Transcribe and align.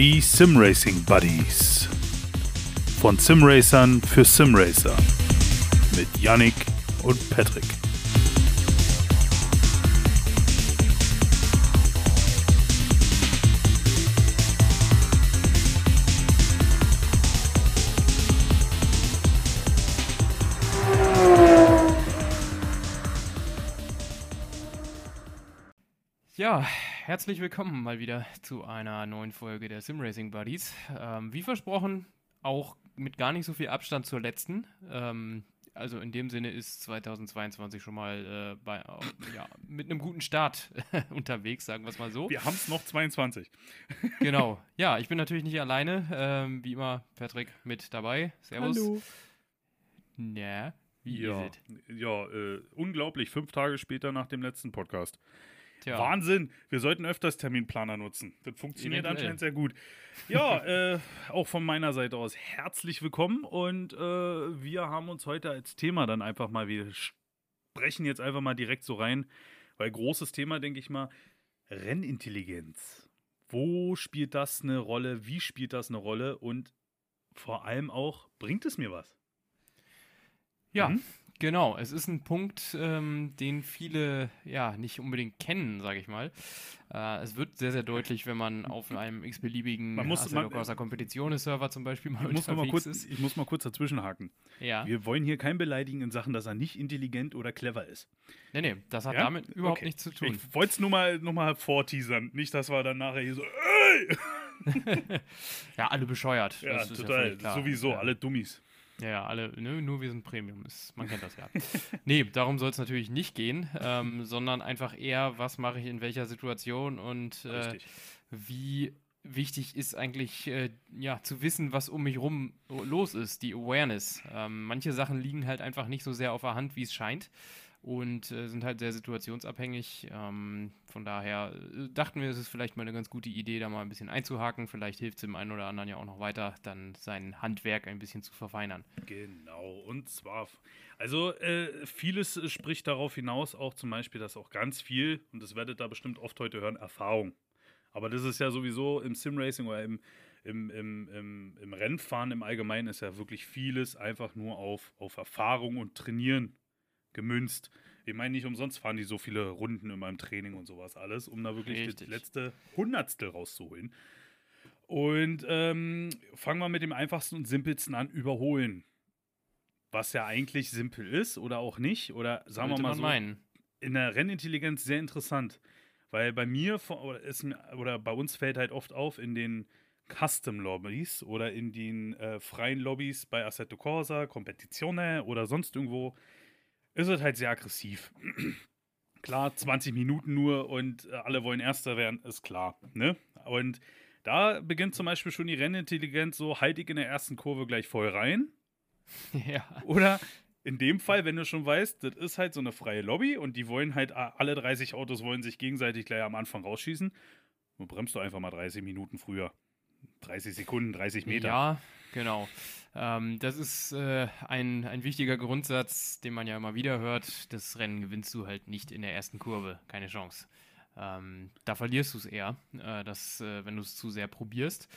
Die 0.00 0.22
Simracing 0.22 1.04
Buddies. 1.04 1.86
Von 3.02 3.18
Simracern 3.18 4.00
für 4.00 4.24
Simracer. 4.24 4.96
Mit 5.94 6.08
Yannick 6.18 6.54
und 7.02 7.18
Patrick. 7.28 7.66
Ja, 26.36 26.66
herzlich 27.10 27.40
willkommen 27.40 27.82
mal 27.82 27.98
wieder 27.98 28.24
zu 28.40 28.62
einer 28.62 29.04
neuen 29.04 29.32
Folge 29.32 29.68
der 29.68 29.80
Simracing 29.80 30.30
Buddies. 30.30 30.72
Ähm, 30.96 31.32
wie 31.32 31.42
versprochen, 31.42 32.06
auch 32.40 32.76
mit 32.94 33.18
gar 33.18 33.32
nicht 33.32 33.46
so 33.46 33.52
viel 33.52 33.66
Abstand 33.66 34.06
zur 34.06 34.20
letzten. 34.20 34.64
Ähm, 34.88 35.42
also 35.74 35.98
in 35.98 36.12
dem 36.12 36.30
Sinne 36.30 36.52
ist 36.52 36.82
2022 36.82 37.82
schon 37.82 37.94
mal 37.94 38.54
äh, 38.54 38.64
bei, 38.64 38.76
äh, 38.78 39.34
ja, 39.34 39.48
mit 39.66 39.90
einem 39.90 39.98
guten 39.98 40.20
Start 40.20 40.70
unterwegs, 41.10 41.66
sagen 41.66 41.82
wir 41.82 41.88
es 41.88 41.98
mal 41.98 42.12
so. 42.12 42.30
Wir 42.30 42.44
haben 42.44 42.54
es 42.54 42.68
noch 42.68 42.84
22. 42.84 43.50
genau. 44.20 44.62
Ja, 44.76 45.00
ich 45.00 45.08
bin 45.08 45.18
natürlich 45.18 45.42
nicht 45.42 45.60
alleine. 45.60 46.06
Ähm, 46.12 46.62
wie 46.62 46.74
immer, 46.74 47.04
Patrick 47.16 47.52
mit 47.64 47.92
dabei. 47.92 48.32
Servus. 48.40 48.76
Hallo. 48.76 49.02
Na, 50.16 50.74
wie 51.02 51.22
Ja, 51.22 51.44
ist 51.44 51.60
es? 51.66 51.98
ja 51.98 52.26
äh, 52.26 52.62
unglaublich. 52.70 53.30
Fünf 53.30 53.50
Tage 53.50 53.78
später 53.78 54.12
nach 54.12 54.28
dem 54.28 54.42
letzten 54.42 54.70
Podcast. 54.70 55.18
Tja, 55.80 55.98
Wahnsinn. 55.98 56.50
Wir 56.68 56.78
sollten 56.80 57.06
öfters 57.06 57.36
Terminplaner 57.36 57.96
nutzen. 57.96 58.34
Das 58.44 58.54
funktioniert 58.58 59.00
Eventuell. 59.04 59.16
anscheinend 59.16 59.40
sehr 59.40 59.52
gut. 59.52 59.74
Ja, 60.28 60.58
äh, 60.94 61.00
auch 61.30 61.46
von 61.46 61.64
meiner 61.64 61.92
Seite 61.92 62.16
aus 62.16 62.36
herzlich 62.36 63.02
willkommen 63.02 63.44
und 63.44 63.92
äh, 63.94 63.96
wir 64.62 64.82
haben 64.88 65.08
uns 65.08 65.26
heute 65.26 65.50
als 65.50 65.76
Thema 65.76 66.06
dann 66.06 66.22
einfach 66.22 66.50
mal, 66.50 66.68
wir 66.68 66.90
sprechen 66.92 68.04
jetzt 68.04 68.20
einfach 68.20 68.40
mal 68.42 68.54
direkt 68.54 68.84
so 68.84 68.94
rein, 68.94 69.26
weil 69.78 69.90
großes 69.90 70.32
Thema, 70.32 70.60
denke 70.60 70.78
ich 70.78 70.90
mal, 70.90 71.08
Rennintelligenz. 71.70 73.08
Wo 73.48 73.96
spielt 73.96 74.34
das 74.34 74.62
eine 74.62 74.78
Rolle? 74.78 75.26
Wie 75.26 75.40
spielt 75.40 75.72
das 75.72 75.88
eine 75.88 75.98
Rolle? 75.98 76.38
Und 76.38 76.74
vor 77.34 77.64
allem 77.64 77.90
auch, 77.90 78.28
bringt 78.38 78.64
es 78.66 78.76
mir 78.78 78.90
was? 78.90 79.16
Ja, 80.72 80.90
Mhm. 80.90 81.02
Genau. 81.40 81.76
Es 81.76 81.90
ist 81.90 82.06
ein 82.06 82.22
Punkt, 82.22 82.76
ähm, 82.78 83.34
den 83.40 83.62
viele 83.64 84.30
ja 84.44 84.76
nicht 84.76 85.00
unbedingt 85.00 85.40
kennen, 85.40 85.80
sage 85.80 85.98
ich 85.98 86.06
mal. 86.06 86.30
Äh, 86.92 87.22
es 87.22 87.34
wird 87.36 87.58
sehr, 87.58 87.72
sehr 87.72 87.82
deutlich, 87.82 88.26
wenn 88.26 88.36
man 88.36 88.64
auf 88.66 88.90
einem 88.92 89.24
x-beliebigen 89.24 89.94
Man 89.96 90.06
muss- 90.06 90.20
Assetto 90.20 90.42
man- 90.42 90.50
Corsa 90.50 90.74
Competizione 90.76 91.38
Server 91.38 91.70
zum 91.70 91.82
Beispiel 91.84 92.12
mal 92.12 92.26
Ich 92.26 92.32
muss, 92.32 92.46
mal 92.46 92.68
kurz, 92.68 92.86
ist. 92.86 93.10
ich 93.10 93.18
muss 93.18 93.34
mal 93.36 93.44
kurz 93.46 93.64
dazwischenhaken. 93.64 94.30
Ja. 94.60 94.86
Wir 94.86 95.04
wollen 95.04 95.24
hier 95.24 95.36
keinen 95.36 95.58
beleidigen 95.58 96.00
in 96.02 96.10
Sachen, 96.10 96.32
dass 96.32 96.46
er 96.46 96.54
nicht 96.54 96.78
intelligent 96.78 97.34
oder 97.34 97.50
clever 97.52 97.86
ist. 97.86 98.08
Nee, 98.52 98.60
nee, 98.60 98.76
das 98.90 99.06
hat 99.06 99.14
Ja? 99.14 99.24
damit 99.24 99.48
überhaupt 99.48 99.78
Okay. 99.78 99.86
nichts 99.86 100.02
zu 100.04 100.10
tun. 100.10 100.28
Ich 100.34 100.54
wollte 100.54 100.70
es 100.72 100.80
nur 100.80 100.90
mal, 100.90 101.18
nur 101.18 101.32
mal 101.32 101.54
vorteasern. 101.56 102.30
Nicht, 102.34 102.54
dass 102.54 102.70
wir 102.70 102.82
dann 102.82 102.98
nachher 102.98 103.20
hier 103.22 103.34
so, 103.34 103.42
ey! 103.42 104.16
ja, 105.78 105.88
alle 105.88 106.06
bescheuert. 106.06 106.60
Ja, 106.62 106.74
das 106.78 106.88
total. 106.92 107.36
klar. 107.36 107.54
Sowieso, 107.54 107.90
Ja. 107.90 107.98
alle 107.98 108.14
Dummies. 108.14 108.60
Ja, 109.00 109.08
ja, 109.08 109.26
alle, 109.26 109.48
ne, 109.60 109.80
nur 109.82 110.00
wir 110.00 110.10
sind 110.10 110.24
Premium. 110.24 110.64
Ist, 110.64 110.96
man 110.96 111.08
kennt 111.08 111.22
das 111.22 111.36
ja. 111.36 111.48
nee, 112.04 112.24
darum 112.24 112.58
soll 112.58 112.70
es 112.70 112.78
natürlich 112.78 113.10
nicht 113.10 113.34
gehen, 113.34 113.68
ähm, 113.80 114.24
sondern 114.24 114.62
einfach 114.62 114.96
eher, 114.96 115.38
was 115.38 115.58
mache 115.58 115.80
ich 115.80 115.86
in 115.86 116.00
welcher 116.00 116.26
Situation 116.26 116.98
und 116.98 117.44
äh, 117.44 117.78
wie 118.30 118.94
wichtig 119.22 119.76
ist 119.76 119.94
eigentlich 119.94 120.46
äh, 120.46 120.70
ja, 120.98 121.22
zu 121.22 121.42
wissen, 121.42 121.72
was 121.72 121.88
um 121.88 122.02
mich 122.02 122.18
rum 122.18 122.54
los 122.68 123.14
ist, 123.14 123.42
die 123.42 123.54
Awareness. 123.54 124.22
Ähm, 124.32 124.64
manche 124.64 124.92
Sachen 124.92 125.20
liegen 125.20 125.46
halt 125.46 125.60
einfach 125.60 125.88
nicht 125.88 126.04
so 126.04 126.12
sehr 126.12 126.32
auf 126.32 126.40
der 126.40 126.54
Hand, 126.54 126.76
wie 126.76 126.82
es 126.82 126.92
scheint 126.92 127.30
und 127.82 128.30
äh, 128.30 128.48
sind 128.48 128.62
halt 128.62 128.78
sehr 128.78 128.92
situationsabhängig. 128.92 130.08
Ähm, 130.10 130.72
von 130.86 131.04
daher 131.04 131.54
äh, 131.54 131.88
dachten 131.92 132.20
wir, 132.20 132.28
es 132.28 132.36
ist 132.36 132.48
vielleicht 132.48 132.76
mal 132.76 132.82
eine 132.82 132.92
ganz 132.92 133.08
gute 133.08 133.30
Idee, 133.30 133.58
da 133.58 133.68
mal 133.70 133.80
ein 133.80 133.88
bisschen 133.88 134.10
einzuhaken. 134.10 134.68
Vielleicht 134.68 134.98
hilft 134.98 135.18
es 135.18 135.22
dem 135.22 135.34
einen 135.34 135.50
oder 135.50 135.66
anderen 135.66 135.88
ja 135.88 135.96
auch 135.96 136.04
noch 136.04 136.20
weiter, 136.20 136.54
dann 136.62 136.94
sein 136.96 137.40
Handwerk 137.40 137.88
ein 137.88 137.98
bisschen 137.98 138.22
zu 138.22 138.32
verfeinern. 138.34 138.84
Genau. 139.06 139.80
Und 139.86 140.10
zwar, 140.10 140.48
also 140.98 141.34
äh, 141.36 141.86
vieles 141.86 142.36
äh, 142.36 142.50
spricht 142.50 142.86
darauf 142.86 143.14
hinaus, 143.14 143.54
auch 143.54 143.72
zum 143.72 143.88
Beispiel, 143.88 144.20
dass 144.20 144.36
auch 144.36 144.50
ganz 144.50 144.82
viel, 144.82 145.24
und 145.32 145.42
das 145.42 145.54
werdet 145.54 145.80
ihr 145.80 145.88
bestimmt 145.88 146.18
oft 146.18 146.38
heute 146.38 146.60
hören, 146.60 146.76
Erfahrung. 146.76 147.32
Aber 147.92 148.10
das 148.10 148.24
ist 148.24 148.40
ja 148.40 148.50
sowieso 148.50 149.00
im 149.00 149.14
Simracing 149.14 149.66
oder 149.66 149.82
im, 149.82 150.00
im, 150.44 150.70
im, 150.70 151.08
im, 151.08 151.58
im 151.60 151.72
Rennfahren 151.72 152.30
im 152.30 152.42
Allgemeinen 152.42 152.88
ist 152.88 153.00
ja 153.00 153.16
wirklich 153.16 153.46
vieles 153.46 153.96
einfach 153.96 154.34
nur 154.34 154.58
auf, 154.58 154.92
auf 154.98 155.16
Erfahrung 155.16 155.78
und 155.78 155.94
Trainieren 155.94 156.56
gemünzt. 157.12 157.70
Ich 158.06 158.14
meine, 158.14 158.32
nicht 158.32 158.46
umsonst 158.46 158.78
fahren 158.78 158.96
die 158.96 159.04
so 159.04 159.18
viele 159.18 159.50
Runden 159.50 159.90
in 159.90 159.98
meinem 159.98 160.18
Training 160.18 160.54
und 160.54 160.66
sowas 160.66 160.96
alles, 160.96 161.28
um 161.28 161.42
da 161.44 161.54
wirklich 161.54 161.78
Richtig. 161.78 161.96
das 161.96 162.08
letzte 162.08 162.52
Hundertstel 162.76 163.28
rauszuholen. 163.28 163.92
Und 164.86 165.46
ähm, 165.48 166.10
fangen 166.34 166.58
wir 166.58 166.68
mit 166.68 166.82
dem 166.82 166.92
einfachsten 166.92 167.36
und 167.36 167.46
simpelsten 167.46 167.94
an, 167.94 168.08
überholen. 168.08 168.84
Was 169.92 170.12
ja 170.12 170.26
eigentlich 170.26 170.70
simpel 170.70 171.06
ist 171.06 171.38
oder 171.38 171.58
auch 171.58 171.78
nicht. 171.78 172.12
Oder 172.12 172.44
sagen 172.46 172.70
Sollte 172.70 172.82
wir 172.82 172.88
mal 172.88 172.94
so, 172.96 173.02
meinen. 173.02 173.44
in 173.78 173.94
der 173.94 174.14
Rennintelligenz 174.14 174.84
sehr 174.84 174.98
interessant. 174.98 175.60
Weil 176.10 176.32
bei 176.32 176.44
mir 176.44 176.80
oder, 176.88 177.20
ist, 177.20 177.46
oder 177.76 177.98
bei 177.98 178.12
uns 178.12 178.34
fällt 178.34 178.56
halt 178.56 178.72
oft 178.72 178.92
auf 178.92 179.18
in 179.18 179.34
den 179.34 179.66
Custom-Lobbys 180.08 181.22
oder 181.22 181.52
in 181.52 181.70
den 181.72 182.14
äh, 182.14 182.40
freien 182.40 182.80
Lobbys 182.80 183.26
bei 183.26 183.44
Assetto 183.44 183.76
Corsa, 183.76 184.26
Competizione 184.26 185.24
oder 185.24 185.46
sonst 185.46 185.76
irgendwo, 185.76 186.16
ist 186.94 187.08
es 187.08 187.20
halt 187.22 187.36
sehr 187.36 187.50
aggressiv. 187.50 188.10
klar, 189.22 189.54
20 189.54 189.92
Minuten 189.94 190.34
nur 190.34 190.68
und 190.70 191.06
äh, 191.06 191.14
alle 191.16 191.42
wollen 191.42 191.60
Erster 191.60 191.96
werden, 191.96 192.20
ist 192.24 192.42
klar. 192.42 192.78
Ne? 192.94 193.16
Und 193.44 193.80
da 194.22 194.60
beginnt 194.60 194.94
zum 194.94 195.06
Beispiel 195.06 195.32
schon 195.32 195.46
die 195.46 195.54
Rennintelligenz 195.54 196.36
so, 196.36 196.60
halte 196.60 196.80
ich 196.82 196.88
in 196.88 196.96
der 196.96 197.06
ersten 197.08 197.36
Kurve 197.36 197.66
gleich 197.66 197.86
voll 197.86 198.08
rein. 198.08 198.48
ja. 199.46 199.64
Oder 199.84 200.20
in 200.62 200.76
dem 200.78 201.00
Fall, 201.00 201.24
wenn 201.24 201.36
du 201.36 201.44
schon 201.44 201.64
weißt, 201.64 202.04
das 202.04 202.14
ist 202.16 202.38
halt 202.38 202.52
so 202.54 202.60
eine 202.60 202.72
freie 202.72 203.00
Lobby 203.02 203.36
und 203.36 203.56
die 203.56 203.66
wollen 203.66 203.94
halt, 203.94 204.12
a- 204.12 204.34
alle 204.36 204.54
30 204.54 204.94
Autos 204.94 205.22
wollen 205.22 205.42
sich 205.42 205.58
gegenseitig 205.58 206.04
gleich 206.04 206.22
am 206.22 206.34
Anfang 206.34 206.62
rausschießen, 206.64 207.12
dann 207.78 207.86
bremst 207.88 208.14
du 208.14 208.18
einfach 208.20 208.40
mal 208.40 208.50
30 208.50 208.82
Minuten 208.82 209.16
früher. 209.16 209.52
30 210.20 210.54
Sekunden, 210.54 210.92
30 210.92 211.24
Meter. 211.26 211.48
Ja, 211.48 211.80
genau. 212.12 212.48
Ähm, 212.94 213.38
das 213.38 213.56
ist 213.56 213.92
äh, 213.92 214.28
ein, 214.48 214.84
ein 214.84 215.04
wichtiger 215.04 215.36
Grundsatz, 215.36 216.20
den 216.20 216.34
man 216.34 216.46
ja 216.46 216.56
immer 216.56 216.74
wieder 216.74 216.98
hört. 216.98 217.52
Das 217.52 217.78
Rennen 217.78 218.00
gewinnst 218.00 218.34
du 218.34 218.46
halt 218.46 218.68
nicht 218.68 218.90
in 218.90 219.02
der 219.02 219.14
ersten 219.14 219.38
Kurve. 219.38 219.78
Keine 219.88 220.08
Chance. 220.08 220.46
Ähm, 220.96 221.50
da 221.64 221.74
verlierst 221.76 222.14
du 222.14 222.18
es 222.18 222.26
eher, 222.26 222.56
äh, 222.74 223.04
das, 223.04 223.40
äh, 223.40 223.64
wenn 223.64 223.76
du 223.76 223.82
es 223.82 223.96
zu 223.96 224.10
sehr 224.10 224.26
probierst. 224.26 224.88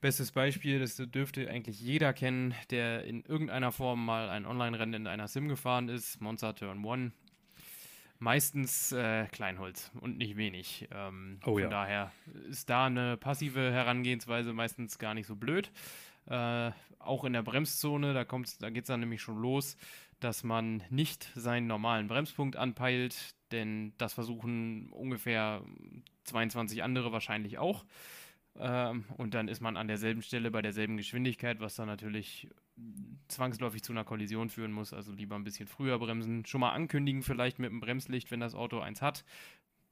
Bestes 0.00 0.30
Beispiel, 0.30 0.78
das 0.78 0.96
dürfte 0.96 1.50
eigentlich 1.50 1.80
jeder 1.80 2.12
kennen, 2.12 2.54
der 2.70 3.04
in 3.04 3.24
irgendeiner 3.24 3.72
Form 3.72 4.04
mal 4.04 4.28
ein 4.28 4.46
Online-Rennen 4.46 4.94
in 4.94 5.06
einer 5.08 5.26
Sim 5.26 5.48
gefahren 5.48 5.88
ist. 5.88 6.20
Monza 6.20 6.52
Turn 6.52 6.86
1. 6.86 7.12
Meistens 8.20 8.92
äh, 8.92 9.26
Kleinholz 9.26 9.90
und 10.00 10.18
nicht 10.18 10.36
wenig. 10.36 10.88
Ähm, 10.92 11.40
Oh 11.44 11.52
von 11.52 11.62
ja. 11.62 11.68
daher 11.68 12.12
ist 12.48 12.68
da 12.68 12.86
eine 12.86 13.16
passive 13.16 13.72
Herangehensweise 13.72 14.52
meistens 14.52 14.98
gar 14.98 15.14
nicht 15.14 15.26
so 15.26 15.34
blöd. 15.34 15.70
Äh, 16.28 16.72
auch 16.98 17.24
in 17.24 17.32
der 17.32 17.42
Bremszone, 17.42 18.12
da, 18.12 18.24
da 18.24 18.70
geht 18.70 18.84
es 18.84 18.88
dann 18.88 19.00
nämlich 19.00 19.22
schon 19.22 19.40
los, 19.40 19.76
dass 20.20 20.44
man 20.44 20.82
nicht 20.90 21.30
seinen 21.34 21.66
normalen 21.66 22.08
Bremspunkt 22.08 22.56
anpeilt, 22.56 23.34
denn 23.50 23.94
das 23.98 24.12
versuchen 24.12 24.90
ungefähr 24.90 25.62
22 26.24 26.82
andere 26.82 27.12
wahrscheinlich 27.12 27.58
auch. 27.58 27.84
Ähm, 28.58 29.04
und 29.16 29.34
dann 29.34 29.48
ist 29.48 29.60
man 29.60 29.76
an 29.76 29.88
derselben 29.88 30.22
Stelle 30.22 30.50
bei 30.50 30.62
derselben 30.62 30.96
Geschwindigkeit, 30.96 31.60
was 31.60 31.76
dann 31.76 31.86
natürlich 31.86 32.48
zwangsläufig 33.28 33.82
zu 33.82 33.92
einer 33.92 34.04
Kollision 34.04 34.50
führen 34.50 34.72
muss. 34.72 34.92
Also 34.92 35.12
lieber 35.12 35.36
ein 35.36 35.44
bisschen 35.44 35.68
früher 35.68 35.98
bremsen. 35.98 36.44
Schon 36.44 36.60
mal 36.60 36.72
ankündigen, 36.72 37.22
vielleicht 37.22 37.58
mit 37.58 37.70
dem 37.70 37.80
Bremslicht, 37.80 38.30
wenn 38.30 38.40
das 38.40 38.54
Auto 38.54 38.80
eins 38.80 39.02
hat. 39.02 39.24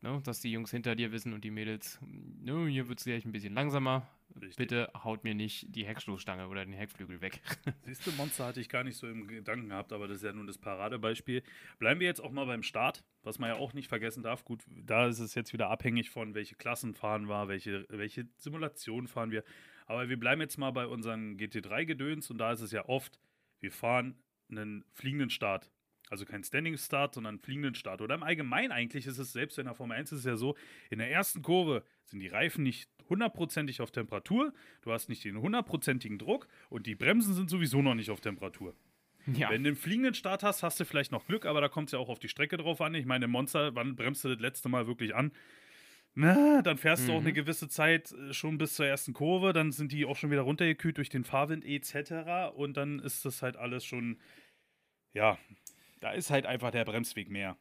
Ne, 0.03 0.21
dass 0.25 0.41
die 0.41 0.53
Jungs 0.53 0.71
hinter 0.71 0.95
dir 0.95 1.11
wissen 1.11 1.33
und 1.33 1.43
die 1.43 1.51
Mädels, 1.51 1.99
ne, 2.03 2.67
hier 2.67 2.89
wird 2.89 2.99
es 2.99 3.05
gleich 3.05 3.25
ein 3.25 3.33
bisschen 3.33 3.55
langsamer. 3.55 4.07
Richtig. 4.35 4.57
Bitte 4.57 4.91
haut 5.03 5.25
mir 5.25 5.35
nicht 5.35 5.75
die 5.75 5.87
Heckstoßstange 5.87 6.49
oder 6.49 6.65
den 6.65 6.75
Heckflügel 6.75 7.23
weg. 7.23 7.41
Siehst 7.83 8.07
du, 8.07 8.13
Monster 8.13 8.45
hatte 8.45 8.61
ich 8.61 8.69
gar 8.69 8.85
nicht 8.85 8.99
so 8.99 9.09
im 9.09 9.27
Gedanken 9.27 9.71
gehabt, 9.71 9.95
aber 9.95 10.07
das 10.07 10.19
ist 10.19 10.25
ja 10.25 10.33
nun 10.33 10.47
das 10.47 10.59
Paradebeispiel. 10.59 11.43
Bleiben 11.79 12.01
wir 12.01 12.07
jetzt 12.07 12.21
auch 12.21 12.31
mal 12.31 12.45
beim 12.45 12.63
Start, 12.63 13.05
was 13.23 13.39
man 13.39 13.49
ja 13.49 13.57
auch 13.57 13.73
nicht 13.73 13.89
vergessen 13.89 14.23
darf. 14.23 14.45
Gut, 14.45 14.65
da 14.69 15.07
ist 15.07 15.21
es 15.21 15.35
jetzt 15.35 15.55
wieder 15.55 15.71
abhängig 15.71 16.11
von, 16.11 16.35
welche 16.35 16.57
Klassen 16.57 16.95
fahren 16.95 17.29
wir, 17.29 17.49
welche, 17.49 17.87
welche 17.89 18.29
Simulation 18.37 19.07
fahren 19.09 19.31
wir. 19.31 19.43
Aber 19.87 20.11
wir 20.11 20.19
bleiben 20.19 20.43
jetzt 20.43 20.59
mal 20.59 20.73
bei 20.73 20.87
unseren 20.87 21.39
GT3-Gedöns 21.39 22.31
und 22.31 22.39
da 22.39 22.53
ist 22.53 22.61
es 22.61 22.73
ja 22.73 22.87
oft, 22.87 23.19
wir 23.61 23.73
fahren 23.73 24.17
einen 24.51 24.85
fliegenden 24.93 25.31
Start. 25.31 25.71
Also 26.09 26.25
kein 26.25 26.45
Standing 26.45 26.77
Start, 26.77 27.15
sondern 27.15 27.35
einen 27.35 27.41
fliegenden 27.41 27.75
Start. 27.75 28.01
Oder 28.01 28.15
im 28.15 28.23
Allgemeinen 28.23 28.71
eigentlich 28.71 29.07
ist 29.07 29.19
es, 29.19 29.33
selbst 29.33 29.59
in 29.59 29.67
der 29.67 29.75
Formel 29.75 29.97
1 29.97 30.13
ist 30.13 30.21
es 30.21 30.25
ja 30.25 30.37
so, 30.37 30.57
in 30.91 30.99
der 30.99 31.11
ersten 31.11 31.43
Kurve 31.43 31.83
sind 32.05 32.21
die 32.21 32.29
Reifen 32.29 32.63
nicht 32.63 32.89
hundertprozentig 33.09 33.81
auf 33.81 33.91
Temperatur, 33.91 34.53
du 34.83 34.93
hast 34.93 35.09
nicht 35.09 35.25
den 35.25 35.41
hundertprozentigen 35.41 36.19
Druck 36.19 36.49
und 36.71 36.87
die 36.87 36.95
Bremsen 36.95 37.35
sind 37.35 37.51
sowieso 37.51 37.83
noch 37.83 37.95
nicht 37.95 38.11
auf 38.11 38.21
Temperatur. 38.21 38.75
Ja. 39.27 39.51
Wenn 39.51 39.65
du 39.65 39.71
einen 39.71 39.77
fliegenden 39.77 40.15
Start 40.15 40.45
hast, 40.45 40.63
hast 40.63 40.79
du 40.79 40.85
vielleicht 40.85 41.11
noch 41.11 41.27
Glück, 41.27 41.47
aber 41.47 41.61
da 41.61 41.69
kommt 41.69 41.89
es 41.89 41.93
ja 41.93 41.99
auch 41.99 42.09
auf 42.09 42.21
die 42.21 42.29
Strecke 42.29 42.57
drauf 42.57 42.81
an. 42.81 42.95
Ich 42.95 43.07
meine, 43.07 43.27
Monster, 43.27 43.75
wann 43.75 43.97
bremst 43.97 44.25
du 44.25 44.29
das 44.29 44.39
letzte 44.39 44.69
Mal 44.69 44.87
wirklich 44.87 45.17
an? 45.17 45.33
Na, 46.15 46.63
dann 46.63 46.79
fährst 46.79 47.03
mhm. 47.03 47.07
du 47.07 47.13
auch 47.15 47.21
eine 47.21 47.31
mhm. 47.31 47.35
gewisse 47.35 47.69
Zeit 47.69 48.13
äh, 48.13 48.33
schon 48.33 48.57
bis 48.57 48.75
zur 48.75 48.87
ersten 48.87 49.13
Kurve, 49.13 49.53
dann 49.53 49.73
sind 49.73 49.93
die 49.93 50.07
auch 50.07 50.17
schon 50.17 50.31
wieder 50.31 50.43
runtergekühlt 50.43 50.97
durch 50.97 51.09
den 51.09 51.25
Fahrwind 51.25 51.65
etc. 51.65 52.55
Und 52.55 52.77
dann 52.77 53.01
ist 53.01 53.25
das 53.25 53.43
halt 53.43 53.57
alles 53.57 53.85
schon, 53.85 54.19
ja, 55.13 55.39
da 56.01 56.11
ist 56.13 56.31
halt 56.31 56.47
einfach 56.47 56.71
der 56.71 56.85
Bremsweg 56.85 57.31
mehr. 57.31 57.57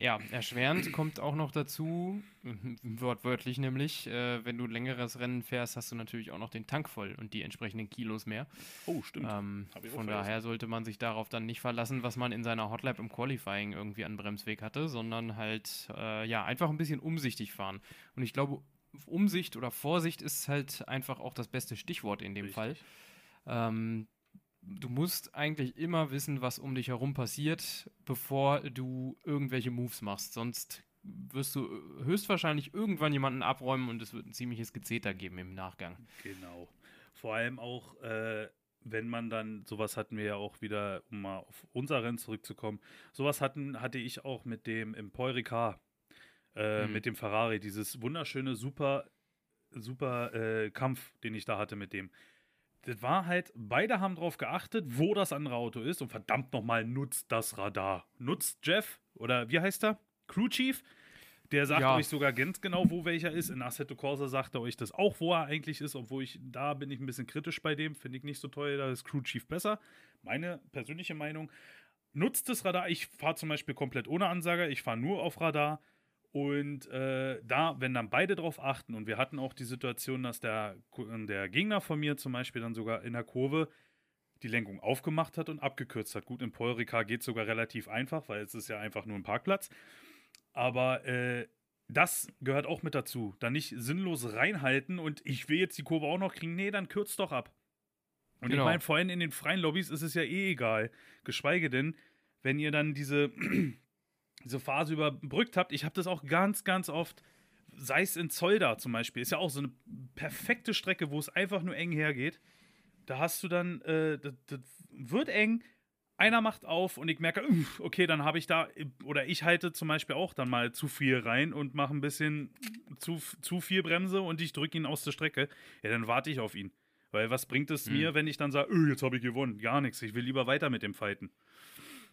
Ja, 0.00 0.18
erschwerend 0.30 0.92
kommt 0.92 1.20
auch 1.20 1.34
noch 1.34 1.52
dazu, 1.52 2.22
wortwörtlich 2.82 3.58
nämlich, 3.58 4.06
äh, 4.06 4.44
wenn 4.44 4.58
du 4.58 4.66
längeres 4.66 5.18
Rennen 5.18 5.42
fährst, 5.42 5.76
hast 5.76 5.92
du 5.92 5.96
natürlich 5.96 6.32
auch 6.32 6.38
noch 6.38 6.50
den 6.50 6.66
Tank 6.66 6.88
voll 6.88 7.14
und 7.18 7.32
die 7.32 7.42
entsprechenden 7.42 7.88
Kilos 7.88 8.26
mehr. 8.26 8.46
Oh, 8.86 9.02
stimmt. 9.02 9.28
Ähm, 9.30 9.66
von 9.94 10.06
daher 10.06 10.40
sollte 10.40 10.66
man 10.66 10.84
sich 10.84 10.98
darauf 10.98 11.28
dann 11.28 11.46
nicht 11.46 11.60
verlassen, 11.60 12.02
was 12.02 12.16
man 12.16 12.32
in 12.32 12.42
seiner 12.42 12.70
Hotlap 12.70 12.98
im 12.98 13.08
Qualifying 13.08 13.72
irgendwie 13.72 14.04
an 14.04 14.16
Bremsweg 14.16 14.62
hatte, 14.62 14.88
sondern 14.88 15.36
halt, 15.36 15.88
äh, 15.96 16.26
ja, 16.26 16.44
einfach 16.44 16.70
ein 16.70 16.76
bisschen 16.76 17.00
umsichtig 17.00 17.52
fahren. 17.52 17.80
Und 18.16 18.22
ich 18.22 18.32
glaube, 18.32 18.62
Umsicht 19.06 19.56
oder 19.56 19.70
Vorsicht 19.70 20.22
ist 20.22 20.48
halt 20.48 20.86
einfach 20.88 21.20
auch 21.20 21.34
das 21.34 21.48
beste 21.48 21.76
Stichwort 21.76 22.22
in 22.22 22.34
dem 22.34 22.46
Richtig. 22.46 22.54
Fall. 22.54 22.76
Ähm, 23.46 24.06
du 24.66 24.88
musst 24.88 25.34
eigentlich 25.34 25.76
immer 25.76 26.10
wissen, 26.10 26.40
was 26.40 26.58
um 26.58 26.74
dich 26.74 26.88
herum 26.88 27.14
passiert, 27.14 27.90
bevor 28.04 28.60
du 28.60 29.16
irgendwelche 29.24 29.70
Moves 29.70 30.02
machst. 30.02 30.32
Sonst 30.32 30.82
wirst 31.02 31.54
du 31.54 31.68
höchstwahrscheinlich 32.04 32.72
irgendwann 32.72 33.12
jemanden 33.12 33.42
abräumen 33.42 33.88
und 33.88 34.00
es 34.00 34.14
wird 34.14 34.26
ein 34.26 34.32
ziemliches 34.32 34.72
Gezeter 34.72 35.14
geben 35.14 35.38
im 35.38 35.54
Nachgang. 35.54 35.96
Genau. 36.22 36.68
Vor 37.12 37.34
allem 37.34 37.58
auch, 37.58 38.00
äh, 38.02 38.48
wenn 38.80 39.08
man 39.08 39.30
dann, 39.30 39.64
sowas 39.66 39.96
hatten 39.96 40.16
wir 40.16 40.24
ja 40.24 40.36
auch 40.36 40.60
wieder, 40.60 41.02
um 41.10 41.22
mal 41.22 41.38
auf 41.38 41.66
unser 41.72 42.02
Rennen 42.02 42.18
zurückzukommen, 42.18 42.80
sowas 43.12 43.40
hatten, 43.40 43.80
hatte 43.80 43.98
ich 43.98 44.24
auch 44.24 44.44
mit 44.44 44.66
dem 44.66 44.94
Empoirica, 44.94 45.80
äh, 46.56 46.86
mhm. 46.86 46.92
mit 46.92 47.06
dem 47.06 47.16
Ferrari, 47.16 47.60
dieses 47.60 48.00
wunderschöne, 48.00 48.56
super, 48.56 49.10
super 49.70 50.32
äh, 50.34 50.70
Kampf, 50.70 51.12
den 51.22 51.34
ich 51.34 51.44
da 51.44 51.58
hatte 51.58 51.76
mit 51.76 51.92
dem 51.92 52.10
das 52.84 53.02
war 53.02 53.26
halt, 53.26 53.52
beide 53.54 54.00
haben 54.00 54.16
darauf 54.16 54.36
geachtet, 54.36 54.84
wo 54.98 55.14
das 55.14 55.32
andere 55.32 55.54
Auto 55.54 55.80
ist 55.80 56.02
und 56.02 56.08
verdammt 56.08 56.52
nochmal 56.52 56.84
nutzt 56.84 57.30
das 57.32 57.58
Radar. 57.58 58.06
Nutzt 58.18 58.66
Jeff 58.66 59.00
oder 59.14 59.48
wie 59.50 59.60
heißt 59.60 59.84
er? 59.84 59.98
Crew 60.26 60.48
Chief? 60.48 60.82
Der 61.52 61.66
sagt 61.66 61.82
ja. 61.82 61.94
euch 61.94 62.08
sogar 62.08 62.32
ganz 62.32 62.60
genau, 62.60 62.90
wo 62.90 63.04
welcher 63.04 63.30
ist. 63.30 63.50
In 63.50 63.62
Assetto 63.62 63.94
Corsa 63.94 64.28
sagt 64.28 64.54
er 64.54 64.60
euch 64.60 64.76
das 64.76 64.92
auch, 64.92 65.20
wo 65.20 65.34
er 65.34 65.44
eigentlich 65.44 65.80
ist, 65.80 65.94
obwohl 65.94 66.24
ich, 66.24 66.40
da 66.42 66.74
bin 66.74 66.90
ich 66.90 67.00
ein 67.00 67.06
bisschen 67.06 67.26
kritisch 67.26 67.62
bei 67.62 67.74
dem, 67.74 67.94
finde 67.94 68.18
ich 68.18 68.24
nicht 68.24 68.40
so 68.40 68.48
toll, 68.48 68.76
da 68.76 68.90
ist 68.90 69.04
Crew 69.04 69.20
Chief 69.20 69.46
besser. 69.46 69.78
Meine 70.22 70.60
persönliche 70.72 71.14
Meinung. 71.14 71.50
Nutzt 72.12 72.48
das 72.48 72.64
Radar. 72.64 72.88
Ich 72.88 73.06
fahre 73.06 73.34
zum 73.34 73.48
Beispiel 73.48 73.74
komplett 73.74 74.08
ohne 74.08 74.26
Ansager, 74.26 74.68
ich 74.68 74.82
fahre 74.82 74.96
nur 74.96 75.22
auf 75.22 75.40
Radar. 75.40 75.80
Und 76.34 76.88
äh, 76.88 77.40
da, 77.44 77.76
wenn 77.78 77.94
dann 77.94 78.10
beide 78.10 78.34
drauf 78.34 78.58
achten, 78.58 78.94
und 78.94 79.06
wir 79.06 79.18
hatten 79.18 79.38
auch 79.38 79.52
die 79.52 79.62
Situation, 79.62 80.24
dass 80.24 80.40
der, 80.40 80.74
der 80.98 81.48
Gegner 81.48 81.80
von 81.80 82.00
mir 82.00 82.16
zum 82.16 82.32
Beispiel 82.32 82.60
dann 82.60 82.74
sogar 82.74 83.04
in 83.04 83.12
der 83.12 83.22
Kurve 83.22 83.68
die 84.42 84.48
Lenkung 84.48 84.80
aufgemacht 84.80 85.38
hat 85.38 85.48
und 85.48 85.60
abgekürzt 85.60 86.16
hat. 86.16 86.24
Gut, 86.24 86.42
in 86.42 86.50
Polrika 86.50 87.04
geht 87.04 87.20
es 87.20 87.26
sogar 87.26 87.46
relativ 87.46 87.86
einfach, 87.86 88.28
weil 88.28 88.42
es 88.42 88.52
ist 88.52 88.66
ja 88.66 88.80
einfach 88.80 89.06
nur 89.06 89.14
ein 89.14 89.22
Parkplatz. 89.22 89.70
Aber 90.52 91.04
äh, 91.04 91.46
das 91.86 92.26
gehört 92.40 92.66
auch 92.66 92.82
mit 92.82 92.96
dazu. 92.96 93.36
Da 93.38 93.48
nicht 93.48 93.72
sinnlos 93.76 94.32
reinhalten 94.32 94.98
und 94.98 95.22
ich 95.24 95.48
will 95.48 95.58
jetzt 95.58 95.78
die 95.78 95.84
Kurve 95.84 96.06
auch 96.06 96.18
noch 96.18 96.34
kriegen. 96.34 96.56
Nee, 96.56 96.72
dann 96.72 96.88
kürzt 96.88 97.20
doch 97.20 97.30
ab. 97.30 97.54
Und 98.40 98.48
genau. 98.48 98.64
ich 98.64 98.66
meine, 98.66 98.80
vorhin 98.80 99.08
in 99.08 99.20
den 99.20 99.30
freien 99.30 99.60
Lobbys 99.60 99.88
ist 99.88 100.02
es 100.02 100.14
ja 100.14 100.22
eh 100.22 100.50
egal. 100.50 100.90
Geschweige 101.22 101.70
denn, 101.70 101.94
wenn 102.42 102.58
ihr 102.58 102.72
dann 102.72 102.92
diese 102.92 103.30
diese 104.44 104.60
Phase 104.60 104.92
überbrückt 104.92 105.56
habt. 105.56 105.72
Ich 105.72 105.84
habe 105.84 105.94
das 105.94 106.06
auch 106.06 106.24
ganz, 106.24 106.64
ganz 106.64 106.88
oft, 106.88 107.22
sei 107.72 108.02
es 108.02 108.16
in 108.16 108.30
Zolda 108.30 108.78
zum 108.78 108.92
Beispiel, 108.92 109.22
ist 109.22 109.32
ja 109.32 109.38
auch 109.38 109.50
so 109.50 109.60
eine 109.60 109.72
perfekte 110.14 110.74
Strecke, 110.74 111.10
wo 111.10 111.18
es 111.18 111.28
einfach 111.28 111.62
nur 111.62 111.76
eng 111.76 111.92
hergeht. 111.92 112.40
Da 113.06 113.18
hast 113.18 113.42
du 113.42 113.48
dann, 113.48 113.80
äh, 113.82 114.18
das, 114.18 114.34
das 114.46 114.60
wird 114.90 115.28
eng, 115.28 115.62
einer 116.16 116.40
macht 116.40 116.64
auf 116.64 116.96
und 116.96 117.08
ich 117.08 117.18
merke, 117.18 117.42
okay, 117.78 118.06
dann 118.06 118.22
habe 118.22 118.38
ich 118.38 118.46
da, 118.46 118.68
oder 119.02 119.26
ich 119.26 119.42
halte 119.42 119.72
zum 119.72 119.88
Beispiel 119.88 120.14
auch 120.14 120.32
dann 120.32 120.48
mal 120.48 120.72
zu 120.72 120.86
viel 120.86 121.18
rein 121.18 121.52
und 121.52 121.74
mache 121.74 121.94
ein 121.94 122.00
bisschen 122.00 122.50
zu, 122.98 123.20
zu 123.40 123.60
viel 123.60 123.82
Bremse 123.82 124.20
und 124.20 124.40
ich 124.40 124.52
drücke 124.52 124.78
ihn 124.78 124.86
aus 124.86 125.02
der 125.02 125.12
Strecke. 125.12 125.48
Ja, 125.82 125.90
dann 125.90 126.06
warte 126.06 126.30
ich 126.30 126.40
auf 126.40 126.54
ihn. 126.54 126.70
Weil 127.10 127.30
was 127.30 127.46
bringt 127.46 127.70
es 127.70 127.86
mhm. 127.86 127.96
mir, 127.96 128.14
wenn 128.14 128.26
ich 128.26 128.36
dann 128.36 128.50
sage, 128.50 128.72
öh, 128.72 128.88
jetzt 128.90 129.02
habe 129.02 129.16
ich 129.16 129.22
gewonnen? 129.22 129.58
Gar 129.58 129.80
nichts. 129.80 130.02
Ich 130.02 130.14
will 130.14 130.24
lieber 130.24 130.46
weiter 130.46 130.70
mit 130.70 130.82
dem 130.82 130.94
Fighten. 130.94 131.30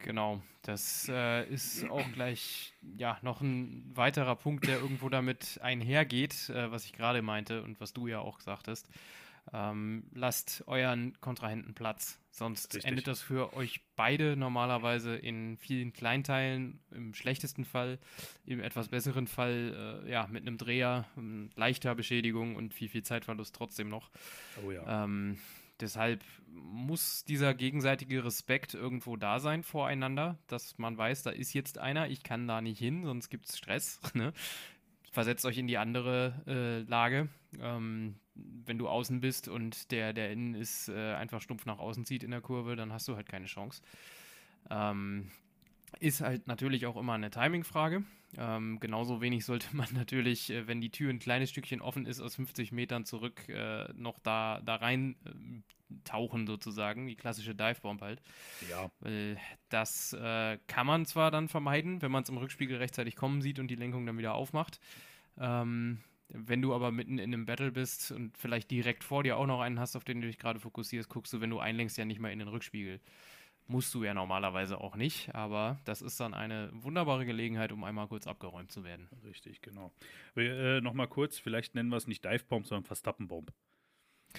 Genau, 0.04 0.42
das 0.64 1.08
äh, 1.10 1.48
ist 1.48 1.90
auch 1.90 2.12
gleich 2.14 2.74
ja 2.98 3.18
noch 3.22 3.42
ein 3.42 3.92
weiterer 3.94 4.36
Punkt, 4.36 4.68
der 4.68 4.80
irgendwo 4.80 5.10
damit 5.10 5.60
einhergeht, 5.62 6.50
äh, 6.50 6.72
was 6.72 6.86
ich 6.86 6.94
gerade 6.94 7.22
meinte 7.22 7.64
und 7.64 7.80
was 7.80 7.94
du 7.94 8.08
ja 8.08 8.20
auch 8.20 8.40
sagtest. 8.40 8.88
Ähm, 9.54 10.04
lasst 10.14 10.64
euren 10.68 11.20
Kontrahenten 11.20 11.74
Platz, 11.74 12.20
sonst 12.30 12.76
Richtig. 12.76 12.90
endet 12.90 13.08
das 13.08 13.22
für 13.22 13.54
euch 13.54 13.82
beide 13.96 14.38
normalerweise 14.38 15.16
in 15.16 15.58
vielen 15.58 15.94
Kleinteilen, 15.94 16.80
im 16.92 17.14
schlechtesten 17.14 17.66
Fall, 17.66 17.98
im 18.46 18.60
etwas 18.60 18.90
besseren 18.90 19.28
Fall, 19.28 20.04
äh, 20.06 20.12
ja, 20.12 20.28
mit 20.28 20.44
einem 20.44 20.58
Dreher, 20.58 21.06
leichter 21.56 21.96
Beschädigung 21.96 22.56
und 22.56 22.74
viel, 22.74 22.88
viel 22.88 23.04
Zeitverlust 23.04 23.56
trotzdem 23.56 23.90
noch. 23.90 24.12
Oh 24.64 24.72
ja. 24.72 25.06
Ähm, 25.06 25.40
Deshalb 25.82 26.24
muss 26.48 27.26
dieser 27.26 27.54
gegenseitige 27.54 28.24
Respekt 28.24 28.74
irgendwo 28.74 29.16
da 29.18 29.40
sein 29.40 29.64
voreinander, 29.64 30.38
dass 30.48 30.78
man 30.78 30.98
weiß, 30.98 31.24
da 31.24 31.32
ist 31.32 31.54
jetzt 31.54 31.78
einer, 31.78 32.08
ich 32.10 32.24
kann 32.24 32.48
da 32.48 32.62
nicht 32.62 32.80
hin, 32.80 33.04
sonst 33.04 33.30
gibt 33.30 33.50
es 33.50 33.58
Stress. 33.58 34.00
Ne? 34.14 34.34
Versetzt 35.12 35.46
euch 35.46 35.58
in 35.58 35.68
die 35.68 35.78
andere 35.78 36.34
äh, 36.48 36.90
Lage. 36.90 37.28
Ähm, 37.60 38.16
wenn 38.36 38.78
du 38.78 38.88
außen 38.88 39.20
bist 39.20 39.48
und 39.48 39.92
der, 39.92 40.14
der 40.14 40.32
innen 40.32 40.54
ist, 40.54 40.88
äh, 40.90 41.14
einfach 41.16 41.42
stumpf 41.42 41.66
nach 41.66 41.80
außen 41.80 42.06
zieht 42.06 42.24
in 42.24 42.32
der 42.32 42.42
Kurve, 42.42 42.76
dann 42.76 42.94
hast 42.94 43.08
du 43.08 43.16
halt 43.16 43.28
keine 43.28 43.48
Chance. 43.48 43.82
Ähm, 44.70 45.30
ist 46.00 46.22
halt 46.22 46.48
natürlich 46.48 46.86
auch 46.86 46.98
immer 46.98 47.14
eine 47.14 47.30
Timing-Frage. 47.30 48.04
Ähm, 48.38 48.80
genauso 48.80 49.22
wenig 49.22 49.46
sollte 49.46 49.68
man 49.76 49.88
natürlich, 49.94 50.50
äh, 50.50 50.68
wenn 50.68 50.82
die 50.82 50.92
Tür 50.92 51.10
ein 51.10 51.20
kleines 51.20 51.50
Stückchen 51.50 51.82
offen 51.82 52.06
ist, 52.06 52.22
aus 52.22 52.36
50 52.36 52.72
Metern 52.72 53.06
zurück 53.06 53.48
äh, 53.50 53.92
noch 53.94 54.20
da, 54.20 54.62
da 54.66 54.76
rein 54.76 55.16
äh, 55.26 56.00
tauchen 56.06 56.48
sozusagen, 56.48 57.08
die 57.08 57.16
klassische 57.16 57.54
Divebomb 57.54 58.02
halt. 58.02 58.22
Ja. 58.70 58.90
Das 59.68 60.14
äh, 60.14 60.58
kann 60.68 60.88
man 60.88 61.06
zwar 61.06 61.32
dann 61.32 61.50
vermeiden, 61.50 62.02
wenn 62.02 62.12
man 62.12 62.24
es 62.24 62.30
im 62.30 62.38
Rückspiegel 62.38 62.78
rechtzeitig 62.78 63.18
kommen 63.18 63.42
sieht 63.42 63.60
und 63.60 63.68
die 63.68 63.76
Lenkung 63.76 64.06
dann 64.06 64.18
wieder 64.18 64.34
aufmacht. 64.34 64.80
Ähm, 65.38 66.00
wenn 66.34 66.62
du 66.62 66.74
aber 66.74 66.92
mitten 66.92 67.18
in 67.18 67.34
einem 67.34 67.46
Battle 67.46 67.72
bist 67.72 68.12
und 68.12 68.38
vielleicht 68.38 68.72
direkt 68.72 69.04
vor 69.04 69.24
dir 69.24 69.38
auch 69.38 69.48
noch 69.48 69.60
einen 69.60 69.80
hast, 69.80 69.98
auf 69.98 70.06
den 70.06 70.22
du 70.22 70.28
dich 70.28 70.38
gerade 70.38 70.60
fokussierst, 70.60 71.10
guckst 71.10 71.34
du, 71.34 71.42
wenn 71.42 71.50
du 71.50 71.60
einlenkst, 71.60 71.98
ja 71.98 72.06
nicht 72.06 72.22
mal 72.22 72.32
in 72.32 72.40
den 72.40 72.48
Rückspiegel. 72.48 73.02
Musst 73.72 73.94
du 73.94 74.04
ja 74.04 74.14
normalerweise 74.14 74.82
auch 74.82 74.98
nicht, 74.98 75.34
aber 75.34 75.80
das 75.86 76.02
ist 76.02 76.20
dann 76.20 76.34
eine 76.34 76.70
wunderbare 76.74 77.26
Gelegenheit, 77.26 77.72
um 77.72 77.86
einmal 77.86 78.10
kurz 78.10 78.28
abgeräumt 78.28 78.70
zu 78.70 78.84
werden. 78.84 79.08
Richtig, 79.24 79.62
genau. 79.62 79.94
Äh, 80.36 80.82
Nochmal 80.82 81.08
kurz, 81.08 81.40
vielleicht 81.40 81.74
nennen 81.74 81.88
wir 81.88 81.96
es 81.96 82.06
nicht 82.06 82.26
Divebomb, 82.26 82.68
sondern 82.68 82.84
Verstappenbomb. 82.84 83.54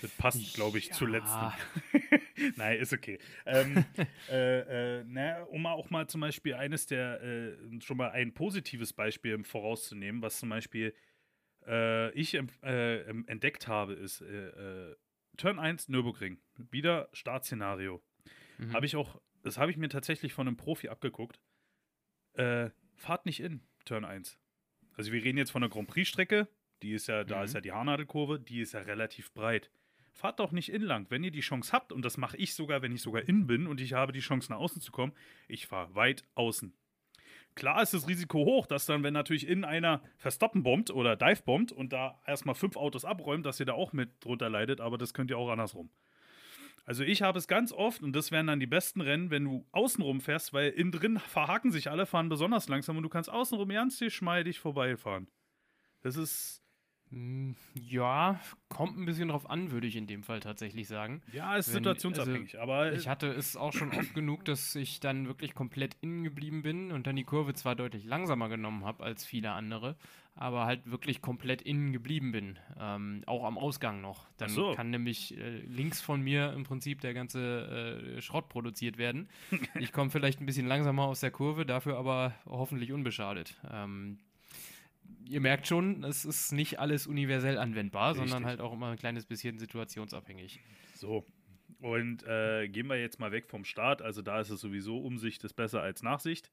Das 0.03 0.11
passt, 0.11 0.55
glaube 0.55 0.77
ich, 0.77 0.89
ja. 0.89 0.95
zu 0.95 1.07
letzten. 1.07 1.53
Nein, 2.57 2.79
ist 2.79 2.93
okay. 2.93 3.19
Ähm, 3.47 3.85
äh, 4.31 4.99
äh, 4.99 5.05
na, 5.07 5.45
um 5.45 5.65
auch 5.65 5.89
mal 5.89 6.07
zum 6.09 6.21
Beispiel 6.21 6.53
eines 6.53 6.87
der, 6.87 7.23
äh, 7.23 7.81
schon 7.81 7.97
mal 7.97 8.11
ein 8.11 8.35
positives 8.35 8.93
Beispiel 8.93 9.43
vorauszunehmen, 9.45 10.21
was 10.21 10.41
zum 10.41 10.51
Beispiel 10.51 10.95
äh, 11.67 12.11
ich 12.13 12.35
äh, 12.35 13.01
entdeckt 13.27 13.67
habe, 13.67 13.95
ist 13.95 14.21
äh, 14.21 14.95
Turn 15.39 15.59
1 15.59 15.89
Nürburgring. 15.89 16.39
Wieder 16.71 17.09
Startszenario. 17.15 18.03
Mhm. 18.63 18.73
Habe 18.73 18.87
ich 18.87 18.97
auch, 18.97 19.21
das 19.43 19.59
habe 19.59 19.71
ich 19.71 19.77
mir 19.77 19.89
tatsächlich 19.89 20.33
von 20.33 20.47
einem 20.47 20.57
Profi 20.57 20.89
abgeguckt. 20.89 21.41
Äh, 22.35 22.71
fahrt 22.97 23.27
nicht 23.27 23.41
in, 23.41 23.63
Turn 23.85 24.05
1. 24.05 24.39
Also 24.95 25.13
wir 25.13 25.23
reden 25.23 25.39
jetzt 25.39 25.51
von 25.51 25.63
der 25.63 25.71
Grand 25.71 25.89
Prix-Strecke, 25.89 26.49
die 26.83 26.93
ist 26.93 27.07
ja, 27.07 27.25
da 27.25 27.39
mhm. 27.39 27.45
ist 27.45 27.55
ja 27.55 27.61
die 27.61 27.73
Haarnadelkurve, 27.73 28.41
die 28.41 28.61
ist 28.61 28.73
ja 28.73 28.81
relativ 28.81 29.33
breit. 29.33 29.71
Fahrt 30.13 30.41
doch 30.41 30.53
nicht 30.53 30.71
in 30.71 30.83
lang. 30.83 31.07
Wenn 31.09 31.25
ihr 31.25 31.31
die 31.31 31.41
Chance 31.41 31.73
habt, 31.73 31.93
und 31.93 32.05
das 32.05 32.19
mache 32.19 32.37
ich 32.37 32.55
sogar, 32.55 32.83
wenn 32.83 32.93
ich 32.93 33.01
sogar 33.01 33.23
in 33.23 33.47
bin 33.47 33.67
und 33.67 33.81
ich 33.81 33.95
habe 33.95 34.13
die 34.13 34.21
Chance 34.21 34.53
nach 34.53 34.59
außen 34.59 34.83
zu 34.83 34.93
kommen, 34.93 35.15
ich 35.49 35.67
fahre 35.67 35.95
weit 35.95 36.25
außen. 36.35 36.75
Klar 37.55 37.83
ist 37.83 37.95
das 37.95 38.09
Risiko 38.09 38.45
hoch, 38.45 38.67
dass 38.67 38.87
dann, 38.87 39.03
wenn 39.03 39.13
natürlich 39.13 39.47
in 39.47 39.65
einer 39.65 40.03
verstoppen 40.17 40.63
bombt 40.63 40.91
oder 40.91 41.17
dive 41.17 41.43
bombt 41.43 41.73
und 41.73 41.93
da 41.93 42.21
erstmal 42.27 42.55
fünf 42.55 42.77
Autos 42.77 43.05
abräumt, 43.05 43.45
dass 43.45 43.61
ihr 43.61 43.67
da 43.67 43.75
auch 43.75 43.93
mit 43.93 44.25
drunter 44.25 44.49
leidet, 44.49 44.81
aber 44.81 44.97
das 44.97 45.13
könnt 45.13 45.31
ihr 45.31 45.39
auch 45.39 45.51
andersrum. 45.51 45.91
Also 46.85 47.05
ich 47.05 47.23
habe 47.23 47.39
es 47.39 47.47
ganz 47.47 47.73
oft, 47.73 48.03
und 48.03 48.15
das 48.15 48.33
wären 48.33 48.49
dann 48.49 48.59
die 48.61 48.67
besten 48.67 49.01
Rennen, 49.01 49.31
wenn 49.31 49.45
du 49.45 49.67
außenrum 49.71 50.21
fährst, 50.21 50.53
weil 50.53 50.71
innen 50.71 50.91
drin 50.91 51.19
verhaken 51.19 51.71
sich 51.71 51.91
alle, 51.91 52.07
fahren 52.07 52.29
besonders 52.29 52.69
langsam 52.69 52.97
und 52.97 53.05
du 53.05 53.09
kannst 53.09 53.31
außenrum 53.31 53.69
ganz 53.69 53.99
geschmeidig 53.99 54.59
vorbeifahren. 54.59 55.29
Das 56.01 56.17
ist 56.17 56.62
ja, 57.75 58.41
kommt 58.69 58.97
ein 58.99 59.05
bisschen 59.05 59.29
drauf 59.29 59.49
an, 59.49 59.71
würde 59.71 59.87
ich 59.87 59.97
in 59.97 60.07
dem 60.07 60.23
Fall 60.23 60.41
tatsächlich 60.41 60.89
sagen. 60.89 61.21
Ja, 61.33 61.57
ist 61.57 61.69
Wenn- 61.69 61.85
situationsabhängig, 61.85 62.59
aber 62.59 62.93
Ich 62.93 63.07
hatte 63.09 63.29
es 63.29 63.57
auch 63.57 63.73
schon 63.73 63.93
oft 63.93 64.15
genug, 64.15 64.45
dass 64.45 64.75
ich 64.75 65.01
dann 65.01 65.27
wirklich 65.27 65.55
komplett 65.55 65.97
innen 66.01 66.25
geblieben 66.25 66.63
bin 66.63 66.91
und 66.91 67.07
dann 67.07 67.17
die 67.17 67.25
Kurve 67.25 67.53
zwar 67.55 67.77
deutlich 67.77 68.05
langsamer 68.05 68.49
genommen 68.49 68.85
habe 68.85 69.05
als 69.05 69.25
viele 69.27 69.53
andere, 69.53 69.97
aber 70.35 70.65
halt 70.65 70.91
wirklich 70.91 71.21
komplett 71.21 71.61
innen 71.61 71.93
geblieben 71.93 72.33
bin. 72.33 72.59
Ähm, 72.81 73.23
auch 73.27 73.45
am 73.45 73.59
Ausgang 73.59 74.01
noch. 74.01 74.27
Dann 74.39 74.49
so. 74.49 74.73
kann 74.73 74.89
nämlich 74.91 75.37
äh, 75.37 75.59
links 75.67 76.01
von 76.01 76.23
mir 76.23 76.53
im 76.55 76.65
Prinzip 76.65 77.03
der 77.03 77.13
ganze 77.13 78.15
äh, 78.17 78.23
Schrott 78.23 78.49
produziert 78.49 78.97
werden. 78.97 79.29
ich 79.79 79.93
komme 79.93 80.11
vielleicht 80.11 80.41
ein 80.41 80.47
bisschen 80.47 80.67
langsamer 80.67 81.05
aus 81.05 81.21
der 81.21 81.31
Kurve, 81.31 81.67
dafür 81.67 81.99
aber 81.99 82.35
hoffentlich 82.47 82.93
unbeschadet. 82.93 83.61
Ähm, 83.71 84.19
Ihr 85.29 85.41
merkt 85.41 85.67
schon, 85.67 86.05
es 86.05 86.25
ist 86.25 86.53
nicht 86.53 86.79
alles 86.79 87.07
universell 87.07 87.59
anwendbar, 87.59 88.15
sondern 88.15 88.45
Richtig. 88.45 88.47
halt 88.49 88.61
auch 88.61 88.73
immer 88.73 88.91
ein 88.91 88.99
kleines 88.99 89.27
bisschen 89.27 89.59
situationsabhängig. 89.59 90.61
so. 90.95 91.25
Und 91.81 92.23
äh, 92.29 92.69
gehen 92.69 92.87
wir 92.87 92.97
jetzt 93.01 93.19
mal 93.19 93.33
weg 93.33 93.49
vom 93.49 93.65
Start. 93.65 94.03
Also 94.03 94.23
da 94.23 94.41
ist 94.41 94.51
es 94.51 94.61
sowieso 94.61 94.99
Umsicht 94.99 95.43
ist 95.43 95.55
besser 95.55 95.83
als 95.83 96.03
Nachsicht. 96.05 96.53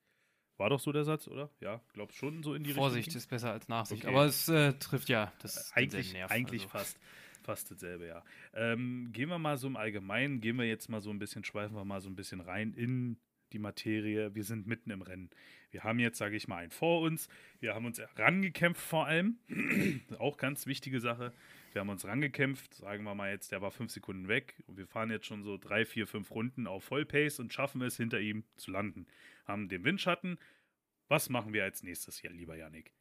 War 0.58 0.70
doch 0.72 0.80
so 0.80 0.92
der 0.92 1.04
Satz, 1.04 1.28
oder? 1.28 1.52
Ja, 1.62 1.82
glaubst 1.94 2.18
schon 2.18 2.42
so 2.42 2.54
in 2.56 2.64
die 2.64 2.74
Vorsicht 2.74 3.08
Richtung. 3.08 3.20
ist 3.20 3.28
besser 3.30 3.52
als 3.52 3.68
Nachsicht, 3.68 4.04
Okay. 4.06 4.14
aber 4.14 4.26
es 4.26 4.50
äh, 4.50 4.74
trifft 4.74 5.08
ja 5.08 5.32
das 5.42 5.72
Eigentlich, 5.74 5.92
denselben 5.92 6.14
Nerv, 6.20 6.32
eigentlich 6.32 6.62
also. 6.64 6.78
fast, 6.78 7.00
fast 7.44 7.72
dasselbe, 7.72 8.08
ja. 8.08 8.24
Ähm, 8.54 9.10
gehen 9.14 9.30
wir 9.30 9.38
mal 9.40 9.58
so 9.58 9.68
im 9.68 9.78
Allgemeinen, 9.78 10.42
gehen 10.42 10.58
wir 10.58 10.66
jetzt 10.66 10.90
mal 10.90 11.00
so 11.00 11.12
ein 11.12 11.20
bisschen, 11.20 11.44
schweifen 11.44 11.76
wir 11.78 11.86
mal 11.86 12.02
so 12.02 12.10
ein 12.10 12.16
bisschen 12.16 12.42
rein 12.42 12.74
in 12.74 13.18
die 13.54 13.60
Materie. 13.60 14.34
Wir 14.36 14.44
sind 14.44 14.68
mitten 14.68 14.92
im 14.92 15.02
Rennen. 15.02 15.30
Wir 15.72 15.84
haben 15.84 16.00
jetzt, 16.00 16.18
sage 16.18 16.36
ich 16.36 16.48
mal, 16.48 16.58
einen 16.58 16.72
vor 16.72 17.02
uns. 17.02 17.28
Wir 17.60 17.76
haben 17.76 17.86
uns 17.86 18.02
rangekämpft 18.16 18.82
vor 18.82 19.06
allem. 19.06 19.38
Auch 20.20 20.38
ganz 20.38 20.66
wichtige 20.66 21.00
Sache. 21.00 21.34
Wir 21.72 21.82
haben 21.82 21.90
uns 21.90 22.06
rangekämpft, 22.06 22.74
sagen 22.74 23.04
wir 23.04 23.14
mal 23.14 23.32
jetzt, 23.32 23.52
der 23.52 23.62
war 23.62 23.70
fünf 23.70 23.92
Sekunden 23.92 24.28
weg. 24.28 24.56
Und 24.66 24.78
wir 24.78 24.88
fahren 24.88 25.12
jetzt 25.12 25.28
schon 25.28 25.44
so 25.44 25.58
drei, 25.58 25.86
vier, 25.86 26.08
fünf 26.08 26.32
Runden 26.32 26.66
auf 26.66 26.84
Vollpace 26.84 27.40
und 27.40 27.54
schaffen 27.54 27.82
es, 27.82 27.98
hinter 27.98 28.20
ihm 28.20 28.44
zu 28.56 28.72
landen. 28.72 29.06
Haben 29.46 29.70
den 29.70 29.84
Windschatten. 29.84 30.40
Was 31.08 31.30
machen 31.30 31.54
wir 31.54 31.64
als 31.64 31.84
nächstes 31.84 32.20
hier, 32.20 32.32
lieber 32.32 32.56
Yannick? 32.56 32.92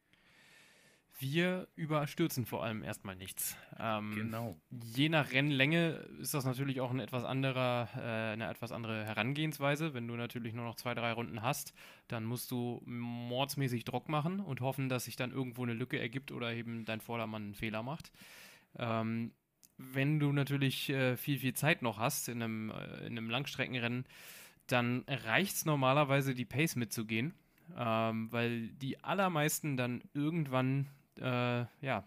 Wir 1.19 1.67
überstürzen 1.75 2.45
vor 2.45 2.63
allem 2.63 2.81
erstmal 2.81 3.17
nichts. 3.17 3.57
Ähm, 3.77 4.13
Genau. 4.15 4.55
Je 4.71 5.09
nach 5.09 5.31
Rennlänge 5.31 6.07
ist 6.19 6.33
das 6.33 6.45
natürlich 6.45 6.79
auch 6.79 6.91
ein 6.91 6.99
etwas 7.01 7.25
anderer, 7.25 7.89
äh, 7.97 8.33
eine 8.33 8.49
etwas 8.49 8.71
andere 8.71 9.03
Herangehensweise. 9.03 9.93
Wenn 9.93 10.07
du 10.07 10.15
natürlich 10.15 10.53
nur 10.53 10.63
noch 10.63 10.75
zwei, 10.75 10.93
drei 10.93 11.11
Runden 11.11 11.41
hast, 11.41 11.73
dann 12.07 12.23
musst 12.23 12.51
du 12.51 12.81
mordsmäßig 12.85 13.83
Druck 13.83 14.07
machen 14.07 14.39
und 14.39 14.61
hoffen, 14.61 14.87
dass 14.87 15.05
sich 15.05 15.17
dann 15.17 15.31
irgendwo 15.31 15.63
eine 15.63 15.73
Lücke 15.73 15.99
ergibt 15.99 16.31
oder 16.31 16.53
eben 16.53 16.85
dein 16.85 17.01
Vordermann 17.01 17.43
einen 17.43 17.53
Fehler 17.53 17.83
macht. 17.83 18.13
Ähm, 18.77 19.33
wenn 19.77 20.19
du 20.19 20.31
natürlich 20.31 20.89
äh, 20.89 21.17
viel, 21.17 21.39
viel 21.39 21.53
Zeit 21.53 21.81
noch 21.81 21.97
hast 21.99 22.29
in 22.29 22.41
einem, 22.41 22.69
äh, 22.69 23.05
in 23.07 23.17
einem 23.17 23.29
Langstreckenrennen, 23.29 24.05
dann 24.67 25.03
reicht 25.07 25.55
es 25.55 25.65
normalerweise, 25.65 26.33
die 26.33 26.45
Pace 26.45 26.75
mitzugehen, 26.75 27.33
ähm, 27.77 28.31
weil 28.31 28.69
die 28.69 29.03
allermeisten 29.03 29.75
dann 29.75 30.01
irgendwann 30.13 30.87
äh, 31.19 31.65
ja, 31.81 32.03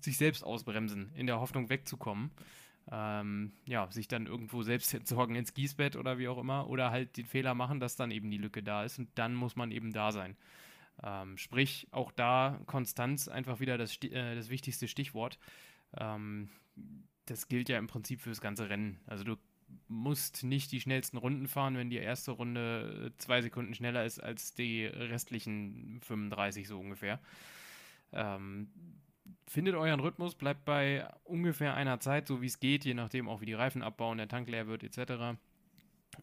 sich 0.00 0.16
selbst 0.16 0.44
ausbremsen, 0.44 1.12
in 1.14 1.26
der 1.26 1.40
Hoffnung 1.40 1.68
wegzukommen. 1.68 2.30
Ähm, 2.90 3.52
ja, 3.64 3.90
sich 3.90 4.06
dann 4.06 4.26
irgendwo 4.26 4.62
selbst 4.62 4.94
entsorgen 4.94 5.34
ins 5.34 5.54
Gießbett 5.54 5.96
oder 5.96 6.18
wie 6.18 6.28
auch 6.28 6.38
immer, 6.38 6.68
oder 6.68 6.90
halt 6.90 7.16
den 7.16 7.26
Fehler 7.26 7.54
machen, 7.54 7.80
dass 7.80 7.96
dann 7.96 8.10
eben 8.10 8.30
die 8.30 8.38
Lücke 8.38 8.62
da 8.62 8.84
ist 8.84 8.98
und 8.98 9.08
dann 9.16 9.34
muss 9.34 9.56
man 9.56 9.72
eben 9.72 9.92
da 9.92 10.12
sein. 10.12 10.36
Ähm, 11.02 11.36
sprich, 11.36 11.88
auch 11.90 12.10
da 12.12 12.60
Konstanz 12.66 13.28
einfach 13.28 13.60
wieder 13.60 13.76
das, 13.76 13.96
äh, 14.02 14.34
das 14.34 14.48
wichtigste 14.48 14.88
Stichwort. 14.88 15.38
Ähm, 15.96 16.48
das 17.26 17.48
gilt 17.48 17.68
ja 17.68 17.78
im 17.78 17.86
Prinzip 17.86 18.20
fürs 18.20 18.40
ganze 18.40 18.68
Rennen. 18.68 18.98
Also 19.06 19.24
du 19.24 19.36
musst 19.88 20.44
nicht 20.44 20.72
die 20.72 20.80
schnellsten 20.80 21.16
Runden 21.16 21.48
fahren, 21.48 21.76
wenn 21.76 21.90
die 21.90 21.96
erste 21.96 22.32
Runde 22.32 23.12
äh, 23.12 23.18
zwei 23.18 23.42
Sekunden 23.42 23.74
schneller 23.74 24.04
ist 24.04 24.20
als 24.20 24.54
die 24.54 24.86
restlichen 24.86 26.00
35 26.02 26.68
so 26.68 26.78
ungefähr. 26.78 27.20
Ähm, 28.12 28.68
findet 29.48 29.74
euren 29.74 30.00
Rhythmus, 30.00 30.34
bleibt 30.34 30.64
bei 30.64 31.08
ungefähr 31.24 31.74
einer 31.74 32.00
Zeit, 32.00 32.26
so 32.26 32.42
wie 32.42 32.46
es 32.46 32.60
geht, 32.60 32.84
je 32.84 32.94
nachdem 32.94 33.28
auch 33.28 33.40
wie 33.40 33.46
die 33.46 33.54
Reifen 33.54 33.82
abbauen, 33.82 34.18
der 34.18 34.28
Tank 34.28 34.48
leer 34.48 34.66
wird 34.66 34.82
etc. 34.82 35.38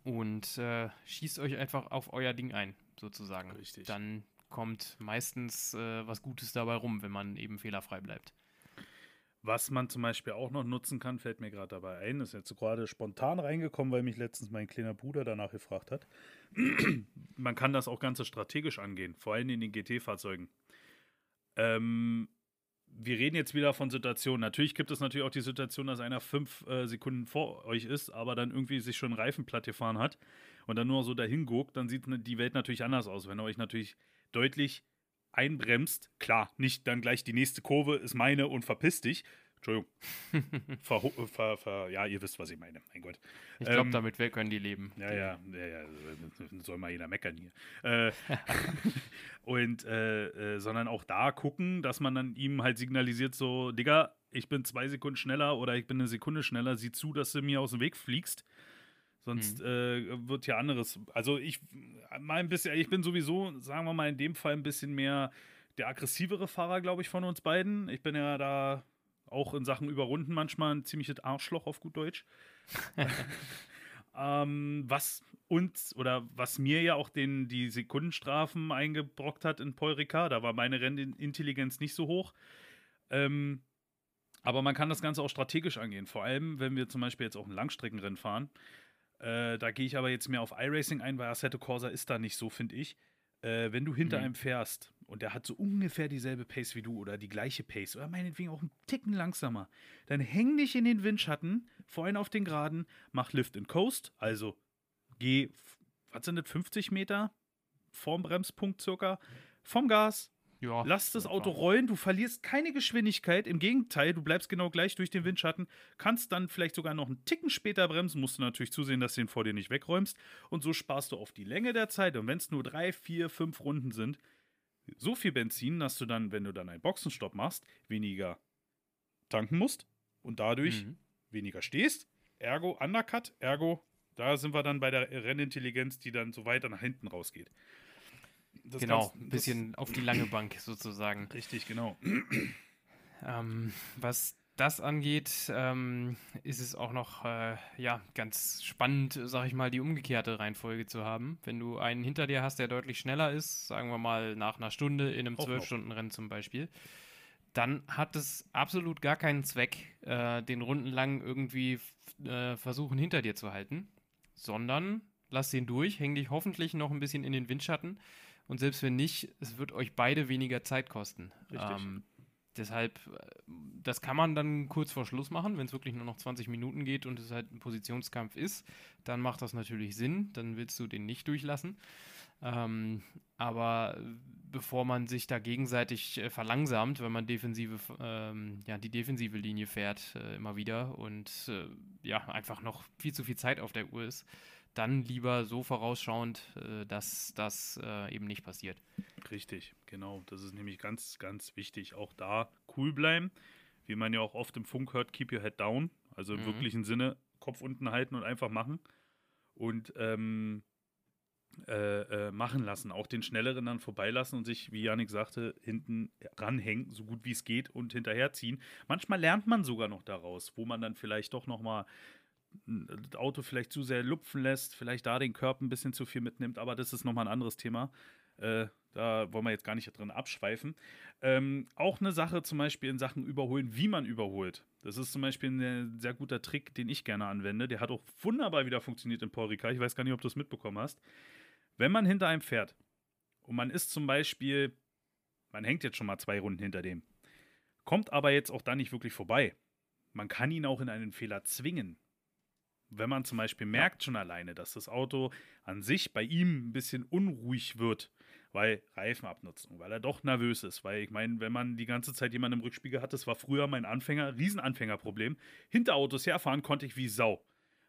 Und 0.04 0.58
äh, 0.58 0.90
schießt 1.06 1.40
euch 1.40 1.58
einfach 1.58 1.92
auf 1.92 2.12
euer 2.14 2.34
Ding 2.34 2.54
ein, 2.54 2.76
sozusagen. 3.00 3.52
Richtig. 3.52 3.86
Dann 3.86 4.24
kommt 4.50 4.96
meistens 5.00 5.74
äh, 5.74 6.08
was 6.08 6.22
Gutes 6.22 6.54
dabei 6.54 6.76
rum, 6.76 7.02
wenn 7.02 7.12
man 7.12 7.36
eben 7.38 7.60
fehlerfrei 7.60 8.02
bleibt. 8.02 8.34
Was 9.46 9.70
man 9.72 9.90
zum 9.90 10.02
Beispiel 10.02 10.32
auch 10.32 10.52
noch 10.52 10.64
nutzen 10.64 11.00
kann, 11.00 11.20
fällt 11.20 11.42
mir 11.42 11.52
gerade 11.52 11.68
dabei 11.68 11.98
ein, 11.98 12.22
ist 12.22 12.34
jetzt 12.34 12.56
gerade 12.56 12.88
spontan 12.88 13.40
reingekommen, 13.40 13.92
weil 13.92 14.02
mich 14.02 14.16
letztens 14.16 14.52
mein 14.52 14.68
kleiner 14.68 14.94
Bruder 14.94 15.26
danach 15.26 15.52
gefragt 15.52 15.92
hat. 15.92 16.08
man 17.36 17.54
kann 17.54 17.74
das 17.74 17.90
auch 17.90 18.00
ganz 18.00 18.26
strategisch 18.26 18.80
angehen, 18.80 19.16
vor 19.16 19.34
allem 19.34 19.50
in 19.50 19.60
den 19.60 19.74
GT-Fahrzeugen. 19.74 20.48
Ähm, 21.56 22.28
wir 22.96 23.18
reden 23.18 23.36
jetzt 23.36 23.54
wieder 23.54 23.74
von 23.74 23.90
Situationen. 23.90 24.42
Natürlich 24.42 24.76
gibt 24.76 24.92
es 24.92 25.00
natürlich 25.00 25.26
auch 25.26 25.32
die 25.32 25.42
Situation, 25.42 25.88
dass 25.88 26.00
einer 26.00 26.22
fünf 26.22 26.66
äh, 26.68 26.86
Sekunden 26.88 27.26
vor 27.26 27.66
euch 27.66 27.86
ist, 27.86 28.10
aber 28.12 28.36
dann 28.36 28.52
irgendwie 28.52 28.80
sich 28.80 28.98
schon 28.98 29.12
einen 29.12 29.20
Reifen 29.20 29.46
platt 29.46 29.66
gefahren 29.66 29.98
hat 29.98 30.18
und 30.68 30.76
dann 30.76 30.88
nur 30.88 31.04
so 31.04 31.14
dahin 31.14 31.46
guckt, 31.46 31.76
dann 31.76 31.90
sieht 31.90 32.04
die 32.08 32.38
Welt 32.38 32.54
natürlich 32.54 32.84
anders 32.84 33.08
aus. 33.08 33.28
Wenn 33.28 33.40
er 33.40 33.46
euch 33.46 33.58
natürlich 33.58 33.96
deutlich 34.32 34.84
einbremst, 35.32 36.12
klar, 36.20 36.52
nicht 36.58 36.88
dann 36.88 37.02
gleich 37.02 37.24
die 37.24 37.34
nächste 37.34 37.62
Kurve 37.62 37.96
ist 37.96 38.14
meine 38.14 38.48
und 38.48 38.64
verpiss 38.64 39.02
dich. 39.02 39.24
Entschuldigung. 39.66 39.86
ver, 40.82 41.02
ver, 41.28 41.58
ver, 41.58 41.90
ja, 41.90 42.06
ihr 42.06 42.22
wisst, 42.22 42.38
was 42.38 42.50
ich 42.50 42.60
meine. 42.60 42.82
Mein 42.94 43.02
Gott. 43.02 43.18
Ich 43.60 43.66
glaube, 43.66 43.88
Ähm, 43.88 43.92
damit 43.92 44.20
wir 44.20 44.30
können 44.30 44.50
die 44.50 44.60
leben. 44.60 44.92
Ja, 44.98 45.14
ja, 45.14 45.40
ja, 45.54 45.66
ja, 45.66 45.86
soll 46.62 46.78
mal 46.78 46.92
jeder 46.92 47.08
meckern 47.08 47.38
hier. 47.38 47.52
Äh, 47.84 48.12
und, 49.44 49.86
äh, 49.86 50.56
äh, 50.56 50.60
sondern 50.60 50.90
auch 50.90 51.06
da 51.06 51.32
gucken, 51.32 51.82
dass 51.82 52.02
man 52.02 52.14
dann 52.14 52.36
ihm 52.36 52.62
halt 52.62 52.78
signalisiert, 52.78 53.36
so, 53.36 53.72
Digga, 53.72 54.14
ich 54.32 54.50
bin 54.50 54.66
zwei 54.66 54.90
Sekunden 54.90 55.16
schneller 55.16 55.58
oder 55.58 55.76
ich 55.76 55.88
bin 55.88 55.98
eine 55.98 56.10
Sekunde 56.10 56.44
schneller, 56.44 56.76
sieh 56.76 56.92
zu, 56.92 57.14
dass 57.14 57.32
du 57.32 57.42
mir 57.42 57.62
aus 57.62 57.72
dem 57.72 57.80
Weg 57.80 57.96
fliegst. 57.96 58.44
Sonst 59.24 59.62
äh, 59.62 60.28
wird 60.28 60.46
ja 60.46 60.58
anderes. 60.58 61.00
Also 61.14 61.38
ich 61.38 61.62
mal 62.20 62.42
ein 62.42 62.50
bisschen, 62.50 62.76
ich 62.78 62.90
bin 62.90 63.02
sowieso, 63.02 63.58
sagen 63.60 63.86
wir 63.86 63.94
mal, 63.94 64.10
in 64.10 64.18
dem 64.18 64.36
Fall 64.36 64.52
ein 64.52 64.64
bisschen 64.64 64.92
mehr 64.94 65.32
der 65.78 65.88
aggressivere 65.88 66.50
Fahrer, 66.50 66.82
glaube 66.82 67.02
ich, 67.02 67.08
von 67.08 67.24
uns 67.24 67.40
beiden. 67.40 67.88
Ich 67.88 68.02
bin 68.02 68.16
ja 68.16 68.38
da 68.38 68.84
auch 69.34 69.54
in 69.54 69.66
Sachen 69.66 69.90
Überrunden 69.90 70.34
manchmal 70.34 70.76
ein 70.76 70.86
ziemliches 70.86 71.20
Arschloch 71.20 71.66
auf 71.66 71.80
gut 71.80 71.98
Deutsch. 71.98 72.26
ähm, 74.16 74.84
was 74.88 75.24
uns 75.48 75.96
oder 75.96 76.28
was 76.36 76.60
mir 76.60 76.82
ja 76.82 76.96
auch 76.96 77.10
den, 77.10 77.48
die 77.48 77.70
Sekundenstrafen 77.70 78.72
eingebrockt 78.72 79.46
hat 79.46 79.60
in 79.60 79.76
Paul 79.76 79.94
Ricard, 79.94 80.32
da 80.32 80.42
war 80.42 80.54
meine 80.54 80.82
Rennintelligenz 80.82 81.80
nicht 81.80 81.96
so 81.96 82.08
hoch. 82.08 82.34
Ähm, 83.10 83.62
aber 84.44 84.62
man 84.62 84.76
kann 84.76 84.90
das 84.90 85.02
Ganze 85.02 85.22
auch 85.22 85.30
strategisch 85.30 85.78
angehen. 85.78 86.06
Vor 86.06 86.24
allem, 86.24 86.60
wenn 86.60 86.76
wir 86.76 86.90
zum 86.90 87.02
Beispiel 87.02 87.26
jetzt 87.26 87.38
auch 87.38 87.48
ein 87.48 87.54
Langstreckenrennen 87.54 88.18
fahren. 88.18 88.50
Äh, 89.20 89.58
da 89.58 89.72
gehe 89.72 89.86
ich 89.86 89.98
aber 89.98 90.10
jetzt 90.10 90.28
mehr 90.28 90.42
auf 90.42 90.54
iRacing 90.58 91.02
ein, 91.02 91.18
weil 91.18 91.30
Assetto 91.30 91.58
Corsa 91.58 91.88
ist 91.88 92.10
da 92.10 92.20
nicht 92.20 92.36
so, 92.36 92.50
finde 92.50 92.76
ich. 92.76 92.98
Äh, 93.44 93.72
wenn 93.72 93.86
du 93.86 93.94
hinter 93.94 94.18
Mhm. 94.20 94.24
einem 94.24 94.36
fährst 94.36 94.92
und 95.06 95.22
der 95.22 95.34
hat 95.34 95.46
so 95.46 95.54
ungefähr 95.54 96.08
dieselbe 96.08 96.46
Pace 96.46 96.76
wie 96.76 96.82
du 96.82 96.98
oder 96.98 97.18
die 97.18 97.28
gleiche 97.30 97.64
Pace 97.64 97.96
oder 97.98 98.08
meinetwegen 98.08 98.50
auch 98.50 98.62
einen 98.62 98.72
Ticken 98.88 99.14
langsamer, 99.14 99.70
dann 100.08 100.22
häng 100.22 100.58
dich 100.58 100.76
in 100.76 100.86
den 100.86 101.04
Windschatten, 101.04 101.68
vorhin 101.86 102.18
auf 102.18 102.30
den 102.30 102.46
Geraden, 102.46 102.86
mach 103.12 103.34
Lift 103.34 103.58
and 103.58 103.68
Coast, 103.68 104.12
also 104.18 104.58
geh, 105.20 105.50
was 106.12 106.26
sind 106.26 106.38
das, 106.38 106.50
50 106.50 106.92
Meter 106.92 107.32
vorm 107.92 108.24
Bremspunkt 108.24 108.82
circa, 108.82 109.20
vom 109.62 109.88
Gas, 109.88 110.32
Ja, 110.64 110.84
Lass 110.86 111.12
das 111.12 111.26
Auto 111.26 111.50
rollen, 111.50 111.88
du 111.88 111.98
verlierst 111.98 112.42
keine 112.42 112.72
Geschwindigkeit. 112.72 113.48
Im 113.48 113.60
Gegenteil, 113.60 114.14
du 114.14 114.22
bleibst 114.22 114.48
genau 114.48 114.70
gleich 114.70 114.96
durch 114.96 115.10
den 115.10 115.26
Windschatten, 115.26 115.68
kannst 115.98 116.32
dann 116.32 116.48
vielleicht 116.48 116.74
sogar 116.74 116.94
noch 116.94 117.08
einen 117.08 117.24
Ticken 117.26 117.50
später 117.50 117.86
bremsen, 117.90 118.22
musst 118.22 118.38
du 118.38 118.42
natürlich 118.44 118.72
zusehen, 118.72 119.02
dass 119.02 119.16
du 119.16 119.22
den 119.22 119.28
vor 119.28 119.44
dir 119.44 119.52
nicht 119.54 119.70
wegräumst. 119.70 120.18
Und 120.50 120.64
so 120.64 120.72
sparst 120.72 121.12
du 121.12 121.18
auf 121.18 121.34
die 121.34 121.44
Länge 121.44 121.74
der 121.74 121.90
Zeit. 121.90 122.16
Und 122.16 122.28
wenn 122.28 122.38
es 122.38 122.50
nur 122.50 122.64
drei, 122.64 122.94
vier, 122.94 123.30
fünf 123.30 123.60
Runden 123.60 123.92
sind, 123.92 124.18
so 124.98 125.16
viel 125.16 125.34
Benzin, 125.34 125.80
dass 125.80 125.98
du 125.98 126.06
dann, 126.06 126.32
wenn 126.32 126.46
du 126.46 126.54
dann 126.54 126.70
einen 126.70 126.82
Boxenstopp 126.82 127.36
machst, 127.36 127.66
weniger 127.90 128.40
tanken 129.28 129.58
musst 129.58 129.86
und 130.22 130.40
dadurch 130.40 130.86
Mhm. 130.86 130.96
weniger 131.32 131.62
stehst. 131.62 132.08
Ergo 132.40 132.78
Undercut, 132.80 133.34
ergo, 133.40 133.84
da 134.16 134.38
sind 134.38 134.54
wir 134.54 134.64
dann 134.64 134.80
bei 134.80 134.92
der 134.92 135.10
Rennintelligenz, 135.12 136.00
die 136.00 136.12
dann 136.12 136.32
so 136.32 136.46
weiter 136.46 136.70
nach 136.70 136.80
hinten 136.82 137.08
rausgeht. 137.08 137.50
Das 138.64 138.82
Genau, 138.82 139.12
ein 139.16 139.30
bisschen 139.30 139.76
auf 139.76 139.92
die 139.92 140.02
lange 140.02 140.26
Bank 140.26 140.56
sozusagen. 140.60 141.28
Richtig, 141.34 141.68
genau. 141.68 141.98
Ähm, 143.26 143.74
was 143.98 144.36
das 144.56 144.82
angeht, 144.82 145.52
ähm, 145.54 146.16
ist 146.44 146.60
es 146.60 146.76
auch 146.76 146.94
noch 146.94 147.26
äh, 147.26 147.56
ja, 147.78 148.02
ganz 148.14 148.64
spannend, 148.64 149.20
sag 149.24 149.48
ich 149.48 149.54
mal, 149.54 149.72
die 149.72 149.80
umgekehrte 149.80 150.40
Reihenfolge 150.40 150.86
zu 150.86 151.04
haben. 151.04 151.40
Wenn 151.44 151.60
du 151.60 151.80
einen 151.80 152.04
hinter 152.04 152.28
dir 152.28 152.44
hast, 152.44 152.60
der 152.60 152.68
deutlich 152.68 153.00
schneller 153.00 153.32
ist, 153.32 153.68
sagen 153.68 153.90
wir 153.90 153.98
mal 153.98 154.36
nach 154.36 154.58
einer 154.58 154.72
Stunde 154.72 155.12
in 155.12 155.28
einem. 155.28 155.38
12-Stunden-Rennen 155.38 156.12
zum 156.12 156.30
Beispiel, 156.30 156.70
dann 157.54 157.84
hat 157.88 158.16
es 158.16 158.48
absolut 158.54 159.02
gar 159.02 159.16
keinen 159.16 159.44
Zweck, 159.44 159.96
äh, 160.02 160.44
den 160.44 160.62
Runden 160.62 160.88
lang 160.88 161.22
irgendwie 161.22 161.80
äh, 162.24 162.56
versuchen 162.58 162.98
hinter 162.98 163.22
dir 163.22 163.36
zu 163.36 163.52
halten, 163.52 163.88
sondern 164.36 165.02
lass 165.30 165.50
den 165.50 165.66
durch, 165.66 166.00
häng 166.00 166.14
dich 166.14 166.30
hoffentlich 166.30 166.76
noch 166.76 166.92
ein 166.92 167.00
bisschen 167.00 167.24
in 167.24 167.32
den 167.32 167.50
Windschatten 167.50 168.00
und 168.48 168.60
selbst 168.60 168.84
wenn 168.84 168.96
nicht, 168.96 169.30
es 169.40 169.58
wird 169.58 169.72
euch 169.72 169.96
beide 169.96 170.28
weniger 170.30 170.64
Zeit 170.64 170.90
kosten. 170.90 171.32
Ähm, 171.52 172.04
deshalb, 172.58 173.00
äh, 173.08 173.18
das 173.82 174.02
kann 174.02 174.16
man 174.16 174.36
dann 174.36 174.70
kurz 174.70 174.92
vor 174.92 175.06
Schluss 175.06 175.32
machen, 175.32 175.58
wenn 175.58 175.66
es 175.66 175.74
wirklich 175.74 175.94
nur 175.94 176.06
noch 176.06 176.18
20 176.18 176.48
Minuten 176.48 176.86
geht 176.86 177.06
und 177.06 177.20
es 177.20 177.32
halt 177.32 177.52
ein 177.52 177.60
Positionskampf 177.60 178.36
ist, 178.36 178.66
dann 179.04 179.22
macht 179.22 179.42
das 179.42 179.54
natürlich 179.54 179.96
Sinn, 179.96 180.32
dann 180.34 180.58
willst 180.58 180.80
du 180.80 180.88
den 180.88 181.06
nicht 181.06 181.28
durchlassen. 181.28 181.78
Ähm, 182.42 183.02
aber 183.38 183.98
bevor 184.52 184.86
man 184.86 185.08
sich 185.08 185.28
da 185.28 185.40
gegenseitig 185.40 186.18
äh, 186.18 186.30
verlangsamt, 186.30 187.00
wenn 187.00 187.12
man 187.12 187.26
defensive, 187.26 187.80
ähm, 188.00 188.64
ja, 188.68 188.78
die 188.78 188.90
defensive 188.90 189.38
Linie 189.38 189.66
fährt 189.66 190.14
äh, 190.16 190.36
immer 190.36 190.56
wieder 190.56 190.98
und 190.98 191.32
äh, 191.48 191.66
ja, 192.08 192.28
einfach 192.28 192.62
noch 192.62 192.84
viel 192.98 193.14
zu 193.14 193.24
viel 193.24 193.38
Zeit 193.38 193.60
auf 193.60 193.72
der 193.72 193.92
Uhr 193.94 194.04
ist, 194.04 194.26
dann 194.74 195.04
lieber 195.04 195.46
so 195.46 195.64
vorausschauend, 195.64 196.42
äh, 196.56 196.86
dass 196.86 197.34
das 197.36 197.80
äh, 197.84 198.14
eben 198.14 198.26
nicht 198.26 198.44
passiert. 198.44 198.82
Richtig, 199.32 199.76
genau. 199.86 200.24
Das 200.26 200.42
ist 200.42 200.54
nämlich 200.54 200.78
ganz, 200.78 201.20
ganz 201.20 201.56
wichtig. 201.56 201.94
Auch 201.94 202.14
da 202.14 202.50
cool 202.76 202.94
bleiben. 202.94 203.32
Wie 203.86 203.96
man 203.96 204.14
ja 204.14 204.22
auch 204.22 204.34
oft 204.34 204.56
im 204.58 204.66
Funk 204.66 204.94
hört, 204.94 205.14
keep 205.14 205.32
your 205.32 205.42
head 205.42 205.60
down. 205.60 205.92
Also 206.16 206.34
im 206.36 206.42
mhm. 206.42 206.46
wirklichen 206.46 206.84
Sinne 206.84 207.18
Kopf 207.40 207.62
unten 207.62 207.92
halten 207.92 208.16
und 208.16 208.24
einfach 208.24 208.50
machen. 208.50 208.80
Und 209.56 209.94
ähm, 209.98 210.64
äh, 211.68 212.28
äh, 212.28 212.32
machen 212.32 212.64
lassen, 212.64 212.92
auch 212.92 213.06
den 213.06 213.22
Schnelleren 213.22 213.66
dann 213.66 213.80
vorbeilassen 213.80 214.40
und 214.40 214.44
sich, 214.44 214.72
wie 214.72 214.82
Janik 214.82 215.10
sagte, 215.10 215.54
hinten 215.62 216.12
ranhängen, 216.36 216.92
so 216.92 217.06
gut 217.06 217.24
wie 217.24 217.32
es 217.32 217.44
geht 217.44 217.70
und 217.70 217.94
hinterherziehen. 217.94 218.60
Manchmal 218.88 219.20
lernt 219.20 219.46
man 219.46 219.64
sogar 219.64 219.88
noch 219.88 220.02
daraus, 220.02 220.52
wo 220.56 220.66
man 220.66 220.82
dann 220.82 220.96
vielleicht 220.96 221.34
doch 221.34 221.46
nochmal 221.46 221.86
das 222.66 223.16
Auto 223.16 223.42
vielleicht 223.42 223.72
zu 223.72 223.84
sehr 223.84 224.04
lupfen 224.04 224.42
lässt, 224.42 224.76
vielleicht 224.76 225.06
da 225.06 225.20
den 225.20 225.34
Körper 225.34 225.64
ein 225.64 225.70
bisschen 225.70 225.94
zu 225.94 226.06
viel 226.06 226.22
mitnimmt, 226.22 226.58
aber 226.58 226.76
das 226.76 226.94
ist 226.94 227.04
nochmal 227.04 227.28
ein 227.28 227.32
anderes 227.32 227.58
Thema. 227.58 227.92
Äh, 228.38 228.68
da 228.94 229.32
wollen 229.34 229.46
wir 229.46 229.52
jetzt 229.52 229.64
gar 229.64 229.76
nicht 229.76 229.92
drin 229.98 230.12
abschweifen. 230.12 230.76
Ähm, 231.22 231.68
auch 231.76 232.00
eine 232.00 232.12
Sache 232.12 232.44
zum 232.44 232.60
Beispiel 232.60 232.90
in 232.90 233.00
Sachen 233.00 233.26
Überholen, 233.26 233.76
wie 233.76 233.88
man 233.88 234.06
überholt. 234.06 234.66
Das 234.82 234.98
ist 234.98 235.12
zum 235.12 235.22
Beispiel 235.22 235.50
ein 235.50 236.00
sehr 236.00 236.14
guter 236.14 236.42
Trick, 236.42 236.76
den 236.76 236.90
ich 236.90 237.04
gerne 237.04 237.26
anwende. 237.26 237.68
Der 237.68 237.80
hat 237.80 237.90
auch 237.90 238.04
wunderbar 238.22 238.66
wieder 238.66 238.82
funktioniert 238.82 239.24
in 239.24 239.32
Paul 239.32 239.48
Ricard. 239.48 239.74
Ich 239.74 239.80
weiß 239.80 239.96
gar 239.96 240.04
nicht, 240.04 240.14
ob 240.14 240.22
du 240.22 240.28
es 240.28 240.36
mitbekommen 240.36 240.78
hast. 240.78 241.02
Wenn 241.78 241.92
man 241.92 242.06
hinter 242.06 242.28
einem 242.28 242.42
fährt 242.42 242.76
und 243.44 243.56
man 243.56 243.72
ist 243.72 243.92
zum 243.92 244.06
Beispiel, 244.06 244.78
man 245.52 245.64
hängt 245.64 245.84
jetzt 245.84 245.98
schon 245.98 246.08
mal 246.08 246.20
zwei 246.20 246.40
Runden 246.40 246.62
hinter 246.62 246.82
dem, 246.82 247.04
kommt 247.86 248.14
aber 248.14 248.32
jetzt 248.32 248.52
auch 248.52 248.62
da 248.62 248.76
nicht 248.76 248.92
wirklich 248.92 249.14
vorbei. 249.14 249.56
Man 250.14 250.28
kann 250.28 250.52
ihn 250.52 250.66
auch 250.66 250.82
in 250.82 250.90
einen 250.90 251.12
Fehler 251.12 251.44
zwingen. 251.44 251.98
Wenn 252.98 253.10
man 253.10 253.26
zum 253.26 253.38
Beispiel 253.38 253.68
merkt 253.68 254.04
schon 254.04 254.16
alleine, 254.16 254.56
dass 254.56 254.74
das 254.74 254.90
Auto 254.90 255.32
an 255.64 255.82
sich 255.82 256.14
bei 256.14 256.24
ihm 256.24 256.68
ein 256.68 256.72
bisschen 256.72 257.04
unruhig 257.04 257.78
wird, 257.80 258.12
weil 258.52 258.84
Reifenabnutzung, 258.96 259.80
weil 259.80 259.92
er 259.92 260.00
doch 260.00 260.24
nervös 260.24 260.64
ist, 260.64 260.84
weil 260.84 261.02
ich 261.02 261.10
meine, 261.10 261.40
wenn 261.40 261.52
man 261.52 261.76
die 261.76 261.86
ganze 261.86 262.14
Zeit 262.14 262.34
jemanden 262.34 262.60
im 262.60 262.64
Rückspiegel 262.64 263.02
hat, 263.02 263.14
das 263.14 263.26
war 263.28 263.36
früher 263.36 263.68
mein 263.68 263.86
Anfänger, 263.86 264.38
Riesenanfängerproblem. 264.38 265.38
Hinter 265.70 265.96
Autos 265.96 266.26
herfahren 266.26 266.62
konnte 266.62 266.86
ich 266.86 266.96
wie 266.96 267.08
Sau. 267.08 267.44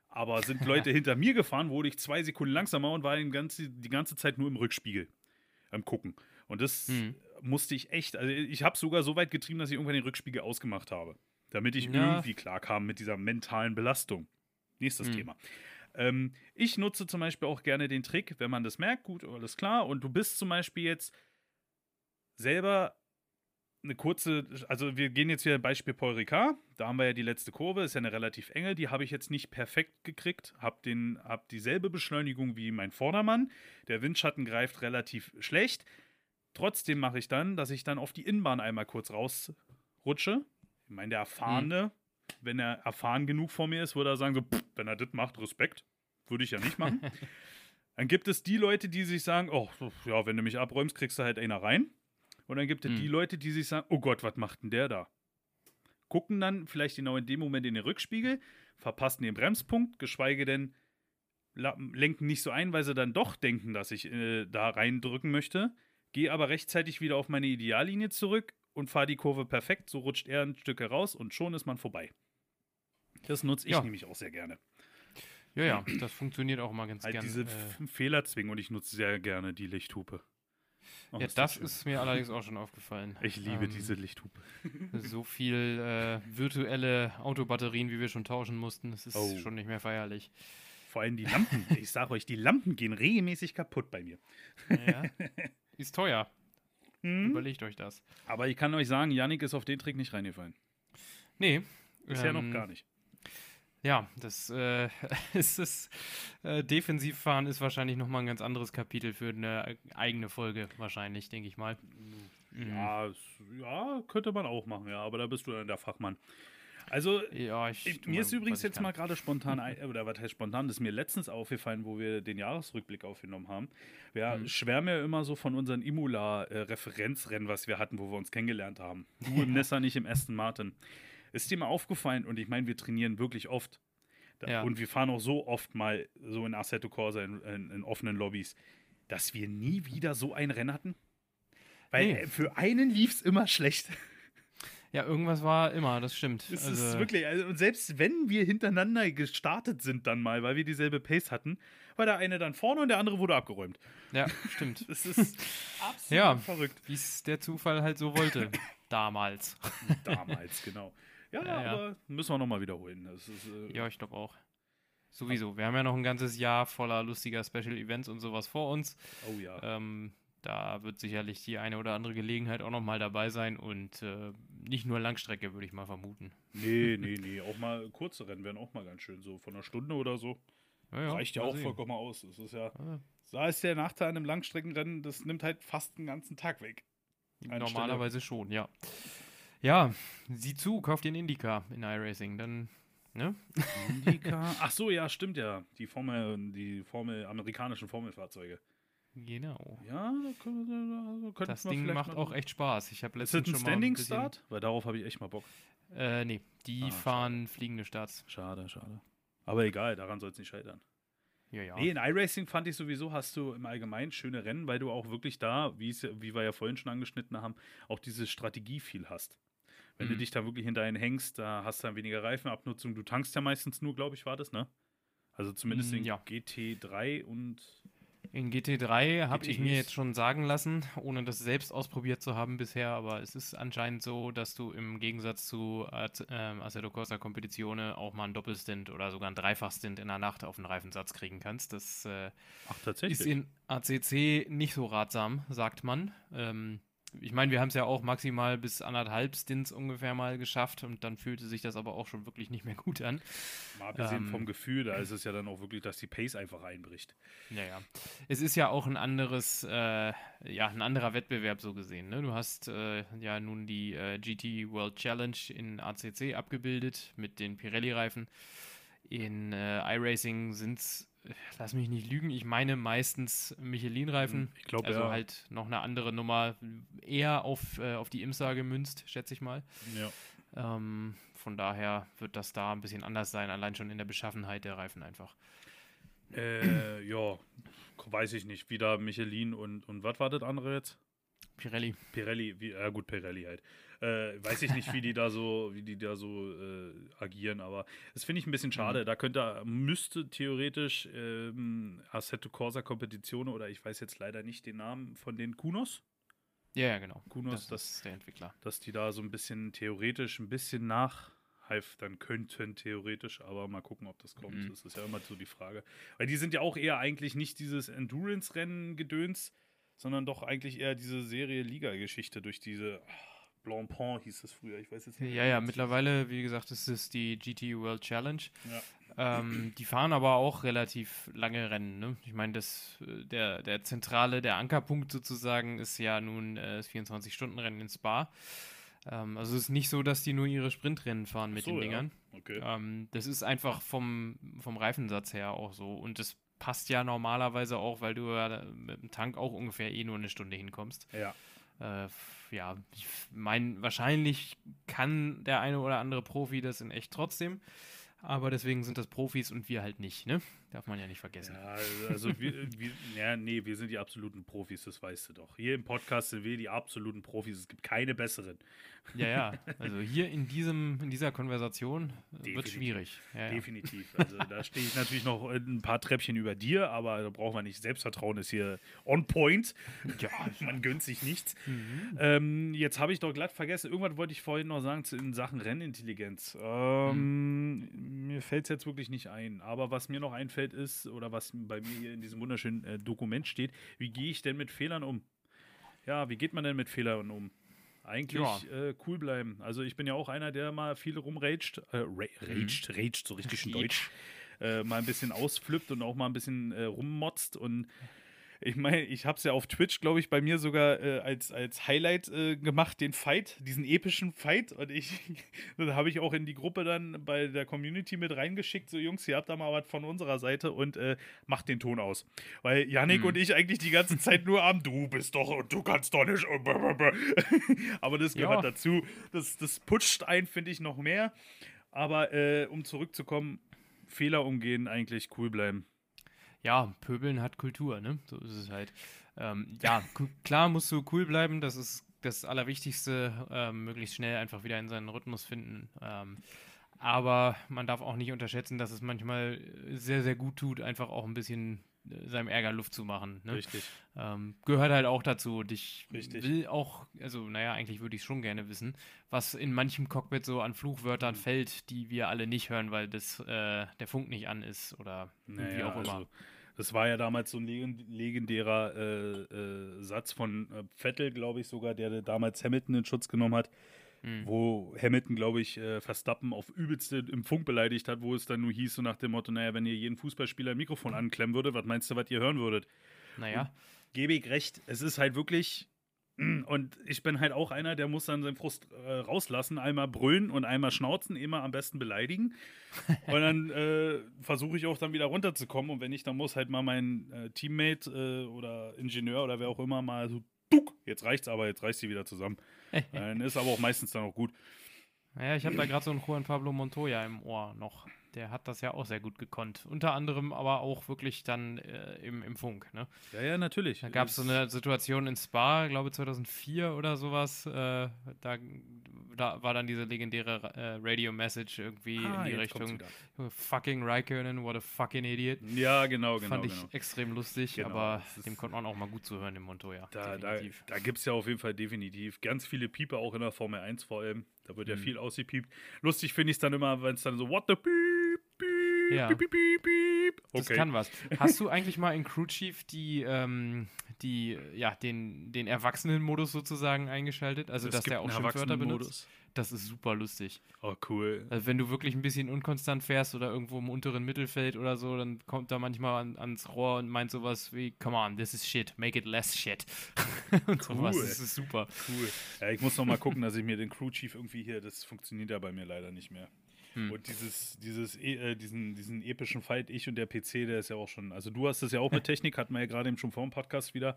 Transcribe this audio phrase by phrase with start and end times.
[0.09, 3.69] Aber sind Leute hinter mir gefahren, wurde ich zwei Sekunden langsamer und war die ganze,
[3.69, 5.09] die ganze Zeit nur im Rückspiegel
[5.71, 6.15] am Gucken.
[6.47, 7.15] Und das mhm.
[7.43, 10.41] musste ich echt, also ich habe sogar so weit getrieben, dass ich irgendwann den Rückspiegel
[10.41, 11.17] ausgemacht habe.
[11.51, 11.93] Damit ich ja.
[11.93, 14.27] irgendwie klarkam mit dieser mentalen Belastung.
[14.79, 15.13] Nächstes mhm.
[15.13, 15.37] Thema.
[15.95, 19.57] Ähm, ich nutze zum Beispiel auch gerne den Trick, wenn man das merkt, gut, alles
[19.57, 21.15] klar, und du bist zum Beispiel jetzt
[22.37, 22.97] selber
[23.85, 26.57] eine kurze, also wir gehen jetzt wieder Beispiel Paul Ricard.
[26.77, 28.75] Da haben wir ja die letzte Kurve, ist ja eine relativ enge.
[28.75, 30.55] Die habe ich jetzt nicht perfekt gekriegt.
[30.59, 33.53] Hab, den, hab dieselbe Beschleunigung wie mein Vordermann.
[33.89, 35.85] Der Windschatten greift relativ schlecht.
[36.55, 40.45] Trotzdem mache ich dann, dass ich dann auf die Innenbahn einmal kurz rausrutsche.
[40.87, 41.91] Ich meine, der Erfahrene, mhm.
[42.41, 45.13] Wenn er erfahren genug vor mir ist, würde er sagen, so, pff, wenn er das
[45.13, 45.85] macht, Respekt.
[46.29, 47.01] Würde ich ja nicht machen.
[47.97, 49.69] dann gibt es die Leute, die sich sagen, oh,
[50.07, 51.91] ja, wenn du mich abräumst, kriegst du halt einer rein.
[52.47, 53.01] Und dann gibt es hm.
[53.01, 55.09] die Leute, die sich sagen, oh Gott, was macht denn der da?
[56.09, 58.41] Gucken dann vielleicht genau in dem Moment in den Rückspiegel,
[58.77, 60.75] verpassen den Bremspunkt, geschweige denn
[61.55, 65.73] lenken nicht so ein, weil sie dann doch denken, dass ich äh, da reindrücken möchte,
[66.13, 70.29] gehe aber rechtzeitig wieder auf meine Ideallinie zurück und fahre die Kurve perfekt, so rutscht
[70.29, 72.13] er ein Stück heraus und schon ist man vorbei.
[73.27, 73.83] Das nutze ich ja.
[73.83, 74.59] nämlich auch sehr gerne.
[75.55, 77.27] Ja, ja, das funktioniert auch immer ganz halt gerne.
[77.27, 80.23] Diese äh, Fehler zwingen und ich nutze sehr gerne die Lichthupe.
[81.13, 83.17] Oh, ja, ist das, das ist mir allerdings auch schon aufgefallen.
[83.23, 84.41] Ich liebe ähm, diese Lichthupe.
[84.93, 89.39] so viel äh, virtuelle Autobatterien, wie wir schon tauschen mussten, das ist oh.
[89.39, 90.31] schon nicht mehr feierlich.
[90.89, 91.67] Vor allem die Lampen.
[91.79, 94.19] ich sage euch, die Lampen gehen regelmäßig kaputt bei mir.
[94.87, 95.05] Ja,
[95.77, 96.31] ist teuer.
[97.05, 97.31] Hm?
[97.31, 98.03] Überlegt euch das.
[98.27, 100.55] Aber ich kann euch sagen, Yannick ist auf den Trick nicht reingefallen.
[101.39, 101.61] Nee.
[102.07, 102.87] Bisher ähm, noch gar nicht.
[103.83, 104.89] Ja, das äh,
[105.35, 105.91] ist es.
[106.43, 111.47] Äh, Defensivfahren ist wahrscheinlich nochmal ein ganz anderes Kapitel für eine eigene Folge, wahrscheinlich, denke
[111.47, 111.77] ich mal.
[112.51, 112.69] Mhm.
[112.71, 113.11] Ja,
[113.61, 116.17] ja, könnte man auch machen, ja, aber da bist du dann der Fachmann.
[116.95, 120.69] Also, ja, ich, ich, mir ist übrigens jetzt mal gerade spontan, oder was heißt spontan,
[120.69, 123.69] das ist mir letztens aufgefallen, wo wir den Jahresrückblick aufgenommen haben.
[124.13, 124.47] Wir mhm.
[124.47, 129.09] schwärmen ja immer so von unseren Imola-Referenzrennen, was wir hatten, wo wir uns kennengelernt haben.
[129.19, 130.73] Du im Nessa, nicht im Aston Martin.
[131.33, 133.81] Ist dir mal aufgefallen, und ich meine, wir trainieren wirklich oft.
[134.39, 134.63] Da, ja.
[134.63, 138.15] Und wir fahren auch so oft mal so in Assetto Corsa in, in, in, offenen
[138.15, 138.55] Lobbys,
[139.09, 140.95] dass wir nie wieder so ein Rennen hatten?
[141.91, 142.27] Weil nee.
[142.29, 143.89] für einen lief es immer schlecht.
[144.95, 146.49] Ja, irgendwas war immer, das stimmt.
[146.53, 150.55] Es also, ist wirklich, also, und selbst wenn wir hintereinander gestartet sind dann mal, weil
[150.55, 151.59] wir dieselbe Pace hatten,
[151.97, 153.81] war der eine dann vorne und der andere wurde abgeräumt.
[154.13, 154.89] Ja, stimmt.
[154.89, 155.37] das ist
[155.81, 156.81] absolut ja, verrückt.
[156.87, 158.49] Wie es der Zufall halt so wollte.
[158.89, 159.57] Damals.
[160.05, 160.93] Damals, genau.
[161.33, 161.73] Ja, ja, ja.
[161.73, 163.09] aber müssen wir nochmal wiederholen.
[163.17, 164.37] Ist, äh ja, ich glaube auch.
[165.11, 165.57] Sowieso.
[165.57, 168.97] Wir haben ja noch ein ganzes Jahr voller lustiger Special Events und sowas vor uns.
[169.29, 169.61] Oh ja.
[169.61, 170.13] Ähm,
[170.45, 174.85] da wird sicherlich die eine oder andere Gelegenheit auch nochmal dabei sein und äh, nicht
[174.85, 176.33] nur Langstrecke, würde ich mal vermuten.
[176.53, 177.41] Nee, nee, nee.
[177.41, 179.23] Auch mal kurze Rennen wären auch mal ganz schön.
[179.23, 180.39] So von einer Stunde oder so.
[180.93, 181.63] Ja, ja, Reicht ja auch sehen.
[181.63, 182.21] vollkommen aus.
[182.21, 182.67] Das ist ja.
[182.79, 183.01] Ah.
[183.33, 186.85] Da ist der Nachteil an einem Langstreckenrennen, das nimmt halt fast einen ganzen Tag weg.
[187.41, 188.41] Normalerweise Stelle.
[188.41, 188.69] schon, ja.
[189.63, 189.95] Ja,
[190.29, 192.69] sieh zu, kauf dir einen Indica in iRacing, dann,
[193.15, 193.35] ne?
[193.89, 194.55] Indica.
[194.61, 195.65] Ach so, ja, stimmt ja.
[195.79, 198.61] Die Formel, die Formel, amerikanischen Formelfahrzeuge.
[199.15, 199.79] Genau.
[199.87, 202.93] Ja, da also könnten Das Ding macht auch echt Spaß.
[202.93, 204.43] Ich habe letztens schon mal Standing Start?
[204.49, 205.45] Weil darauf habe ich echt mal Bock.
[205.95, 208.25] Äh, nee, die Ah, fahren fliegende Starts.
[208.27, 209.01] Schade, schade.
[209.45, 210.81] Aber egal, daran soll es nicht scheitern.
[211.51, 211.77] Ja, ja.
[211.77, 215.09] Nee, in iRacing fand ich sowieso, hast du im Allgemeinen schöne Rennen, weil du auch
[215.11, 215.93] wirklich da, wie
[216.35, 217.55] wir ja vorhin schon angeschnitten haben,
[217.89, 219.39] auch diese Strategie viel hast.
[219.99, 220.19] Wenn du Mhm.
[220.19, 222.95] dich da wirklich hinter einen hängst, da hast du dann weniger Reifenabnutzung.
[222.97, 224.67] Du tankst ja meistens nur, glaube ich, war das, ne?
[225.35, 226.17] Also zumindest Mm, in ja.
[226.27, 227.61] GT3 und
[228.35, 232.57] In GT3 habe ich mir jetzt schon sagen lassen, ohne das selbst ausprobiert zu haben
[232.57, 235.87] bisher, aber es ist anscheinend so, dass du im Gegensatz zu
[236.29, 240.43] ähm, Assetto Corsa Competizione auch mal einen Doppelstint oder sogar einen Dreifachstint in der Nacht
[240.43, 241.73] auf den Reifensatz kriegen kannst.
[241.73, 242.33] Das äh,
[242.69, 246.11] ach ist in ACC nicht so ratsam, sagt man.
[246.33, 246.81] Ähm,
[247.21, 251.05] ich meine, wir haben es ja auch maximal bis anderthalb Stints ungefähr mal geschafft und
[251.05, 253.21] dann fühlte sich das aber auch schon wirklich nicht mehr gut an.
[253.79, 256.37] Mal abgesehen ähm, vom Gefühl, da ist es ja dann auch wirklich, dass die Pace
[256.37, 257.15] einfach einbricht.
[257.51, 257.81] Naja,
[258.29, 260.13] es ist ja auch ein anderes, äh,
[260.45, 262.09] ja, ein anderer Wettbewerb so gesehen.
[262.09, 262.23] Ne?
[262.23, 267.57] Du hast äh, ja nun die äh, GT World Challenge in ACC abgebildet mit den
[267.57, 268.29] Pirelli-Reifen.
[269.09, 271.09] In äh, iRacing sind es,
[271.59, 274.53] lass mich nicht lügen, ich meine meistens Michelin-Reifen.
[274.59, 275.11] Ich glaube, Also ja.
[275.11, 276.55] halt noch eine andere Nummer,
[277.03, 279.63] eher auf, äh, auf die IMSA gemünzt, schätze ich mal.
[279.97, 280.13] ja.
[280.57, 284.65] Ähm, von daher wird das da ein bisschen anders sein, allein schon in der Beschaffenheit
[284.65, 285.35] der Reifen einfach.
[286.35, 287.39] Äh, ja,
[288.07, 288.71] weiß ich nicht.
[288.71, 290.97] Wieder Michelin und, und was war das andere jetzt?
[291.57, 291.95] Pirelli.
[292.13, 293.63] Pirelli, wie, ja gut, Pirelli halt.
[294.05, 297.87] Äh, weiß ich nicht, wie die da so, wie die da so äh, agieren, aber
[298.13, 299.05] das finde ich ein bisschen schade.
[299.05, 304.77] Da könnte, müsste theoretisch ähm, Assetto Corsa Competizione oder ich weiß jetzt leider nicht den
[304.77, 306.03] Namen von den Kunos,
[306.75, 307.23] Ja, ja, genau.
[307.31, 308.55] Kunos, das, das- ist der Entwickler.
[308.61, 314.07] dass die da so ein bisschen theoretisch ein bisschen nachhalftern könnten, theoretisch, aber mal gucken,
[314.07, 314.57] ob das kommt.
[314.57, 314.69] Mhm.
[314.69, 315.83] Das ist ja immer so die Frage.
[316.19, 319.53] Weil die sind ja auch eher eigentlich nicht dieses Endurance-Rennen-Gedöns,
[319.97, 323.13] sondern doch eigentlich eher diese Serie-Liga-Geschichte durch diese ah,
[323.65, 325.35] Blancpain hieß es früher, ich weiß jetzt nicht.
[325.35, 328.43] Ja, ja, mittlerweile, wie gesagt, ist es die GT World Challenge.
[328.71, 328.83] Ja.
[329.17, 331.99] Ähm, die fahren aber auch relativ lange Rennen.
[332.01, 332.17] Ne?
[332.25, 336.89] Ich meine, das, äh, der, der zentrale, der Ankerpunkt sozusagen ist ja nun äh, das
[336.91, 338.29] 24-Stunden-Rennen in Spa.
[339.11, 341.77] Ähm, also es ist nicht so, dass die nur ihre Sprintrennen fahren mit So, den
[341.79, 341.83] ja.
[341.83, 342.11] Dingern.
[342.33, 342.61] Okay.
[342.63, 345.95] Ähm, das ist einfach vom, vom Reifensatz her auch so.
[345.95, 350.05] Und das passt ja normalerweise auch, weil du ja mit dem Tank auch ungefähr eh
[350.05, 351.07] nur eine Stunde hinkommst.
[351.13, 351.35] Ja.
[351.81, 352.09] Äh,
[352.51, 354.57] ja, ich meine, wahrscheinlich
[354.87, 357.61] kann der eine oder andere Profi das in echt trotzdem.
[358.23, 360.41] Aber deswegen sind das Profis und wir halt nicht, ne?
[360.75, 361.55] Darf man ja nicht vergessen.
[361.55, 361.77] Ja,
[362.09, 365.57] also wir, wir, ja, nee, wir sind die absoluten Profis, das weißt du doch.
[365.57, 368.59] Hier im Podcast sind wir die absoluten Profis, es gibt keine besseren.
[369.15, 369.53] Ja, ja.
[369.79, 372.73] Also hier in diesem, in dieser Konversation wird Definitiv.
[372.73, 373.21] schwierig.
[373.35, 373.51] Ja, ja.
[373.51, 374.15] Definitiv.
[374.19, 377.63] Also da stehe ich natürlich noch ein paar Treppchen über dir, aber da brauchen wir
[377.63, 377.81] nicht.
[377.83, 379.75] Selbstvertrauen ist hier on point.
[380.21, 380.31] Ja.
[380.61, 381.55] Man gönnt sich nichts.
[381.67, 382.19] Mhm.
[382.19, 383.91] Ähm, jetzt habe ich doch glatt vergessen.
[383.91, 386.57] Irgendwas wollte ich vorhin noch sagen zu, in Sachen Rennintelligenz.
[386.61, 389.61] Ähm, Mir fällt es jetzt wirklich nicht ein.
[389.61, 392.99] Aber was mir noch einfällt ist, oder was bei mir hier in diesem wunderschönen äh,
[392.99, 395.23] Dokument steht, wie gehe ich denn mit Fehlern um?
[396.07, 397.51] Ja, wie geht man denn mit Fehlern um?
[398.03, 398.61] Eigentlich Ja.
[398.71, 399.57] äh, cool bleiben.
[399.61, 401.79] Also ich bin ja auch einer, der mal viel rumraged.
[401.93, 403.71] Äh, ra raged, raged, so richtig Rage.
[403.79, 404.11] deutsch.
[404.61, 407.57] Äh, mal ein bisschen ausflippt und auch mal ein bisschen äh, rummotzt.
[407.57, 407.87] Und
[408.65, 411.53] ich meine, ich habe es ja auf Twitch, glaube ich, bei mir sogar äh, als,
[411.53, 414.73] als Highlight äh, gemacht, den Fight, diesen epischen Fight.
[414.73, 415.13] Und ich,
[415.77, 419.29] dann habe ich auch in die Gruppe dann bei der Community mit reingeschickt, so Jungs,
[419.29, 422.27] ihr habt da mal was von unserer Seite und äh, macht den Ton aus.
[422.63, 423.27] Weil Yannick Mhm.
[423.29, 426.25] und ich eigentlich die ganze Zeit nur am Du bist doch und du kannst doch
[426.25, 426.45] nicht.
[428.01, 428.71] Aber das gehört Ja.
[428.71, 429.03] dazu.
[429.33, 431.33] Das, das putscht ein, finde ich, noch mehr.
[431.91, 433.59] Aber äh, um zurückzukommen,
[434.07, 435.87] Fehler umgehen, eigentlich cool bleiben.
[436.65, 438.19] Ja, Pöbeln hat Kultur, ne?
[438.25, 438.93] So ist es halt.
[439.37, 440.03] Ähm, ja,
[440.45, 444.89] klar musst du cool bleiben, das ist das Allerwichtigste, ähm, möglichst schnell einfach wieder in
[444.89, 445.91] seinen Rhythmus finden.
[446.01, 446.39] Ähm,
[446.99, 451.25] aber man darf auch nicht unterschätzen, dass es manchmal sehr, sehr gut tut, einfach auch
[451.27, 453.43] ein bisschen äh, seinem Ärger Luft zu machen.
[453.45, 453.53] Ne?
[453.55, 453.85] Richtig.
[454.17, 455.59] Ähm, gehört halt auch dazu.
[455.59, 456.45] Und ich Richtig.
[456.45, 458.97] will auch, also naja, eigentlich würde ich es schon gerne wissen,
[459.29, 460.77] was in manchem Cockpit so an Mhm.
[460.77, 464.99] Fluchwörtern fällt, die wir alle nicht hören, weil das, äh, der Funk nicht an ist
[464.99, 466.15] oder wie Naja, auch immer.
[466.15, 466.29] also,
[466.77, 471.61] das war ja damals so ein legen- legendärer äh, äh, Satz von äh, Vettel, glaube
[471.61, 473.71] ich sogar, der damals Hamilton in Schutz genommen hat,
[474.23, 474.47] Hm.
[474.47, 478.63] wo Hamilton, glaube ich, äh, Verstappen auf übelste im Funk beleidigt hat, wo es dann
[478.63, 481.75] nur hieß, so nach dem Motto, naja, wenn ihr jeden Fußballspieler ein Mikrofon anklemmen würdet,
[481.75, 482.87] was meinst du, was ihr hören würdet?
[483.37, 483.71] Naja,
[484.15, 485.89] Gebe ich recht, es ist halt wirklich
[486.37, 490.51] Und ich bin halt auch einer, der muss dann seinen Frust äh, rauslassen, einmal brüllen
[490.51, 492.55] und einmal schnauzen, immer am besten beleidigen.
[493.29, 495.93] und dann äh, versuche ich auch dann wieder runterzukommen.
[495.93, 499.69] Und wenn ich, dann muss halt mal mein äh, Teammate äh, oder Ingenieur oder wer
[499.69, 502.57] auch immer mal so, duck, jetzt reicht's aber, jetzt reißt sie wieder zusammen.
[503.13, 504.53] dann ist aber auch meistens dann auch gut.
[505.35, 508.69] Naja, ich habe da gerade so einen Juan Pablo Montoya im Ohr noch der hat
[508.69, 509.85] das ja auch sehr gut gekonnt.
[509.89, 512.93] Unter anderem aber auch wirklich dann äh, im, im Funk.
[512.93, 513.07] Ne?
[513.33, 514.01] Ja, ja, natürlich.
[514.01, 517.67] Da gab es so eine Situation in Spa, glaube 2004 oder sowas.
[517.67, 518.59] Äh, da,
[519.37, 522.99] da war dann diese legendäre äh, Radio-Message irgendwie ah, in die Richtung
[523.51, 525.59] Fucking Raikkonen, what a fucking idiot.
[525.75, 526.49] Ja, genau, genau.
[526.49, 526.89] Fand ich genau.
[526.93, 530.09] extrem lustig, genau, aber dem konnte man auch mal gut zuhören im Montoya.
[530.13, 530.85] Da, definitiv.
[530.87, 533.51] da, da gibt es ja auf jeden Fall definitiv ganz viele Pieper, auch in der
[533.51, 534.45] Formel 1 vor allem.
[534.65, 535.01] Da wird ja mhm.
[535.01, 535.69] viel ausgepiept.
[536.01, 538.24] Lustig finde ich es dann immer, wenn es dann so, what the beep, beep,
[539.13, 539.29] ja.
[539.29, 540.43] beep, beep, beep, beep.
[540.53, 540.65] Okay.
[540.67, 541.11] Das kann was.
[541.39, 543.89] Hast du eigentlich mal in Crew Chief die, ähm,
[544.23, 547.71] die, ja, den, den Erwachsenenmodus sozusagen eingeschaltet?
[547.71, 549.27] Also, es dass der auch Schimpfwörter benutzt?
[549.55, 550.61] Das ist super lustig.
[550.83, 551.47] Oh, cool.
[551.49, 555.17] Also wenn du wirklich ein bisschen unkonstant fährst oder irgendwo im unteren Mittelfeld oder so,
[555.17, 558.67] dann kommt da manchmal an, ans Rohr und meint sowas wie, come on, this is
[558.67, 559.87] shit, make it less shit.
[560.67, 560.97] und cool.
[560.97, 561.87] sowas, das ist super.
[562.09, 562.29] Cool.
[562.61, 565.05] Ja, ich muss noch mal gucken, dass ich mir den Crew Chief irgendwie hier, das
[565.05, 566.49] funktioniert ja bei mir leider nicht mehr.
[566.95, 567.11] Hm.
[567.11, 570.91] Und dieses, dieses, e, äh, diesen, diesen epischen Fight, ich und der PC, der ist
[570.91, 573.09] ja auch schon, also du hast das ja auch mit Technik, hatten wir ja gerade
[573.09, 574.17] eben schon vor dem Podcast wieder.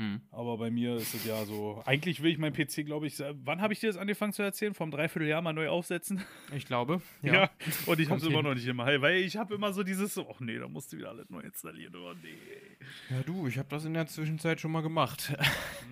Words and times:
Hm. 0.00 0.20
Aber 0.30 0.56
bei 0.56 0.70
mir 0.70 0.96
ist 0.96 1.12
es 1.12 1.26
ja 1.26 1.44
so. 1.44 1.82
Eigentlich 1.84 2.22
will 2.22 2.30
ich 2.30 2.38
meinen 2.38 2.54
PC, 2.54 2.86
glaube 2.86 3.06
ich. 3.06 3.18
Wann 3.18 3.60
habe 3.60 3.74
ich 3.74 3.80
dir 3.80 3.88
das 3.88 3.98
angefangen 3.98 4.32
zu 4.32 4.42
erzählen? 4.42 4.72
Vom 4.72 4.90
Dreivierteljahr 4.90 5.42
mal 5.42 5.52
neu 5.52 5.68
aufsetzen? 5.68 6.22
Ich 6.56 6.64
glaube. 6.64 7.02
Ja. 7.22 7.34
ja. 7.34 7.50
Und 7.84 8.00
ich 8.00 8.08
habe 8.08 8.18
es 8.18 8.26
immer 8.26 8.42
noch 8.42 8.54
nicht 8.54 8.66
im 8.66 8.80
Heil, 8.80 9.02
weil 9.02 9.16
ich 9.16 9.36
habe 9.36 9.54
immer 9.54 9.74
so 9.74 9.82
dieses 9.82 10.16
ach 10.16 10.40
nee, 10.40 10.58
da 10.58 10.68
musst 10.68 10.92
du 10.92 10.96
wieder 10.96 11.10
alles 11.10 11.28
neu 11.28 11.40
installieren. 11.40 11.94
Oh 11.96 12.14
nee. 12.22 12.30
Ja, 13.10 13.22
du, 13.22 13.46
ich 13.46 13.58
habe 13.58 13.68
das 13.68 13.84
in 13.84 13.92
der 13.92 14.06
Zwischenzeit 14.06 14.58
schon 14.58 14.72
mal 14.72 14.80
gemacht. 14.80 15.34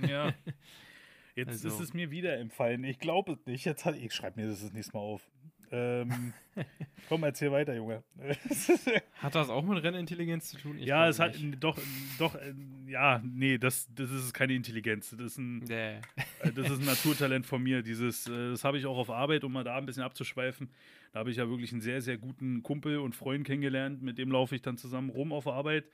Ja. 0.08 0.32
Jetzt 1.34 1.64
also. 1.64 1.68
ist 1.68 1.80
es 1.80 1.94
mir 1.94 2.10
wieder 2.10 2.38
empfallen. 2.38 2.82
Ich 2.82 2.98
glaube 2.98 3.32
es 3.32 3.46
nicht. 3.46 3.64
Jetzt 3.64 3.84
hat, 3.84 3.96
ich 3.96 4.12
schreibe 4.12 4.40
mir 4.40 4.48
das 4.48 4.62
das 4.62 4.72
nächste 4.72 4.96
Mal 4.96 5.02
auf. 5.02 5.22
Ähm, 5.70 6.32
komm, 7.08 7.24
erzähl 7.24 7.52
weiter, 7.52 7.74
Junge. 7.74 8.02
hat 9.22 9.34
das 9.34 9.50
auch 9.50 9.64
mit 9.64 9.82
Rennintelligenz 9.82 10.50
zu 10.50 10.58
tun? 10.58 10.78
Ich 10.78 10.86
ja, 10.86 11.08
es 11.08 11.18
hat 11.18 11.38
nicht. 11.38 11.62
doch, 11.62 11.78
doch, 12.18 12.34
äh, 12.36 12.54
ja, 12.86 13.20
nee, 13.24 13.58
das, 13.58 13.88
das 13.94 14.10
ist 14.10 14.32
keine 14.32 14.54
Intelligenz. 14.54 15.10
Das 15.10 15.20
ist 15.20 15.38
ein, 15.38 15.58
nee. 15.58 15.96
Äh, 16.40 16.52
das 16.54 16.70
ist 16.70 16.80
ein 16.80 16.86
Naturtalent 16.86 17.46
von 17.46 17.62
mir. 17.62 17.82
Dieses, 17.82 18.26
äh, 18.28 18.50
das 18.50 18.64
habe 18.64 18.78
ich 18.78 18.86
auch 18.86 18.96
auf 18.96 19.10
Arbeit, 19.10 19.44
um 19.44 19.52
mal 19.52 19.64
da 19.64 19.76
ein 19.76 19.86
bisschen 19.86 20.02
abzuschweifen. 20.02 20.70
Da 21.12 21.20
habe 21.20 21.30
ich 21.30 21.36
ja 21.36 21.48
wirklich 21.48 21.72
einen 21.72 21.80
sehr, 21.80 22.00
sehr 22.00 22.18
guten 22.18 22.62
Kumpel 22.62 22.98
und 22.98 23.14
Freund 23.14 23.46
kennengelernt. 23.46 24.02
Mit 24.02 24.18
dem 24.18 24.30
laufe 24.30 24.54
ich 24.54 24.62
dann 24.62 24.76
zusammen 24.76 25.10
rum 25.10 25.32
auf 25.32 25.46
Arbeit. 25.46 25.84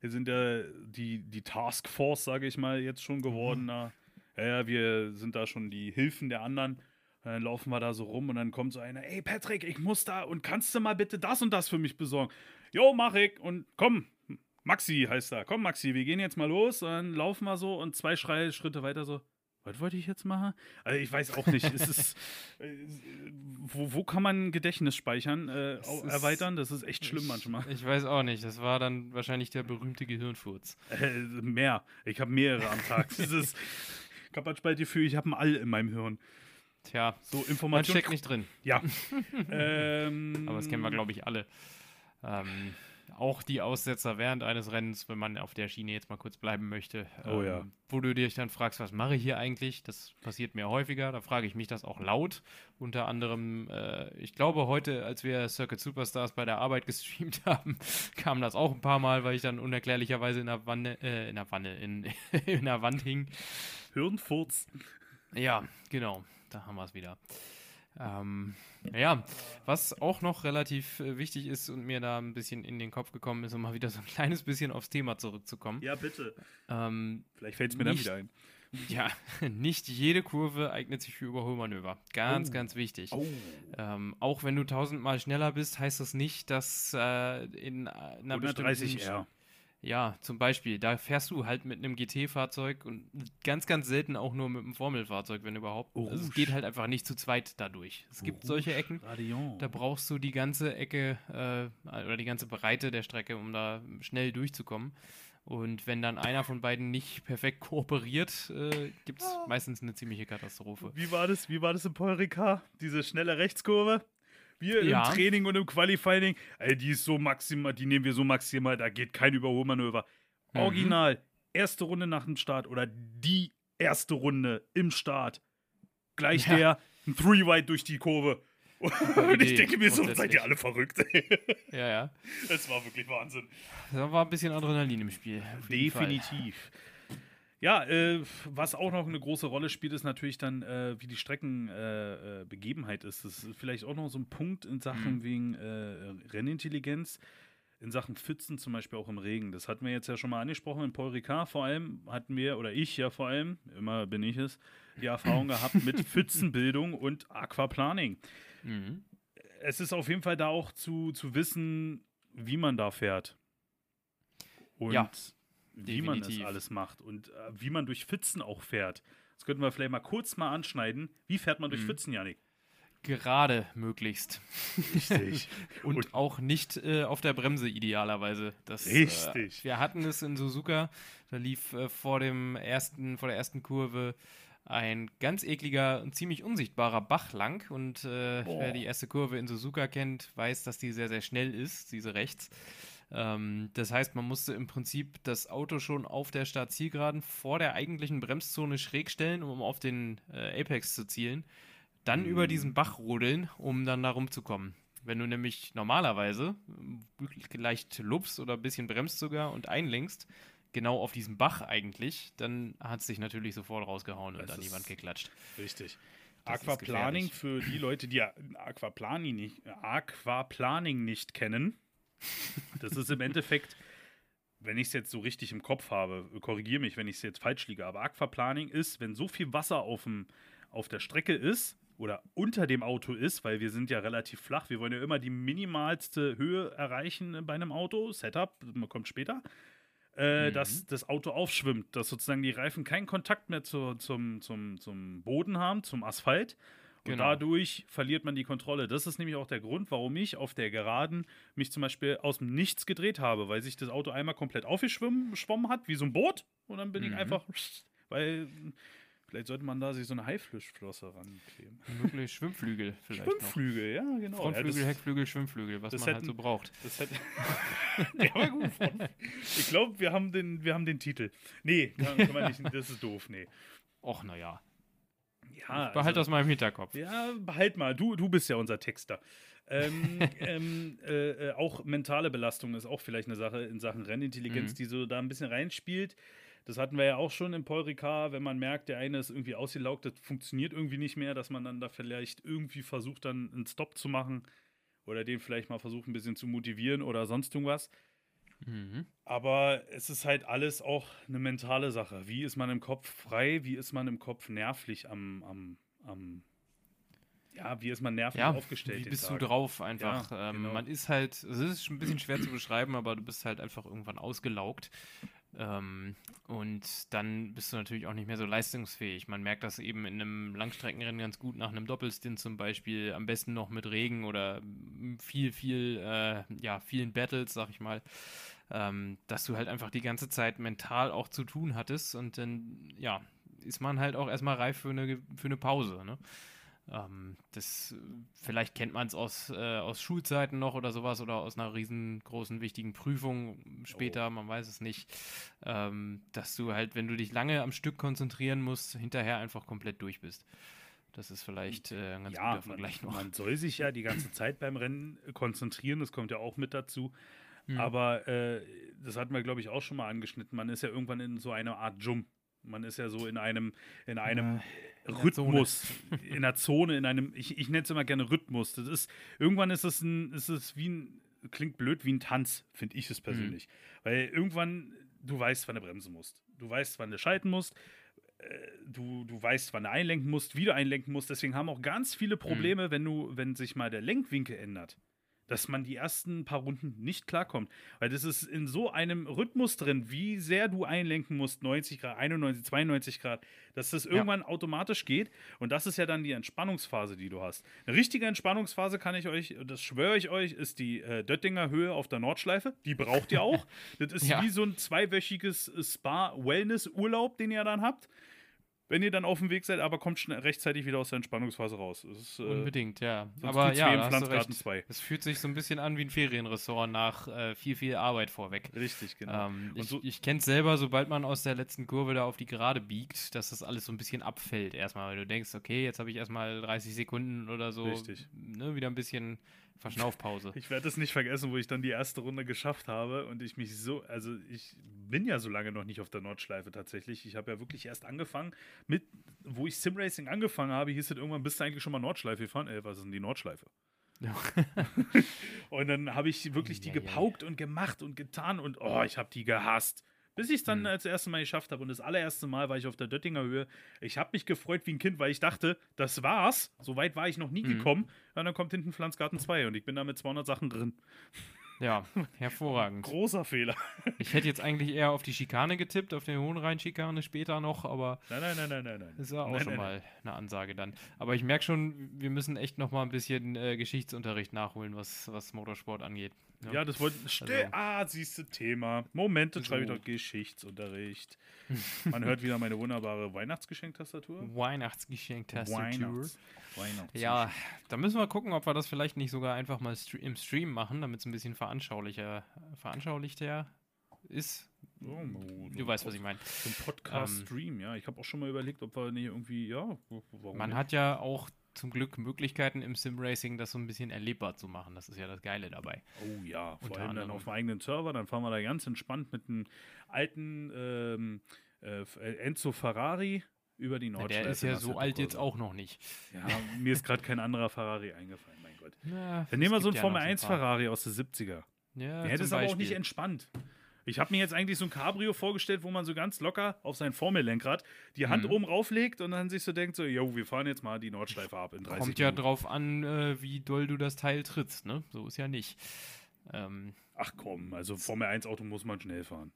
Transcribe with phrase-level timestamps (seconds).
[0.00, 3.64] Wir sind ja die, die Taskforce, sage ich mal, jetzt schon geworden.
[3.64, 3.90] Mhm.
[4.36, 6.80] Ja, ja, wir sind da schon die Hilfen der anderen.
[7.24, 9.78] Und dann laufen wir da so rum und dann kommt so einer, ey Patrick, ich
[9.78, 12.32] muss da und kannst du mal bitte das und das für mich besorgen?
[12.72, 14.06] Jo, mach ich und komm,
[14.64, 17.80] Maxi heißt er, komm Maxi, wir gehen jetzt mal los und dann laufen wir so
[17.80, 19.20] und zwei Schritte weiter so,
[19.68, 20.54] was wollte ich jetzt machen?
[20.82, 21.64] Also ich weiß auch nicht.
[21.74, 22.16] es ist,
[22.58, 22.72] äh,
[23.58, 25.74] wo, wo kann man Gedächtnis speichern, äh,
[26.08, 26.56] erweitern?
[26.56, 27.70] Das ist echt schlimm ich, manchmal.
[27.70, 28.42] Ich weiß auch nicht.
[28.42, 30.78] Das war dann wahrscheinlich der berühmte Gehirnfurz.
[30.88, 31.84] Äh, mehr.
[32.06, 33.08] Ich habe mehrere am Tag.
[33.10, 33.28] Ich
[34.36, 36.18] habe das Gefühl, ich habe ein All in meinem Hirn.
[36.84, 37.70] Tja, so Information.
[37.70, 38.46] Man steckt nicht drin.
[38.62, 38.82] Ja.
[39.50, 41.46] ähm, Aber das kennen wir, glaube ich, alle.
[42.22, 42.74] Ähm,
[43.18, 46.68] auch die Aussetzer während eines Rennens, wenn man auf der Schiene jetzt mal kurz bleiben
[46.68, 47.06] möchte.
[47.24, 47.60] Oh ja.
[47.60, 49.82] Ähm, wo du dich dann fragst, was mache ich hier eigentlich?
[49.82, 51.10] Das passiert mir häufiger.
[51.10, 52.42] Da frage ich mich das auch laut.
[52.78, 57.78] Unter anderem, äh, ich glaube, heute, als wir Circuit Superstars bei der Arbeit gestreamt haben,
[58.16, 61.36] kam das auch ein paar Mal, weil ich dann unerklärlicherweise in der Wanne, äh, in
[61.36, 62.06] der Wanne, in,
[62.46, 63.26] in der Wand hing.
[63.94, 64.66] Hirnfurz.
[65.34, 67.18] Ja, genau da haben wir es wieder.
[68.00, 68.54] Ähm,
[68.94, 69.24] ja,
[69.66, 73.10] was auch noch relativ äh, wichtig ist und mir da ein bisschen in den Kopf
[73.10, 75.82] gekommen ist, um mal wieder so ein kleines bisschen aufs Thema zurückzukommen.
[75.82, 76.34] Ja, bitte.
[76.68, 78.30] Ähm, Vielleicht fällt es mir nicht, dann wieder ein.
[78.88, 79.08] Ja,
[79.48, 81.98] nicht jede Kurve eignet sich für Überholmanöver.
[82.12, 82.52] Ganz, oh.
[82.52, 83.12] ganz wichtig.
[83.12, 83.26] Oh.
[83.76, 88.94] Ähm, auch wenn du tausendmal schneller bist, heißt das nicht, dass äh, in einer 130
[88.94, 89.26] bestimmten R.
[89.80, 93.08] Ja, zum Beispiel, da fährst du halt mit einem GT-Fahrzeug und
[93.44, 95.90] ganz, ganz selten auch nur mit einem Formelfahrzeug, wenn überhaupt.
[95.94, 98.06] Oh, also es geht halt einfach nicht zu zweit dadurch.
[98.10, 99.56] Es gibt oh, solche Ecken, Radion.
[99.58, 103.80] da brauchst du die ganze Ecke äh, oder die ganze Breite der Strecke, um da
[104.00, 104.92] schnell durchzukommen.
[105.44, 109.46] Und wenn dann einer von beiden nicht perfekt kooperiert, äh, gibt es ah.
[109.48, 110.90] meistens eine ziemliche Katastrophe.
[110.94, 111.48] Wie war das?
[111.48, 112.60] Wie war das in Paul Ricard?
[112.80, 114.04] Diese schnelle Rechtskurve?
[114.58, 115.06] Wir ja.
[115.06, 118.76] im Training und im Qualifying, ey, die ist so maximal, die nehmen wir so maximal,
[118.76, 120.04] da geht kein Überholmanöver.
[120.52, 120.60] Mhm.
[120.60, 125.42] Original, erste Runde nach dem Start oder die erste Runde im Start.
[126.16, 126.56] Gleich ja.
[126.56, 128.42] der, ein Three-Wide durch die Kurve.
[128.80, 131.04] Und ich denke mir so, seid ihr alle verrückt.
[131.72, 132.10] ja, ja.
[132.48, 133.48] Das war wirklich Wahnsinn.
[133.92, 135.42] Da war ein bisschen Adrenalin im Spiel.
[135.68, 136.70] Definitiv.
[137.60, 141.16] Ja, äh, was auch noch eine große Rolle spielt, ist natürlich dann, äh, wie die
[141.16, 143.24] Streckenbegebenheit äh, äh ist.
[143.24, 145.22] Das ist vielleicht auch noch so ein Punkt in Sachen mhm.
[145.24, 147.18] wegen äh, Rennintelligenz,
[147.80, 149.50] in Sachen Pfützen zum Beispiel auch im Regen.
[149.50, 150.84] Das hatten wir jetzt ja schon mal angesprochen.
[150.84, 154.36] In Paul Ricard vor allem hatten wir, oder ich ja vor allem, immer bin ich
[154.36, 154.60] es,
[155.00, 158.18] die Erfahrung gehabt mit Pfützenbildung und Aquaplaning.
[158.62, 159.04] Mhm.
[159.60, 163.36] Es ist auf jeden Fall da auch zu, zu wissen, wie man da fährt.
[164.76, 165.10] Und ja
[165.86, 169.02] wie man das alles macht und äh, wie man durch Pfützen auch fährt.
[169.36, 171.10] Das könnten wir vielleicht mal kurz mal anschneiden.
[171.26, 171.86] Wie fährt man durch Mhm.
[171.86, 172.38] Pfützen, Janik?
[173.04, 174.40] Gerade möglichst.
[174.94, 175.48] Richtig.
[175.84, 178.52] Und, Und- auch nicht äh, auf der Bremse idealerweise.
[178.64, 179.60] Das, Richtig.
[179.60, 180.90] Äh, wir hatten es in Suzuka,
[181.30, 184.16] da lief äh, vor, dem ersten, vor der ersten Kurve
[184.64, 187.64] ein ganz ekliger und ziemlich unsichtbarer Bach lang.
[187.70, 191.54] Und äh, wer die erste Kurve in Suzuka kennt, weiß, dass die sehr, sehr schnell
[191.54, 192.50] ist, diese rechts.
[193.10, 197.74] Ähm, das heißt, man musste im Prinzip das Auto schon auf der Startzielgeraden vor der
[197.74, 201.44] eigentlichen Bremszone schräg stellen, um auf den äh, Apex zu zielen.
[202.04, 202.48] Dann über Mhm.
[202.48, 204.74] diesen Bach rodeln, um dann da rumzukommen.
[205.04, 206.54] Wenn du nämlich normalerweise
[207.20, 210.26] äh, leicht lupst oder ein bisschen bremst sogar und einlenkst,
[210.72, 214.60] genau auf diesen Bach eigentlich, dann hat es dich natürlich sofort rausgehauen und Das an
[214.60, 215.30] die Wand geklatscht.
[215.56, 215.98] Richtig.
[216.44, 221.78] Das Aquaplaning für die Leute, die Aquaplaning nicht, Aquaplaning nicht kennen.
[222.80, 223.76] Das ist im Endeffekt,
[224.60, 227.40] wenn ich es jetzt so richtig im Kopf habe, korrigiere mich, wenn ich es jetzt
[227.40, 230.26] falsch liege, aber Aquaplaning ist, wenn so viel Wasser auf, dem,
[230.70, 234.70] auf der Strecke ist oder unter dem Auto ist, weil wir sind ja relativ flach,
[234.70, 239.42] wir wollen ja immer die minimalste Höhe erreichen bei einem Auto, Setup, man kommt später,
[240.16, 240.54] äh, Mhm.
[240.54, 245.22] dass das Auto aufschwimmt, dass sozusagen die Reifen keinen Kontakt mehr zu, zum, zum, zum
[245.22, 246.56] Boden haben, zum Asphalt.
[247.08, 247.30] Und Genau.
[247.30, 248.86] dadurch verliert man die Kontrolle.
[248.88, 252.38] Das ist nämlich auch der Grund, warum ich auf der Geraden mich zum Beispiel aus
[252.38, 256.04] dem Nichts gedreht habe, weil sich das Auto einmal komplett aufgeschwommen geschwommen hat, wie so
[256.04, 256.44] ein Boot.
[256.66, 257.16] Und dann bin ich Mhm.
[257.16, 257.44] einfach,
[258.10, 258.48] weil
[259.26, 261.78] vielleicht sollte man da sich so eine Haiflosse rankleben.
[262.02, 263.32] Möglich Schwimmflügel vielleicht noch.
[263.38, 264.36] Schwimmflügel, ja, genau.
[264.38, 266.72] Frontflügel, ja, Heckflügel, Schwimmflügel, was das man halt hätten- so braucht.
[266.82, 267.14] das hätte.
[268.18, 268.70] Der war gut.
[269.42, 271.30] Ich glaube, wir, haben den- wir haben den Titel.
[271.62, 273.46] Nee, kann, kann man nicht, das ist doof, nee.
[274.02, 274.60] Och, naja.
[275.60, 276.94] Ja, Behalt also- das mal im Hinterkopf.
[276.94, 277.94] Ja, behalt mal.
[277.94, 279.20] Du, du bist ja unser Texter.
[279.68, 284.72] ähm, ähm, äh, äh, auch mentale Belastung ist auch vielleicht eine Sache in Sachen Rennintelligenz,
[284.72, 284.76] Mhm.
[284.76, 286.16] die so da ein bisschen reinspielt.
[286.64, 289.30] Das hatten wir ja auch schon im Paul Ricard, wenn man merkt, der eine ist
[289.30, 293.50] irgendwie ausgelaugt, das funktioniert irgendwie nicht mehr, dass man dann da vielleicht irgendwie versucht, dann
[293.54, 294.42] einen Stop zu machen
[295.06, 297.90] oder den vielleicht mal versucht, ein bisschen zu motivieren oder sonst irgendwas.
[298.66, 299.06] Mhm.
[299.24, 302.26] Aber es ist halt alles auch eine mentale Sache.
[302.26, 303.62] Wie ist man im Kopf frei?
[303.62, 306.42] Wie ist man im Kopf nervlich am, am, am
[307.52, 309.04] ja, wie ist man nervlich Ja, aufgestellt?
[309.04, 309.40] wie bist Tag?
[309.40, 310.30] du drauf einfach?
[310.30, 310.72] Ja, ähm, genau.
[310.72, 313.84] Man ist halt, es ist ein bisschen schwer zu beschreiben, aber du bist halt einfach
[313.84, 314.90] irgendwann ausgelaugt.
[315.56, 316.14] Ähm,
[316.46, 319.28] und dann bist du natürlich auch nicht mehr so leistungsfähig.
[319.28, 323.26] Man merkt das eben in einem Langstreckenrennen ganz gut nach einem Doppelstint zum Beispiel, am
[323.26, 328.02] besten noch mit Regen oder mm, viel, viel, äh, ja, vielen Battles, sag ich mal,
[328.70, 332.78] ähm, dass du halt einfach die ganze Zeit mental auch zu tun hattest und dann,
[332.98, 333.20] ja,
[333.64, 336.18] ist man halt auch erstmal reif für eine, für eine Pause, ne?
[336.90, 337.94] Ähm, das,
[338.34, 342.60] vielleicht kennt man es aus, äh, aus Schulzeiten noch oder sowas oder aus einer riesengroßen,
[342.60, 345.12] wichtigen Prüfung später, man weiß es nicht,
[345.64, 350.00] ähm, dass du halt, wenn du dich lange am Stück konzentrieren musst, hinterher einfach komplett
[350.00, 350.46] durch bist.
[351.12, 353.14] Das ist vielleicht äh, ein ganz ja, guter man, Vergleich noch.
[353.14, 356.74] man soll sich ja die ganze Zeit beim Rennen konzentrieren, das kommt ja auch mit
[356.74, 357.12] dazu.
[357.66, 357.78] Mhm.
[357.78, 358.62] Aber äh,
[359.04, 360.56] das hatten wir, glaube ich, auch schon mal angeschnitten.
[360.56, 362.26] Man ist ja irgendwann in so einer Art Jump.
[362.62, 363.72] Man ist ja so in einem,
[364.06, 364.62] in einem in
[365.08, 365.86] der Rhythmus,
[366.28, 368.74] in einer Zone, in einem, ich, ich nenne es immer gerne Rhythmus.
[368.74, 372.64] Das ist, irgendwann ist es ein, ist es wie ein, klingt blöd, wie ein Tanz,
[372.72, 373.68] finde ich es persönlich.
[374.04, 374.92] Weil irgendwann,
[375.22, 376.42] du weißt, wann du bremsen musst.
[376.58, 377.74] Du weißt, wann du schalten musst.
[378.38, 378.44] Äh,
[378.90, 381.28] Du, du weißt, wann du einlenken musst, wie du einlenken musst.
[381.28, 384.96] Deswegen haben auch ganz viele Probleme, wenn du, wenn sich mal der Lenkwinkel ändert
[385.48, 387.70] dass man die ersten paar Runden nicht klarkommt.
[387.98, 392.16] Weil das ist in so einem Rhythmus drin, wie sehr du einlenken musst, 90 Grad,
[392.18, 395.30] 91, 92 Grad, dass das irgendwann automatisch geht.
[395.58, 397.64] Und das ist ja dann die Entspannungsphase, die du hast.
[397.86, 401.92] Eine richtige Entspannungsphase kann ich euch, das schwöre ich euch, ist die äh, Döttinger Höhe
[401.92, 402.74] auf der Nordschleife.
[402.84, 403.66] Die braucht ihr auch.
[403.98, 404.42] das ist Ja.
[404.42, 408.08] wie so ein zweiwöchiges Spa-Wellness-Urlaub, den ihr dann habt.
[408.90, 411.76] Wenn ihr dann auf dem Weg seid, aber kommt schnell rechtzeitig wieder aus der Entspannungsphase
[411.76, 412.04] raus.
[412.04, 413.28] Ist, äh, Unbedingt, ja.
[413.42, 414.62] Aber ja, im Pflanzgarten recht.
[414.62, 414.84] 2.
[414.88, 418.30] Es fühlt sich so ein bisschen an wie ein Ferienressort nach äh, viel, viel Arbeit
[418.30, 418.70] vorweg.
[418.74, 419.48] Richtig, genau.
[419.48, 422.36] Ähm, ich so- ich kenne es selber, sobald man aus der letzten Kurve da auf
[422.38, 425.84] die Gerade biegt, dass das alles so ein bisschen abfällt erstmal, weil du denkst, okay,
[425.84, 428.26] jetzt habe ich erstmal 30 Sekunden oder so Richtig.
[428.32, 429.38] Ne, wieder ein bisschen
[429.78, 430.52] Verschnaufpause.
[430.54, 433.56] Ich werde es nicht vergessen, wo ich dann die erste Runde geschafft habe und ich
[433.56, 434.74] mich so, also ich
[435.08, 437.24] bin ja so lange noch nicht auf der Nordschleife tatsächlich.
[437.26, 438.54] Ich habe ja wirklich erst angefangen
[438.86, 439.04] mit,
[439.40, 442.68] wo ich Simracing angefangen habe, hieß es irgendwann, bist du eigentlich schon mal Nordschleife gefahren?
[442.68, 443.66] Ey, was ist denn die Nordschleife?
[444.20, 444.34] Ja.
[445.70, 447.00] Und dann habe ich wirklich die Ja, ja.
[447.00, 450.02] gepaukt und gemacht und getan und oh, ich habe die gehasst.
[450.38, 450.86] Bis ich es dann Hm.
[450.86, 451.82] als erstes Mal geschafft habe.
[451.82, 453.66] Und das allererste Mal war ich auf der Döttinger Höhe.
[454.00, 456.72] Ich habe mich gefreut wie ein Kind, weil ich dachte, das war's.
[456.80, 457.68] So weit war ich noch nie Mhm.
[457.78, 458.04] gekommen.
[458.34, 460.94] Und dann kommt hinten Pflanzgarten 2 und ich bin da mit 200 Sachen drin.
[461.80, 462.04] Ja,
[462.38, 463.04] hervorragend.
[463.04, 463.76] Großer Fehler.
[464.18, 468.18] Ich hätte jetzt eigentlich eher auf die Schikane getippt, auf den Hohenrhein-Schikane später noch, aber
[468.30, 469.14] Nein, nein, nein, nein, nein, nein.
[469.16, 470.92] das ist ja auch Nein, schon nein, mal eine Ansage dann.
[471.20, 475.28] Aber ich merke schon, wir müssen echt noch mal ein bisschen äh, Geschichtsunterricht nachholen, was,
[475.32, 476.32] was Motorsport angeht.
[476.62, 476.72] Ne?
[476.72, 477.28] Ja, das wollten.
[477.28, 477.54] Still.
[477.54, 479.04] Also- ah, siehst du, Thema.
[479.12, 479.96] Moment, dann schreibe ich So.
[479.96, 481.38] doch Geschichtsunterricht.
[482.04, 484.54] Man hört wieder meine wunderbare Weihnachtsgeschenktastatur.
[484.56, 485.78] Weihnachtsgeschenk-Tastatur.
[485.78, 486.38] Weihnachts.
[486.76, 487.20] Weihnachts.
[487.20, 487.50] Ja,
[487.88, 491.00] da müssen wir gucken, ob wir das vielleicht nicht sogar einfach mal im Stream machen,
[491.02, 492.44] damit es ein bisschen veranschaulicher,
[492.76, 493.66] veranschaulichter
[494.28, 494.68] ist.
[495.04, 495.20] Oh,
[495.76, 496.38] Du weißt, was ich meine.
[496.44, 497.94] So ein Podcast-Stream, ja.
[497.96, 499.96] Ich habe auch schon mal überlegt, ob wir nicht irgendwie, ja,
[500.32, 500.76] warum Man nicht?
[500.78, 504.94] hat ja auch zum Glück Möglichkeiten im Sim-Racing, das so ein bisschen erlebbar zu machen.
[504.94, 506.02] Das ist ja das Geile dabei.
[506.22, 508.86] Oh ja, vor Unter allem dann auf dem eigenen Server, dann fahren wir da ganz
[508.86, 509.64] entspannt mit einem
[510.08, 511.40] alten ähm,
[511.80, 512.02] äh,
[512.38, 513.42] Enzo Ferrari
[513.76, 514.42] über die Nordschleife.
[514.42, 516.02] der ist ja so alt jetzt auch noch nicht.
[516.34, 516.46] Ja,
[516.78, 518.92] mir ist gerade kein anderer Ferrari eingefallen, mein Gott.
[519.04, 520.58] Na, Dann nehmen wir so einen Formel noch 1 ein paar.
[520.58, 521.62] Ferrari aus den 70er.
[521.94, 523.48] Ja, Der hätte es aber auch nicht entspannt.
[524.08, 526.96] Ich habe mir jetzt eigentlich so ein Cabrio vorgestellt, wo man so ganz locker auf
[526.96, 527.84] sein Formellenkrad
[528.16, 528.50] die Hand Mhm.
[528.50, 531.56] oben rauflegt und dann sich so denkt, so, yo, wir fahren jetzt mal die Nordschleife
[531.56, 532.42] ab in 30 Kommt ja Minuten.
[532.42, 535.04] drauf an, äh, wie doll du das Teil trittst, ne?
[535.10, 535.78] So ist ja nicht.
[536.52, 539.52] Ähm, Ach komm, also Formel 1 Auto muss man schnell fahren.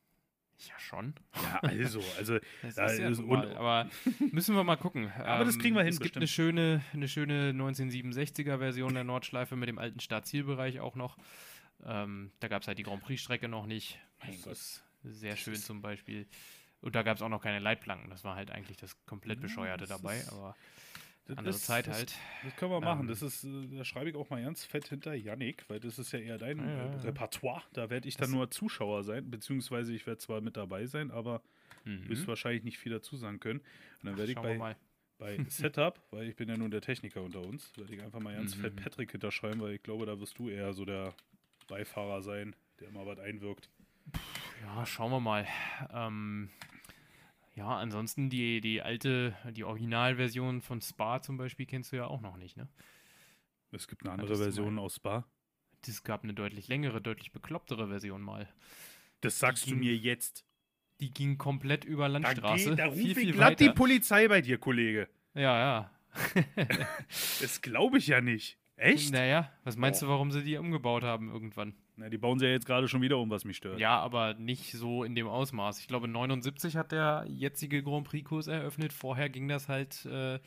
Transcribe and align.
ja, 0.59 0.79
schon. 0.79 1.15
Ja, 1.43 1.59
also, 1.63 2.01
also 2.19 2.39
Das 2.63 2.77
Ja, 2.77 2.85
ist 2.87 2.99
ja 2.99 3.11
normal, 3.11 3.57
aber 3.57 3.89
müssen 4.33 4.55
wir 4.55 4.65
mal 4.65 4.77
gucken. 4.77 5.11
Aber 5.19 5.45
das 5.45 5.59
kriegen 5.59 5.75
wir 5.75 5.83
hin, 5.83 5.91
Es 5.95 6.01
gibt 6.01 6.15
bestimmt. 6.21 6.23
eine 6.23 6.29
schöne, 6.29 6.83
eine 6.93 7.09
schöne 7.09 7.53
1967er 7.53 8.59
Version 8.59 8.95
der 8.95 9.05
Nordschleife 9.05 9.57
mit 9.57 9.69
dem 9.69 9.79
alten 9.79 10.01
Startzielbereich 10.01 10.81
auch 10.81 10.95
noch. 10.97 11.17
Ähm, 11.85 12.31
da 12.41 12.47
gab 12.49 12.63
es 12.63 12.69
halt 12.69 12.79
die 12.79 12.85
Grand 12.85 13.03
Prix-Strecke 13.03 13.49
noch 13.49 13.67
nicht. 13.67 13.99
Mein 14.23 14.33
Das 14.33 14.43
Gott. 14.43 14.53
ist 14.53 14.83
sehr 15.03 15.37
schön 15.37 15.57
zum 15.57 15.83
Beispiel. 15.83 16.27
Und 16.81 16.95
da 16.95 17.03
gab 17.03 17.17
es 17.17 17.23
auch 17.23 17.29
noch 17.29 17.43
keine 17.43 17.59
Leitplanken. 17.61 18.11
Das 18.11 18.25
war 18.25 18.35
halt 18.35 18.51
eigentlich 18.51 18.77
das 18.77 18.97
komplett 19.07 19.39
Ja, 19.39 19.43
Bescheuerte 19.43 19.81
das 19.87 19.89
dabei. 19.89 20.19
ist- 20.19 20.33
Aber 20.33 20.57
andere 21.29 21.51
ist- 21.51 21.65
Zeit 21.65 21.87
das, 21.87 21.97
halt. 21.97 22.15
Das 22.43 22.57
können 22.57 22.73
wir 22.73 22.81
machen. 22.81 23.03
Ähm, 23.03 23.07
das 23.09 23.23
ist, 23.23 23.45
äh, 23.45 23.69
da 23.77 23.85
schreibe 23.85 24.11
ich 24.11 24.17
auch 24.17 24.29
mal 24.31 24.43
ganz 24.43 24.65
fett 24.65 24.89
hinter 24.89 25.15
Yannick, 25.15 25.65
weil 25.69 25.79
das 25.79 25.99
ist 25.99 26.13
ja 26.13 26.19
eher 26.19 26.39
dein 26.39 26.59
Ja, 26.59 26.65
ja, 26.65 26.87
äh, 26.87 26.91
ja. 26.97 27.01
Repertoire. 27.03 27.63
Da 27.73 27.89
werde 27.91 28.09
ich 28.09 28.17
dann 28.17 28.31
nur 28.33 28.51
Zuschauer 28.51 29.05
sein, 29.05 29.31
beziehungsweise 29.31 29.95
ich 29.95 30.07
werde 30.07 30.19
zwar 30.19 30.41
mit 30.41 30.57
dabei 30.57 30.87
sein, 30.87 31.11
aber 31.13 31.43
Mhm. 31.85 32.09
wirst 32.09 32.27
wahrscheinlich 32.27 32.65
nicht 32.65 32.79
viel 32.79 32.93
dazu 32.93 33.17
sagen 33.17 33.39
können. 33.41 33.61
Und 33.61 34.07
dann 34.07 34.17
werde 34.17 34.33
ich 34.33 34.37
bei, 34.39 34.77
bei 35.19 35.37
Setup, 35.49 36.01
weil 36.11 36.29
ich 36.29 36.35
bin 36.37 36.49
ja 36.49 36.57
nun 36.57 36.73
der 36.73 36.81
Techniker 36.81 37.23
unter 37.23 37.41
uns, 37.43 37.71
werde 37.77 37.95
ich 37.95 38.03
einfach 38.03 38.19
mal 38.21 38.35
ganz 38.35 38.57
Mhm. 38.57 38.61
fett 38.63 38.77
Patrick 38.77 39.13
hinterschreiben, 39.13 39.61
weil 39.61 39.75
ich 39.75 39.83
glaube, 39.85 40.05
da 40.07 40.19
wirst 40.19 40.37
du 40.39 40.49
eher 40.49 40.73
so 40.73 40.85
der 40.85 41.15
Beifahrer 41.69 42.21
sein, 42.23 42.57
der 42.81 42.89
immer 42.89 43.07
was 43.07 43.21
einwirkt. 43.21 43.69
Ja, 44.65 44.87
schauen 44.87 45.11
wir 45.11 45.21
mal. 45.21 45.47
Ähm, 45.93 46.51
ja, 47.55 47.69
ansonsten 47.77 48.31
die, 48.31 48.61
die 48.61 48.81
alte, 48.83 49.37
die 49.51 49.65
Originalversion 49.65 50.63
von 50.63 50.81
Spa 50.81 51.21
zum 51.21 51.37
Beispiel 51.37 51.67
kennst 51.67 51.93
du 51.93 51.97
ja 51.97 52.07
auch 52.07 52.21
noch 52.21 52.37
nicht, 52.37 52.57
ne? 52.57 52.69
Es 53.73 53.89
gibt 53.89 54.03
eine 54.03 54.13
andere 54.13 54.35
du 54.35 54.39
Version 54.39 54.79
aus 54.79 54.97
Spa. 54.97 55.25
Es 55.87 56.05
gab 56.05 56.23
eine 56.25 56.35
deutlich 56.35 56.69
längere, 56.69 57.01
deutlich 57.01 57.33
beklopptere 57.33 57.89
Version 57.89 58.23
mal. 58.23 58.49
Das 59.21 59.39
sagst 59.39 59.67
du 59.67 59.71
ging- 59.71 59.81
mir 59.81 59.97
jetzt. 59.97 60.45
Die 61.01 61.11
ging 61.11 61.37
komplett 61.39 61.85
über 61.85 62.05
Da, 62.05 62.19
Landstraße. 62.19 62.71
geht, 62.71 62.79
da 62.79 62.87
rufe 62.87 62.99
viel, 63.01 63.11
ich 63.11 63.19
viel 63.19 63.33
glatt 63.33 63.59
die 63.59 63.65
weiter. 63.67 63.75
Polizei 63.75 64.29
bei 64.29 64.41
dir, 64.41 64.59
Kollege. 64.59 65.09
Ja, 65.35 65.59
ja. 65.59 65.91
Das 67.41 67.61
glaube 67.63 67.99
ich 67.99 68.07
ja 68.07 68.21
nicht. 68.21 68.59
Echt? 68.83 69.13
Naja, 69.13 69.51
was 69.65 69.77
meinst 69.77 70.01
Boah. 70.01 70.07
du, 70.07 70.13
warum 70.13 70.31
sie 70.33 70.43
die 70.43 70.57
umgebaut 70.57 71.03
haben 71.05 71.31
irgendwann? 71.33 71.75
Na, 71.97 72.09
die 72.09 72.19
bauen 72.19 72.39
sie 72.39 72.47
ja 72.47 72.51
jetzt 72.53 72.67
gerade 72.67 72.89
schon 72.89 73.01
wieder 73.03 73.19
um, 73.19 73.31
was 73.31 73.45
mich 73.45 73.57
stört. 73.59 73.79
Ja, 73.79 73.99
aber 74.01 74.35
nicht 74.35 74.73
so 74.73 75.05
in 75.05 75.15
dem 75.15 75.29
Ausmaß. 75.29 75.79
Ich 75.79 75.87
glaube, 75.89 76.09
79 76.09 76.77
hat 76.77 76.91
der 76.91 77.25
jetzige 77.29 77.83
Grand 77.83 78.07
Prix-Kurs 78.09 78.47
eröffnet. 78.49 78.93
Vorher 78.93 79.29
ging 79.29 79.47
das 79.47 79.69
halt, 79.69 80.05
äh, 80.07 80.41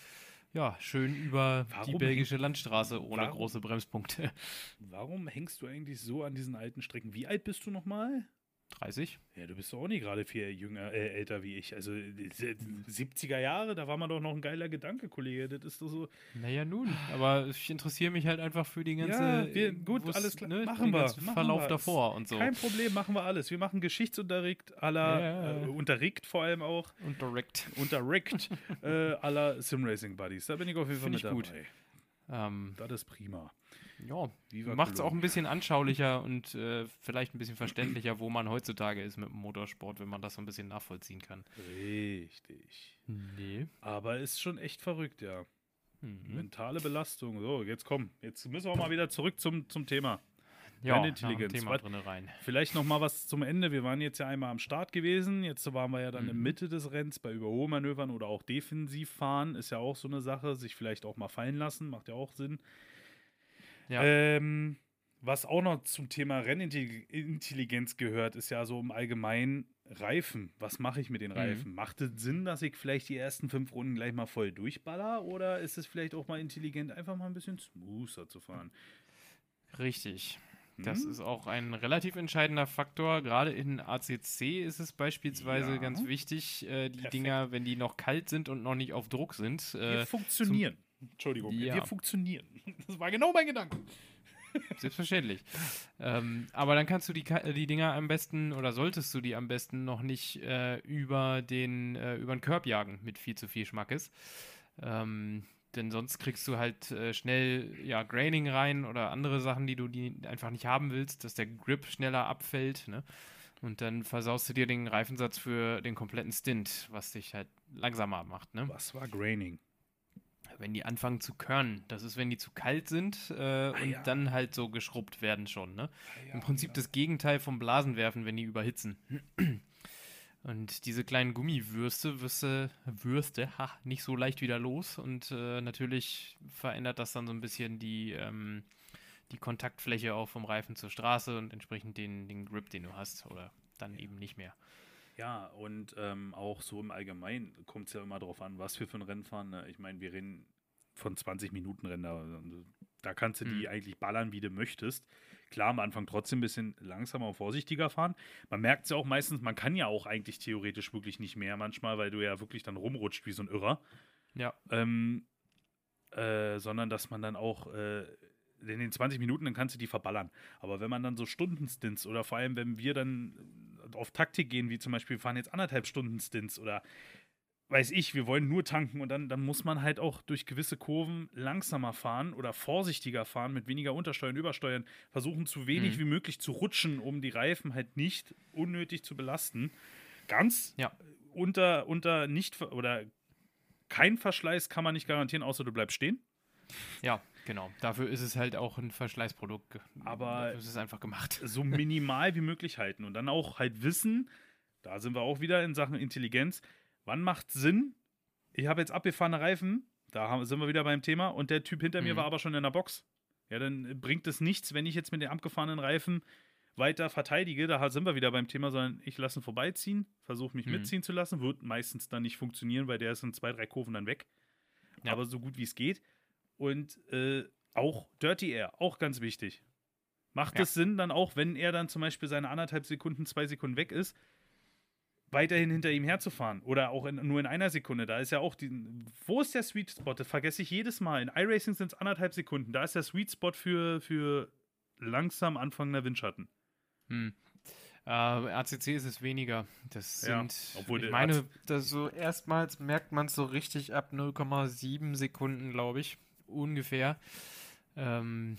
ja, 0.53 0.75
schön 0.79 1.15
über 1.15 1.65
die 1.69 1.75
Warum 1.75 1.97
belgische 1.97 2.37
Landstraße 2.37 3.01
ohne 3.03 3.23
warum- 3.23 3.37
große 3.37 3.59
Bremspunkte. 3.61 4.31
Warum 4.79 5.27
hängst 5.27 5.61
du 5.61 5.67
eigentlich 5.67 6.01
so 6.01 6.23
an 6.23 6.33
diesen 6.35 6.55
alten 6.55 6.81
Strecken? 6.81 7.13
Wie 7.13 7.27
alt 7.27 7.43
bist 7.43 7.65
du 7.65 7.71
nochmal? 7.71 8.25
30? 8.69 9.19
Ja, 9.35 9.47
du 9.47 9.55
bist 9.55 9.71
doch 9.71 9.79
auch 9.79 9.87
nicht 9.87 10.01
gerade 10.01 10.25
viel 10.25 10.49
jünger, 10.49 10.91
äh, 10.91 11.09
älter 11.13 11.43
wie 11.43 11.55
ich. 11.55 11.73
Also 11.75 11.93
die 11.93 12.29
70er 12.29 13.39
Jahre, 13.39 13.73
da 13.75 13.87
war 13.87 13.95
man 13.97 14.09
doch 14.09 14.19
noch 14.19 14.31
ein 14.33 14.41
geiler 14.41 14.67
Gedanke, 14.69 15.07
Kollege. 15.07 15.47
Das 15.47 15.63
ist 15.63 15.81
doch 15.81 15.87
so. 15.87 16.09
Naja, 16.33 16.65
nun. 16.65 16.89
Aber 17.13 17.47
ich 17.47 17.69
interessiere 17.69 18.11
mich 18.11 18.27
halt 18.27 18.39
einfach 18.39 18.65
für 18.65 18.83
die 18.83 18.95
ganze. 18.95 19.21
Ja, 19.21 19.53
wir- 19.53 19.71
gut, 19.73 20.05
wo's, 20.05 20.15
alles 20.15 20.35
klar. 20.35 20.49
Ne, 20.49 20.65
Machen 20.65 20.91
wir, 20.91 20.99
machen 21.03 21.33
Verlauf 21.33 21.61
wir. 21.61 21.67
davor 21.69 22.15
und 22.15 22.27
so. 22.27 22.37
Kein 22.37 22.53
Problem, 22.55 22.93
machen 22.93 23.15
wir 23.15 23.23
alles. 23.23 23.49
Wir 23.51 23.57
machen 23.57 23.79
Geschichtsunterricht 23.81 24.77
aller, 24.81 25.19
Ja. 25.21 25.61
äh, 25.63 25.67
Unterricht 25.67 26.25
vor 26.25 26.43
allem 26.43 26.61
auch, 26.61 26.91
direkt. 27.21 27.67
Unterricht 27.77 28.49
äh, 28.81 29.13
aller 29.21 29.61
Simracing 29.61 30.17
Buddies. 30.17 30.47
Da 30.47 30.55
bin 30.57 30.67
ich 30.67 30.75
auf 30.75 30.87
jeden 30.89 30.99
Fall 30.99 31.11
Find 31.11 31.23
mit 31.23 31.23
ich 31.23 31.29
gut. 31.31 31.47
dabei. 32.27 32.47
Ähm, 32.47 32.73
Das 32.77 32.91
ist 32.91 33.05
prima. 33.05 33.53
Ja, 34.07 34.29
Viva 34.49 34.75
macht 34.75 34.93
es 34.95 34.99
auch 34.99 35.11
ein 35.11 35.21
bisschen 35.21 35.45
anschaulicher 35.45 36.21
und 36.23 36.53
äh, 36.55 36.85
vielleicht 37.01 37.33
ein 37.33 37.37
bisschen 37.37 37.55
verständlicher, 37.55 38.19
wo 38.19 38.29
man 38.29 38.49
heutzutage 38.49 39.01
ist 39.01 39.17
mit 39.17 39.29
dem 39.29 39.37
Motorsport, 39.37 39.99
wenn 39.99 40.09
man 40.09 40.21
das 40.21 40.33
so 40.35 40.41
ein 40.41 40.45
bisschen 40.45 40.67
nachvollziehen 40.67 41.21
kann. 41.21 41.43
Richtig. 41.99 42.97
Nee. 43.07 43.67
Aber 43.81 44.17
ist 44.19 44.41
schon 44.41 44.57
echt 44.57 44.81
verrückt, 44.81 45.21
ja. 45.21 45.45
Mhm. 46.01 46.35
Mentale 46.35 46.81
Belastung. 46.81 47.39
So, 47.39 47.63
jetzt 47.63 47.85
komm. 47.85 48.09
Jetzt 48.21 48.45
müssen 48.47 48.69
wir 48.69 48.75
mal 48.75 48.89
wieder 48.91 49.09
zurück 49.09 49.39
zum, 49.39 49.67
zum 49.69 49.85
Thema. 49.85 50.19
Ja, 50.83 51.03
Intelligenz. 51.03 51.53
Thema 51.53 51.71
Was- 51.71 51.81
drin 51.81 51.95
rein. 51.95 52.29
Vielleicht 52.41 52.75
noch 52.75 52.83
mal 52.83 53.01
was 53.01 53.25
zum 53.27 53.41
Ende. 53.41 53.71
Wir 53.71 53.83
waren 53.83 54.01
jetzt 54.01 54.19
ja 54.19 54.27
einmal 54.27 54.51
am 54.51 54.59
Start 54.59 54.91
gewesen. 54.91 55.43
Jetzt 55.43 55.73
waren 55.73 55.89
wir 55.91 56.01
ja 56.01 56.11
dann 56.11 56.27
in 56.27 56.37
Mhm. 56.37 56.43
Mitte 56.43 56.69
des 56.69 56.91
Rennens 56.91 57.17
bei 57.17 57.31
Überholmanövern 57.31 58.11
oder 58.11 58.27
auch 58.27 58.43
Defensivfahren. 58.43 59.55
Ist 59.55 59.71
ja 59.71 59.79
auch 59.79 59.95
so 59.95 60.07
eine 60.07 60.21
Sache. 60.21 60.55
Sich 60.55 60.75
vielleicht 60.75 61.05
auch 61.05 61.17
mal 61.17 61.29
fallen 61.29 61.55
lassen. 61.57 61.89
Macht 61.89 62.07
ja 62.09 62.13
auch 62.13 62.33
Sinn. 62.33 62.59
Ja. 63.89 64.03
Ähm, 64.03 64.77
was 65.21 65.45
auch 65.45 65.61
noch 65.61 65.83
zum 65.83 66.09
Thema 66.09 66.39
Rennintelligenz 66.39 67.97
gehört, 67.97 68.35
ist 68.35 68.49
ja 68.49 68.65
so 68.65 68.79
im 68.79 68.91
Allgemeinen 68.91 69.65
Reifen. 69.87 70.51
Was 70.59 70.79
mache 70.79 71.01
ich 71.01 71.09
mit 71.09 71.21
den 71.21 71.31
Mhm. 71.31 71.37
Reifen? 71.37 71.75
Macht 71.75 72.01
es 72.01 72.11
Sinn, 72.15 72.45
dass 72.45 72.61
ich 72.61 72.75
vielleicht 72.75 73.09
die 73.09 73.17
ersten 73.17 73.49
fünf 73.49 73.71
Runden 73.73 73.95
gleich 73.95 74.13
mal 74.13 74.25
voll 74.27 74.51
durchballer? 74.51 75.23
Oder 75.23 75.59
ist 75.59 75.77
es 75.77 75.85
vielleicht 75.87 76.15
auch 76.15 76.27
mal 76.27 76.39
intelligent, 76.39 76.91
einfach 76.91 77.15
mal 77.15 77.27
ein 77.27 77.33
bisschen 77.33 77.57
smoother 77.57 78.27
zu 78.27 78.39
fahren? 78.39 78.71
Richtig. 79.79 80.39
Das 80.77 81.03
Hm? 81.03 81.11
ist 81.11 81.19
auch 81.21 81.47
ein 81.47 81.73
relativ 81.73 82.15
entscheidender 82.17 82.67
Faktor. 82.67 83.21
Gerade 83.21 83.51
in 83.51 83.79
ACC 83.79 84.61
ist 84.63 84.79
es 84.79 84.91
beispielsweise 84.91 85.71
Ja. 85.71 85.77
ganz 85.77 86.03
wichtig, 86.05 86.67
äh, 86.67 86.89
die 86.89 86.97
Perfekt. 86.97 87.13
Dinger, 87.13 87.51
wenn 87.51 87.63
die 87.63 87.75
noch 87.77 87.95
kalt 87.97 88.29
sind 88.29 88.49
und 88.49 88.61
noch 88.61 88.75
nicht 88.75 88.91
auf 88.93 89.07
Druck 89.07 89.33
sind. 89.35 89.73
Äh, 89.75 90.05
funktionieren. 90.05 90.77
Entschuldigung, 91.13 91.51
Ja. 91.53 91.75
wir 91.75 91.85
funktionieren. 91.85 92.45
Das 92.87 92.99
war 92.99 93.11
genau 93.11 93.31
mein 93.33 93.45
Gedanke. 93.47 93.77
selbstverständlich. 94.77 95.41
ähm, 95.99 96.47
aber 96.53 96.75
dann 96.75 96.85
kannst 96.85 97.09
du 97.09 97.13
die, 97.13 97.23
die 97.23 97.67
Dinger 97.67 97.93
am 97.93 98.07
besten 98.07 98.53
oder 98.53 98.71
solltest 98.71 99.13
du 99.13 99.21
die 99.21 99.35
am 99.35 99.47
besten 99.47 99.83
noch 99.85 100.01
nicht 100.01 100.41
äh, 100.43 100.77
über 100.79 101.41
den 101.41 101.95
äh, 101.95 102.15
über 102.15 102.35
den 102.35 102.41
Curb 102.41 102.65
jagen 102.65 102.99
mit 103.03 103.17
viel 103.17 103.35
zu 103.35 103.47
viel 103.47 103.65
Schmackes. 103.65 104.11
Ähm, 104.81 105.43
denn 105.75 105.91
sonst 105.91 106.19
kriegst 106.19 106.47
du 106.47 106.57
halt 106.57 106.89
äh, 106.91 107.13
schnell 107.13 107.77
ja, 107.83 108.03
Graining 108.03 108.47
rein 108.47 108.85
oder 108.85 109.11
andere 109.11 109.41
Sachen, 109.41 109.67
die 109.67 109.75
du 109.75 109.89
die 109.89 110.15
einfach 110.25 110.49
nicht 110.49 110.65
haben 110.65 110.91
willst, 110.91 111.23
dass 111.25 111.33
der 111.33 111.47
Grip 111.47 111.85
schneller 111.85 112.25
abfällt. 112.25 112.87
Ne? 112.87 113.03
Und 113.61 113.81
dann 113.81 114.03
versaust 114.03 114.47
du 114.47 114.53
dir 114.53 114.67
den 114.67 114.87
Reifensatz 114.87 115.37
für 115.37 115.81
den 115.81 115.95
kompletten 115.95 116.31
Stint, 116.31 116.87
was 116.91 117.11
dich 117.11 117.33
halt 117.33 117.47
langsamer 117.73 118.23
macht. 118.23 118.53
Ne? 118.53 118.69
Was 118.69 118.93
war 118.93 119.07
Graining? 119.09 119.59
Wenn 120.57 120.73
die 120.73 120.85
anfangen 120.85 121.19
zu 121.19 121.33
körnen, 121.33 121.83
das 121.89 122.03
ist, 122.03 122.15
wenn 122.15 122.29
die 122.29 122.37
zu 122.37 122.49
kalt 122.51 122.87
sind 122.87 123.29
äh, 123.31 123.33
und 123.69 123.75
Ah, 123.75 123.83
ja. 123.83 124.03
dann 124.03 124.31
halt 124.31 124.55
so 124.55 124.69
geschrubbt 124.69 125.21
werden 125.21 125.47
schon. 125.47 125.75
Ne? 125.75 125.89
Ah, 125.89 126.33
Im 126.33 126.39
Prinzip 126.39 126.73
das 126.73 126.91
Gegenteil 126.93 127.39
vom 127.39 127.59
Blasenwerfen, 127.59 128.25
wenn 128.25 128.37
die 128.37 128.43
überhitzen. 128.43 128.97
Und 130.43 130.85
diese 130.85 131.03
kleinen 131.03 131.33
Gummiwürste, 131.33 132.21
Würste, 132.21 132.69
Würste, 132.85 133.57
ha, 133.57 133.71
nicht 133.83 134.03
so 134.03 134.15
leicht 134.15 134.41
wieder 134.41 134.59
los. 134.59 134.99
Und 134.99 135.31
äh, 135.31 135.59
natürlich 135.59 136.37
verändert 136.51 136.99
das 136.99 137.13
dann 137.13 137.25
so 137.25 137.33
ein 137.33 137.41
bisschen 137.41 137.79
die, 137.79 138.11
ähm, 138.11 138.63
die 139.31 139.37
Kontaktfläche 139.39 140.13
auch 140.13 140.29
vom 140.29 140.45
Reifen 140.45 140.75
zur 140.75 140.91
Straße 140.91 141.35
und 141.35 141.51
entsprechend 141.51 141.97
den, 141.97 142.27
den 142.27 142.45
Grip, 142.45 142.69
den 142.69 142.83
du 142.83 142.93
hast 142.93 143.25
oder 143.25 143.51
dann 143.79 143.95
eben 143.95 144.17
nicht 144.19 144.37
mehr. 144.37 144.53
Ja, 145.17 145.47
und 145.47 145.95
ähm, 145.97 146.33
auch 146.35 146.61
so 146.61 146.79
im 146.79 146.91
Allgemeinen 146.91 147.55
kommt 147.65 147.87
es 147.87 147.93
ja 147.93 148.01
immer 148.03 148.19
darauf 148.19 148.41
an, 148.41 148.57
was 148.57 148.79
wir 148.79 148.87
für 148.87 148.97
ein 148.97 149.01
Rennen 149.03 149.23
fahren. 149.23 149.49
Ne? 149.49 149.65
Ich 149.69 149.79
meine, 149.79 149.99
wir 150.01 150.11
reden 150.11 150.45
von 150.93 151.15
20 151.15 151.51
Minuten 151.53 151.85
Rennen. 151.85 152.03
Da, 152.03 152.25
da 153.01 153.13
kannst 153.13 153.41
du 153.41 153.45
die 153.45 153.61
Mhm. 153.61 153.67
eigentlich 153.67 153.97
ballern, 153.97 154.31
wie 154.33 154.41
du 154.41 154.49
möchtest. 154.49 155.05
Klar, 155.51 155.69
am 155.69 155.79
Anfang 155.79 156.05
trotzdem 156.05 156.39
ein 156.39 156.41
bisschen 156.41 156.75
langsamer 156.81 157.27
und 157.29 157.35
vorsichtiger 157.35 157.89
fahren. 157.89 158.15
Man 158.49 158.59
merkt 158.61 158.85
es 158.85 158.89
ja 158.89 158.97
auch 158.97 159.05
meistens, 159.05 159.41
man 159.41 159.55
kann 159.55 159.75
ja 159.75 159.87
auch 159.87 160.05
eigentlich 160.05 160.39
theoretisch 160.39 160.91
wirklich 160.93 161.19
nicht 161.19 161.37
mehr 161.37 161.55
manchmal, 161.55 161.97
weil 161.97 162.11
du 162.11 162.21
ja 162.21 162.39
wirklich 162.41 162.63
dann 162.63 162.75
rumrutscht 162.75 163.25
wie 163.25 163.31
so 163.31 163.43
ein 163.43 163.47
Irrer. 163.47 163.79
Ja. 164.33 164.53
Ähm, 164.69 165.25
äh, 166.11 166.59
sondern 166.59 166.89
dass 166.89 167.09
man 167.09 167.21
dann 167.21 167.35
auch 167.35 167.73
äh, 167.73 168.03
in 168.61 168.79
den 168.79 168.91
20 168.91 169.19
Minuten, 169.19 169.45
dann 169.45 169.53
kannst 169.53 169.75
du 169.75 169.79
die 169.79 169.87
verballern. 169.87 170.31
Aber 170.59 170.79
wenn 170.79 170.89
man 170.89 171.03
dann 171.03 171.15
so 171.15 171.25
Stundenstints 171.25 172.05
oder 172.07 172.23
vor 172.23 172.37
allem, 172.39 172.55
wenn 172.55 172.77
wir 172.77 172.93
dann 172.93 173.37
auf 173.93 174.11
Taktik 174.11 174.49
gehen, 174.49 174.69
wie 174.69 174.79
zum 174.79 174.91
Beispiel, 174.91 175.17
wir 175.17 175.21
fahren 175.21 175.37
jetzt 175.37 175.51
anderthalb 175.53 175.87
Stunden 175.87 176.19
Stints 176.19 176.59
oder 176.59 176.81
weiß 177.69 177.91
ich, 177.91 178.13
wir 178.13 178.27
wollen 178.27 178.47
nur 178.47 178.63
tanken 178.63 179.01
und 179.01 179.09
dann, 179.09 179.27
dann 179.27 179.41
muss 179.43 179.63
man 179.63 179.81
halt 179.81 179.99
auch 179.99 180.21
durch 180.21 180.45
gewisse 180.45 180.77
Kurven 180.77 181.29
langsamer 181.33 181.93
fahren 181.93 182.33
oder 182.33 182.53
vorsichtiger 182.53 183.25
fahren, 183.25 183.53
mit 183.53 183.67
weniger 183.67 183.93
Untersteuern, 183.93 184.35
Übersteuern, 184.35 184.85
versuchen 185.11 185.47
zu 185.47 185.65
wenig 185.65 185.95
Mhm. 185.95 186.01
wie 186.01 186.05
möglich 186.05 186.39
zu 186.39 186.51
rutschen, 186.51 186.99
um 186.99 187.21
die 187.21 187.29
Reifen 187.29 187.73
halt 187.73 187.97
nicht 187.97 188.35
unnötig 188.51 189.03
zu 189.03 189.15
belasten. 189.15 189.71
Ganz 190.27 190.75
Ja. 190.77 190.91
unter, 191.33 191.87
unter 191.87 192.27
nicht 192.27 192.61
oder 192.61 193.03
kein 193.89 194.17
Verschleiß 194.17 194.69
kann 194.69 194.83
man 194.83 194.93
nicht 194.93 195.07
garantieren, 195.07 195.43
außer 195.43 195.63
du 195.63 195.71
bleibst 195.71 195.95
stehen. 195.95 196.23
Ja, 197.01 197.21
genau. 197.45 197.71
Dafür 197.81 198.09
ist 198.09 198.21
es 198.21 198.35
halt 198.35 198.55
auch 198.55 198.77
ein 198.77 198.91
Verschleißprodukt. 198.91 199.79
Aber- 200.03 200.25
Dafür 200.45 200.59
ist 200.59 200.67
es 200.67 200.77
einfach 200.77 200.99
gemacht. 200.99 201.39
so 201.43 201.63
minimal 201.63 202.35
wie 202.35 202.41
möglich 202.41 202.77
halten 202.77 203.05
und 203.05 203.13
dann 203.13 203.29
auch 203.29 203.59
halt 203.59 203.81
wissen, 203.81 204.29
da 204.81 204.99
sind 204.99 205.15
wir 205.15 205.21
auch 205.21 205.39
wieder 205.39 205.63
in 205.63 205.73
Sachen 205.73 205.95
Intelligenz, 205.95 206.61
wann 207.05 207.21
macht 207.21 207.51
Sinn? 207.51 207.95
Ich 208.51 208.67
habe 208.67 208.81
jetzt 208.81 208.91
abgefahrene 208.91 209.39
Reifen, 209.39 209.85
da 210.11 210.29
haben, 210.29 210.45
sind 210.45 210.59
wir 210.59 210.67
wieder 210.67 210.83
beim 210.83 211.01
Thema 211.01 211.27
und 211.29 211.49
der 211.49 211.63
Typ 211.63 211.81
hinter 211.81 212.01
mir 212.01 212.13
Mhm. 212.13 212.17
war 212.17 212.25
aber 212.25 212.39
schon 212.39 212.53
in 212.53 212.63
der 212.63 212.71
Box. 212.71 213.03
Ja, 213.49 213.59
dann 213.59 213.99
bringt 214.01 214.25
es 214.27 214.41
nichts, 214.41 214.73
wenn 214.73 214.85
ich 214.85 214.95
jetzt 214.95 215.11
mit 215.11 215.21
den 215.21 215.29
abgefahrenen 215.29 215.79
Reifen 215.79 216.23
weiter 216.77 217.09
verteidige, 217.09 217.67
da 217.67 217.89
sind 217.89 218.05
wir 218.05 218.15
wieder 218.15 218.31
beim 218.31 218.47
Thema, 218.47 218.69
sondern 218.71 219.01
ich 219.05 219.17
lasse 219.17 219.39
ihn 219.39 219.43
vorbeiziehen, 219.43 220.05
versuche 220.23 220.57
mich 220.57 220.65
Mhm. 220.65 220.73
mitziehen 220.73 221.03
zu 221.03 221.13
lassen, 221.13 221.39
wird 221.41 221.63
meistens 221.63 222.07
dann 222.09 222.23
nicht 222.23 222.37
funktionieren, 222.37 222.87
weil 222.87 222.97
der 222.97 223.11
ist 223.11 223.23
in 223.23 223.33
zwei, 223.33 223.51
drei 223.53 223.65
Kurven 223.65 223.93
dann 223.93 224.07
weg. 224.07 224.25
Ja. 225.03 225.11
Aber 225.13 225.25
so 225.25 225.39
gut 225.39 225.57
wie 225.57 225.63
es 225.63 225.75
geht. 225.75 226.01
Und 226.57 226.97
äh, 227.11 227.43
auch 227.73 228.07
Dirty 228.21 228.51
Air, 228.51 228.81
auch 228.81 228.99
ganz 228.99 229.21
wichtig. 229.21 229.63
Macht 230.33 230.55
Ja. 230.57 230.63
es 230.63 230.73
Sinn, 230.73 230.97
dann 230.97 231.11
auch, 231.11 231.35
wenn 231.35 231.55
er 231.55 231.71
dann 231.71 231.87
zum 231.87 232.01
Beispiel 232.01 232.27
seine 232.29 232.49
anderthalb 232.49 232.85
Sekunden, 232.85 233.25
zwei 233.25 233.47
Sekunden 233.47 233.77
weg 233.77 233.91
ist, 233.91 234.15
weiterhin 235.31 235.69
hinter 235.71 235.91
ihm 235.91 236.03
herzufahren? 236.03 236.61
Oder 236.63 236.91
auch 236.91 237.05
in, 237.05 237.15
nur 237.27 237.39
in 237.39 237.45
einer 237.45 237.69
Sekunde. 237.69 238.05
Da 238.05 238.19
ist 238.19 238.31
ja 238.31 238.39
auch 238.39 238.55
die. 238.55 238.69
Wo 239.25 239.41
ist 239.41 239.53
der 239.55 239.63
Sweet 239.63 239.91
Spot? 239.91 240.13
Das 240.13 240.27
vergesse 240.27 240.61
ich 240.61 240.69
jedes 240.69 241.01
Mal. 241.01 241.21
In 241.21 241.31
iRacing 241.33 241.73
sind 241.75 241.87
es 241.87 241.93
anderthalb 241.93 242.33
Sekunden. 242.33 242.71
Da 242.71 242.83
ist 242.83 242.95
der 242.95 243.03
Sweet 243.03 243.31
Spot 243.31 243.51
für, 243.53 244.01
für 244.01 244.51
langsam 244.99 245.57
anfangender 245.57 246.03
Windschatten. 246.03 246.47
Hm. 247.09 247.33
Äh, 248.05 248.09
ACC 248.11 248.87
ist 248.89 249.05
es 249.05 249.21
weniger. 249.21 249.65
Das 249.89 250.21
Ja, 250.27 250.37
sind, 250.39 250.55
obwohl 250.79 251.03
ich 251.03 251.11
meine, 251.11 251.43
das 251.65 251.89
so 251.89 252.07
erstmals 252.09 252.79
merkt 252.79 253.11
man 253.11 253.25
es 253.25 253.33
so 253.35 253.45
richtig 253.45 253.95
ab 253.95 254.13
0,7 254.13 255.15
Sekunden, 255.15 255.71
glaube 255.71 256.01
ich, 256.01 256.17
ungefähr. 256.47 257.19
Ähm, 257.95 258.57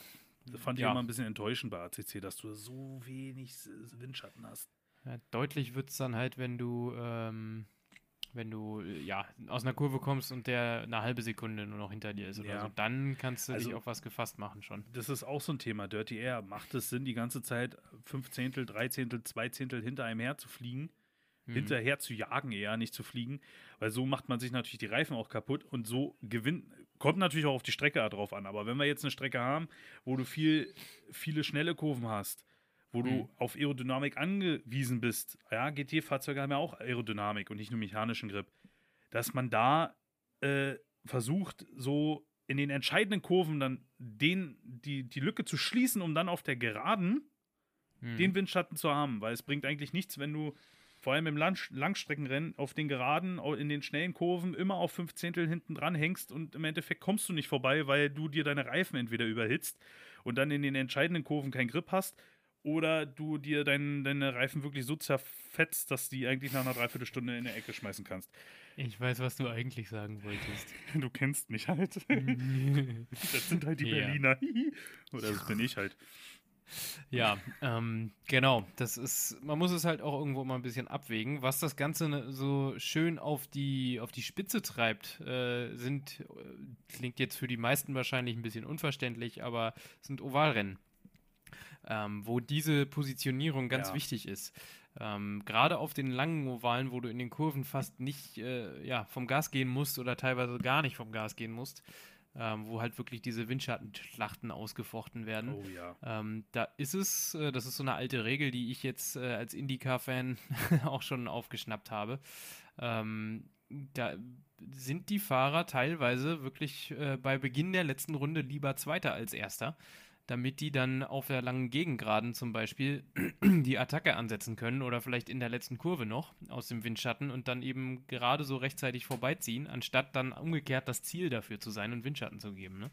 Das 0.49 0.61
fand 0.61 0.79
Ja. 0.79 0.87
ich 0.87 0.91
immer 0.93 1.01
ein 1.03 1.07
bisschen 1.09 1.27
enttäuschend 1.27 1.73
bei 1.73 1.81
ACC, 1.81 2.21
dass 2.21 2.37
du 2.37 2.53
so 2.55 3.01
wenig 3.05 3.53
Windschatten 3.99 4.47
hast. 4.47 4.71
ja, 5.05 5.19
deutlich 5.33 5.75
wird 5.75 5.91
es 5.91 5.97
dann 5.97 6.15
halt, 6.15 6.39
wenn 6.39 6.57
du, 6.57 6.93
ähm, 6.97 7.67
wenn 8.33 8.51
du 8.51 8.81
äh, 8.81 9.01
ja 9.01 9.27
aus 9.49 9.63
einer 9.65 9.73
Kurve 9.75 9.99
kommst 9.99 10.31
und 10.31 10.47
der 10.47 10.83
eine 10.83 11.03
halbe 11.03 11.23
Sekunde 11.23 11.67
nur 11.67 11.79
noch 11.79 11.91
hinter 11.91 12.15
dir 12.15 12.29
ist 12.29 12.39
oder 12.39 12.49
Ja. 12.49 12.61
so, 12.61 12.69
dann 12.77 13.17
kannst 13.19 13.49
du 13.49 13.55
dich 13.55 13.67
Also- 13.67 13.77
auf 13.77 13.87
was 13.87 14.03
gefasst 14.03 14.39
machen 14.39 14.63
schon. 14.63 14.85
Das 14.93 15.09
ist 15.09 15.25
auch 15.25 15.41
so 15.41 15.53
ein 15.53 15.59
Thema. 15.59 15.89
Dirty 15.89 16.17
Air. 16.17 16.43
Macht 16.43 16.75
es 16.75 16.91
Sinn, 16.91 17.05
die 17.05 17.15
ganze 17.15 17.43
Zeit 17.43 17.77
fünf 18.05 18.31
Zehntel, 18.31 18.67
drei 18.67 18.87
Zehntel, 18.89 19.25
zwei 19.25 19.49
Zehntel 19.49 19.83
hinter 19.83 20.05
einem 20.05 20.21
her 20.21 20.39
zu 20.39 20.49
fliegen? 20.49 20.91
Mhm. 21.49 21.53
hinterher 21.53 22.01
zu 22.01 22.13
jagen 22.13 22.51
eher, 22.51 22.77
nicht 22.77 22.93
zu 22.93 23.05
fliegen, 23.05 23.41
weil 23.79 23.91
so 23.93 24.05
macht 24.05 24.29
man 24.29 24.41
sich 24.41 24.51
natürlich 24.51 24.79
die 24.79 24.87
Reifen 24.87 25.15
auch 25.17 25.29
kaputt 25.29 25.63
und 25.65 25.87
so 25.87 26.17
gewinnt, 26.21 26.65
kommt 26.99 27.19
natürlich 27.19 27.47
auch 27.47 27.55
auf 27.55 27.63
die 27.63 27.73
Strecke 27.73 28.07
drauf 28.09 28.33
an, 28.33 28.47
aber 28.47 28.67
wenn 28.67 28.77
wir 28.77 28.85
jetzt 28.87 29.05
eine 29.05 29.11
Strecke 29.11 29.41
haben, 29.41 29.69
wo 30.05 30.17
du 30.17 30.25
viel, 30.25 30.75
viele 31.11 31.45
schnelle 31.45 31.75
Kurven 31.75 32.09
hast, 32.09 32.45
wo 32.93 33.03
du 33.03 33.11
Mhm. 33.11 33.29
auf 33.37 33.57
Aerodynamik 33.57 34.17
angewiesen 34.17 35.01
bist, 35.01 35.39
ja, 35.51 35.71
GT-Fahrzeuge 35.71 36.41
haben 36.41 36.51
ja 36.53 36.57
auch 36.57 36.75
Aerodynamik 36.81 37.51
und 37.51 37.57
nicht 37.59 37.71
nur 37.71 37.79
mechanischen 37.81 38.29
Grip, 38.29 38.47
dass 39.11 39.35
man 39.35 39.51
da 39.51 39.97
äh, 40.41 40.75
versucht, 41.05 41.65
so 41.77 42.27
in 42.47 42.57
den 42.57 42.71
entscheidenden 42.71 43.23
Kurven 43.23 43.59
dann 43.61 43.85
den, 43.99 44.59
die, 44.63 45.03
die 45.09 45.21
Lücke 45.21 45.45
zu 45.45 45.57
schließen, 45.57 46.01
um 46.03 46.15
dann 46.15 46.29
auf 46.29 46.43
der 46.43 46.57
Geraden 46.57 47.31
Mhm. 48.01 48.17
den 48.19 48.35
Windschatten 48.35 48.77
zu 48.77 48.91
haben, 48.91 49.21
weil 49.21 49.33
es 49.33 49.43
bringt 49.43 49.65
eigentlich 49.65 49.93
nichts, 49.93 50.19
wenn 50.19 50.33
du 50.33 50.55
vor 51.01 51.13
allem 51.15 51.27
im 51.27 51.37
Lang 51.37 51.59
Langstreckenrennen 51.71 52.55
auf 52.57 52.75
den 52.75 52.89
Geraden, 52.89 53.39
in 53.39 53.69
den 53.69 53.83
schnellen 53.83 54.15
Kurven 54.15 54.55
immer 54.55 54.75
auf 54.75 54.93
fünf 54.93 55.15
Zehntel 55.15 55.49
hinten 55.49 55.75
dran 55.75 55.95
hängst 55.95 56.33
und 56.33 56.55
im 56.55 56.65
Endeffekt 56.65 57.01
kommst 57.01 57.29
du 57.29 57.33
nicht 57.33 57.49
vorbei, 57.49 57.87
weil 57.87 58.11
du 58.11 58.29
dir 58.29 58.45
deine 58.45 58.67
Reifen 58.67 58.97
entweder 58.97 59.25
überhitzt 59.27 59.79
und 60.25 60.37
dann 60.37 60.51
in 60.51 60.63
den 60.63 60.75
entscheidenden 60.75 61.25
Kurven 61.25 61.51
keinen 61.51 61.69
Grip 61.69 61.93
hast 61.93 62.21
oder 62.63 63.07
du 63.07 63.39
dir 63.39 63.63
dein, 63.63 64.03
deine 64.03 64.35
Reifen 64.35 64.65
wirklich 64.65 64.85
so 64.87 64.97
zerfetzt, 64.97 65.91
dass 65.93 66.09
die 66.09 66.27
eigentlich 66.27 66.53
nach 66.53 66.63
einer 66.63 66.75
Dreiviertelstunde 66.75 67.39
in 67.39 67.45
der 67.45 67.57
Ecke 67.57 67.73
schmeißen 67.73 68.05
kannst. 68.05 68.29
Ich 68.77 69.01
weiß, 69.01 69.21
was 69.21 69.37
du 69.37 69.49
eigentlich 69.49 69.89
sagen 69.89 70.23
wolltest. 70.25 70.67
Du 70.95 71.09
kennst 71.09 71.49
mich 71.49 71.69
halt. 71.69 72.05
Das 73.11 73.49
sind 73.49 73.65
halt 73.65 73.81
die 73.81 73.89
Ja. 73.89 73.99
Berliner. 74.07 74.39
Oder 75.13 75.31
das 75.31 75.47
bin 75.47 75.61
ich 75.61 75.77
halt. 75.77 75.97
Ja, 77.11 77.39
ähm, 77.63 78.11
genau. 78.27 78.67
Das 78.77 78.97
ist, 78.97 79.37
man 79.43 79.59
muss 79.59 79.71
es 79.71 79.85
halt 79.85 80.03
auch 80.03 80.19
irgendwo 80.19 80.45
mal 80.45 80.57
ein 80.57 80.63
bisschen 80.63 80.89
abwägen. 80.89 81.43
Was 81.43 81.61
das 81.61 81.77
Ganze 81.77 82.09
ne- 82.09 82.33
so 82.33 82.75
schön 82.79 83.19
auf 83.19 83.47
die, 83.47 84.01
auf 84.01 84.11
die 84.13 84.23
Spitze 84.23 84.63
treibt, 84.63 85.21
äh, 85.21 85.75
sind, 85.77 86.21
äh, 86.21 86.95
klingt 86.97 87.19
jetzt 87.21 87.37
für 87.37 87.47
die 87.47 87.57
meisten 87.57 87.95
wahrscheinlich 87.95 88.37
ein 88.37 88.43
bisschen 88.43 88.65
unverständlich, 88.65 89.45
aber 89.45 89.75
sind 90.01 90.21
Ovalrennen. 90.21 90.79
Ähm, 91.89 92.27
wo 92.27 92.41
diese 92.41 92.85
Positionierung 92.85 93.69
ganz 93.69 93.89
Ja. 93.89 93.95
wichtig 93.95 94.27
ist. 94.27 94.53
Ähm, 94.99 95.43
Gerade 95.45 95.79
auf 95.79 95.95
den 95.95 96.11
langen 96.11 96.49
Ovalen, 96.49 96.91
wo 96.91 97.01
du 97.01 97.09
in 97.09 97.19
den 97.19 97.31
Kurven 97.31 97.63
fast 97.65 98.01
nicht 98.01 98.39
äh, 98.39 98.85
ja, 98.85 99.05
vom 99.05 99.29
Gas 99.29 99.53
gehen 99.53 99.69
musst 99.69 99.99
oder 100.01 100.17
teilweise 100.17 100.59
gar 100.59 100.83
nicht 100.83 100.97
vom 100.97 101.13
Gas 101.13 101.37
gehen 101.37 101.53
musst, 101.53 101.83
ähm, 102.39 102.67
wo 102.67 102.81
halt 102.81 102.99
wirklich 102.99 103.23
diese 103.23 103.49
Windschattenschlachten 103.49 104.51
ausgefochten 104.51 105.27
werden. 105.27 105.55
Oh 105.55 105.65
ja. 105.75 105.97
Ähm, 106.03 106.45
da 106.53 106.65
ist 106.77 106.95
es, 106.95 107.35
äh, 107.35 107.53
das 107.53 107.67
ist 107.67 107.77
so 107.77 107.83
eine 107.83 107.95
alte 107.95 108.25
Regel, 108.25 108.51
die 108.51 108.71
ich 108.71 108.83
jetzt 108.83 109.17
äh, 109.17 109.35
als 109.35 109.55
IndyCar-Fan 109.55 110.37
auch 110.85 111.03
schon 111.03 111.29
aufgeschnappt 111.29 111.91
habe. 111.91 112.21
Ähm, 112.79 113.49
da 113.69 114.15
sind 114.71 115.11
die 115.11 115.19
Fahrer 115.19 115.67
teilweise 115.67 116.43
wirklich 116.43 116.91
äh, 116.93 117.17
bei 117.17 117.39
Beginn 117.39 117.73
der 117.73 117.85
letzten 117.85 118.15
Runde 118.15 118.41
lieber 118.41 118.77
Zweiter 118.77 119.13
als 119.13 119.33
Erster, 119.33 119.77
damit 120.27 120.61
die 120.61 120.71
dann 120.71 121.03
auf 121.03 121.29
der 121.29 121.43
langen 121.43 121.71
Gegengraden 121.71 122.35
zum 122.35 122.53
Beispiel 122.53 123.05
die 123.43 123.79
Attacke 123.79 124.17
ansetzen 124.17 124.57
können 124.57 124.83
oder 124.83 125.01
vielleicht 125.01 125.29
in 125.29 125.41
der 125.41 125.49
letzten 125.49 125.79
Kurve 125.79 126.07
noch 126.07 126.35
aus 126.49 126.69
dem 126.69 126.85
Windschatten 126.85 127.31
und 127.31 127.49
dann 127.49 127.63
eben 127.63 128.07
gerade 128.09 128.45
so 128.45 128.57
rechtzeitig 128.57 129.07
vorbeiziehen, 129.07 129.67
anstatt 129.67 130.17
dann 130.17 130.33
umgekehrt 130.33 130.89
das 130.89 131.03
Ziel 131.03 131.31
dafür 131.31 131.61
zu 131.61 131.71
sein 131.71 131.93
und 131.93 132.05
Windschatten 132.05 132.41
zu 132.41 132.53
geben. 132.53 132.79
Ne? 132.79 132.91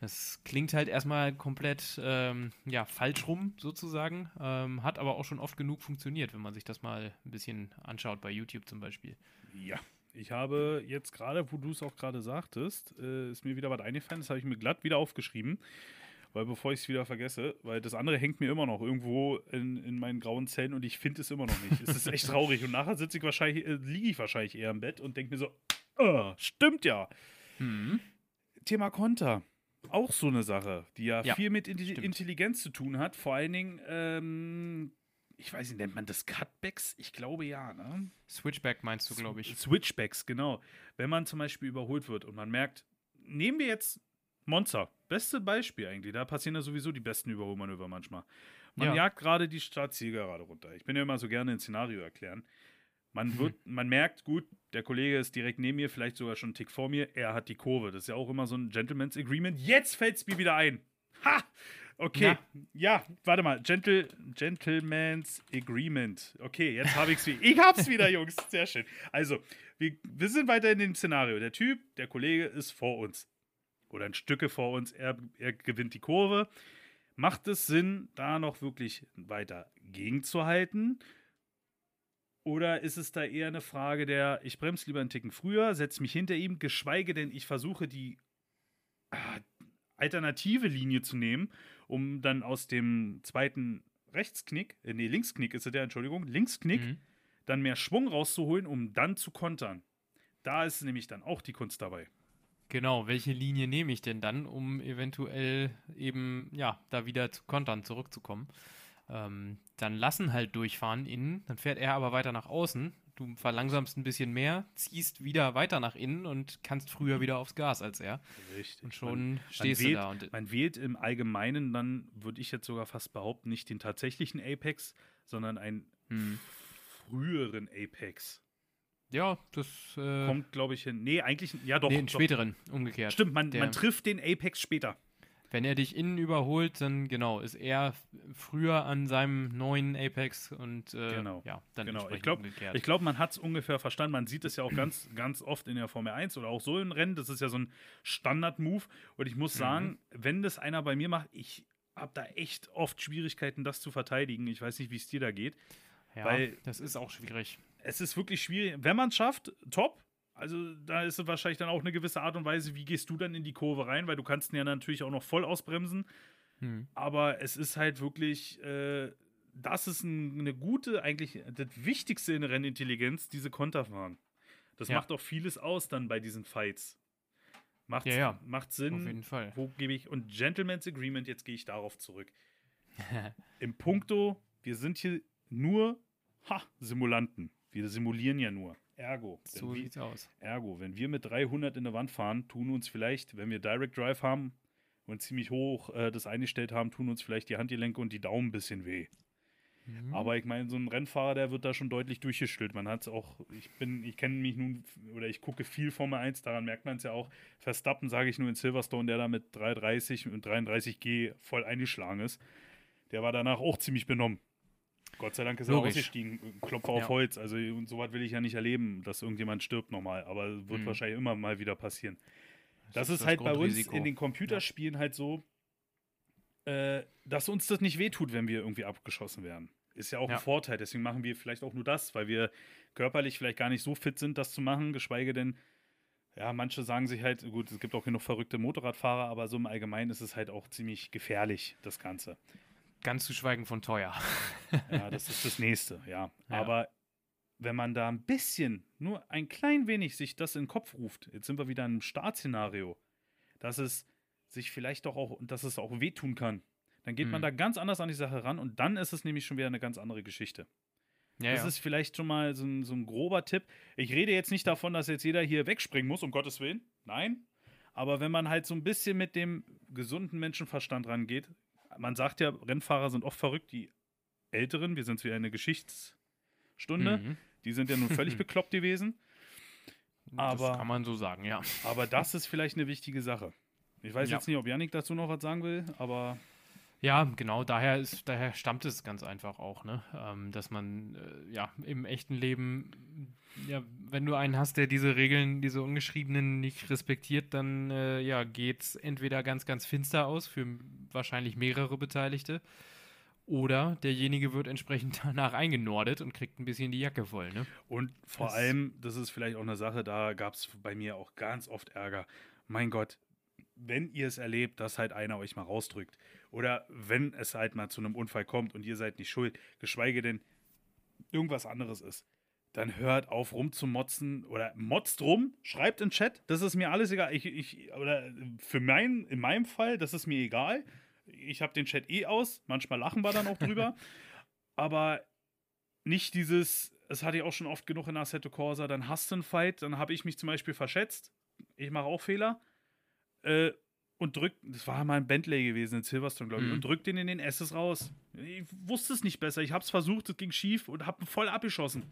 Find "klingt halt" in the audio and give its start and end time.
0.44-0.88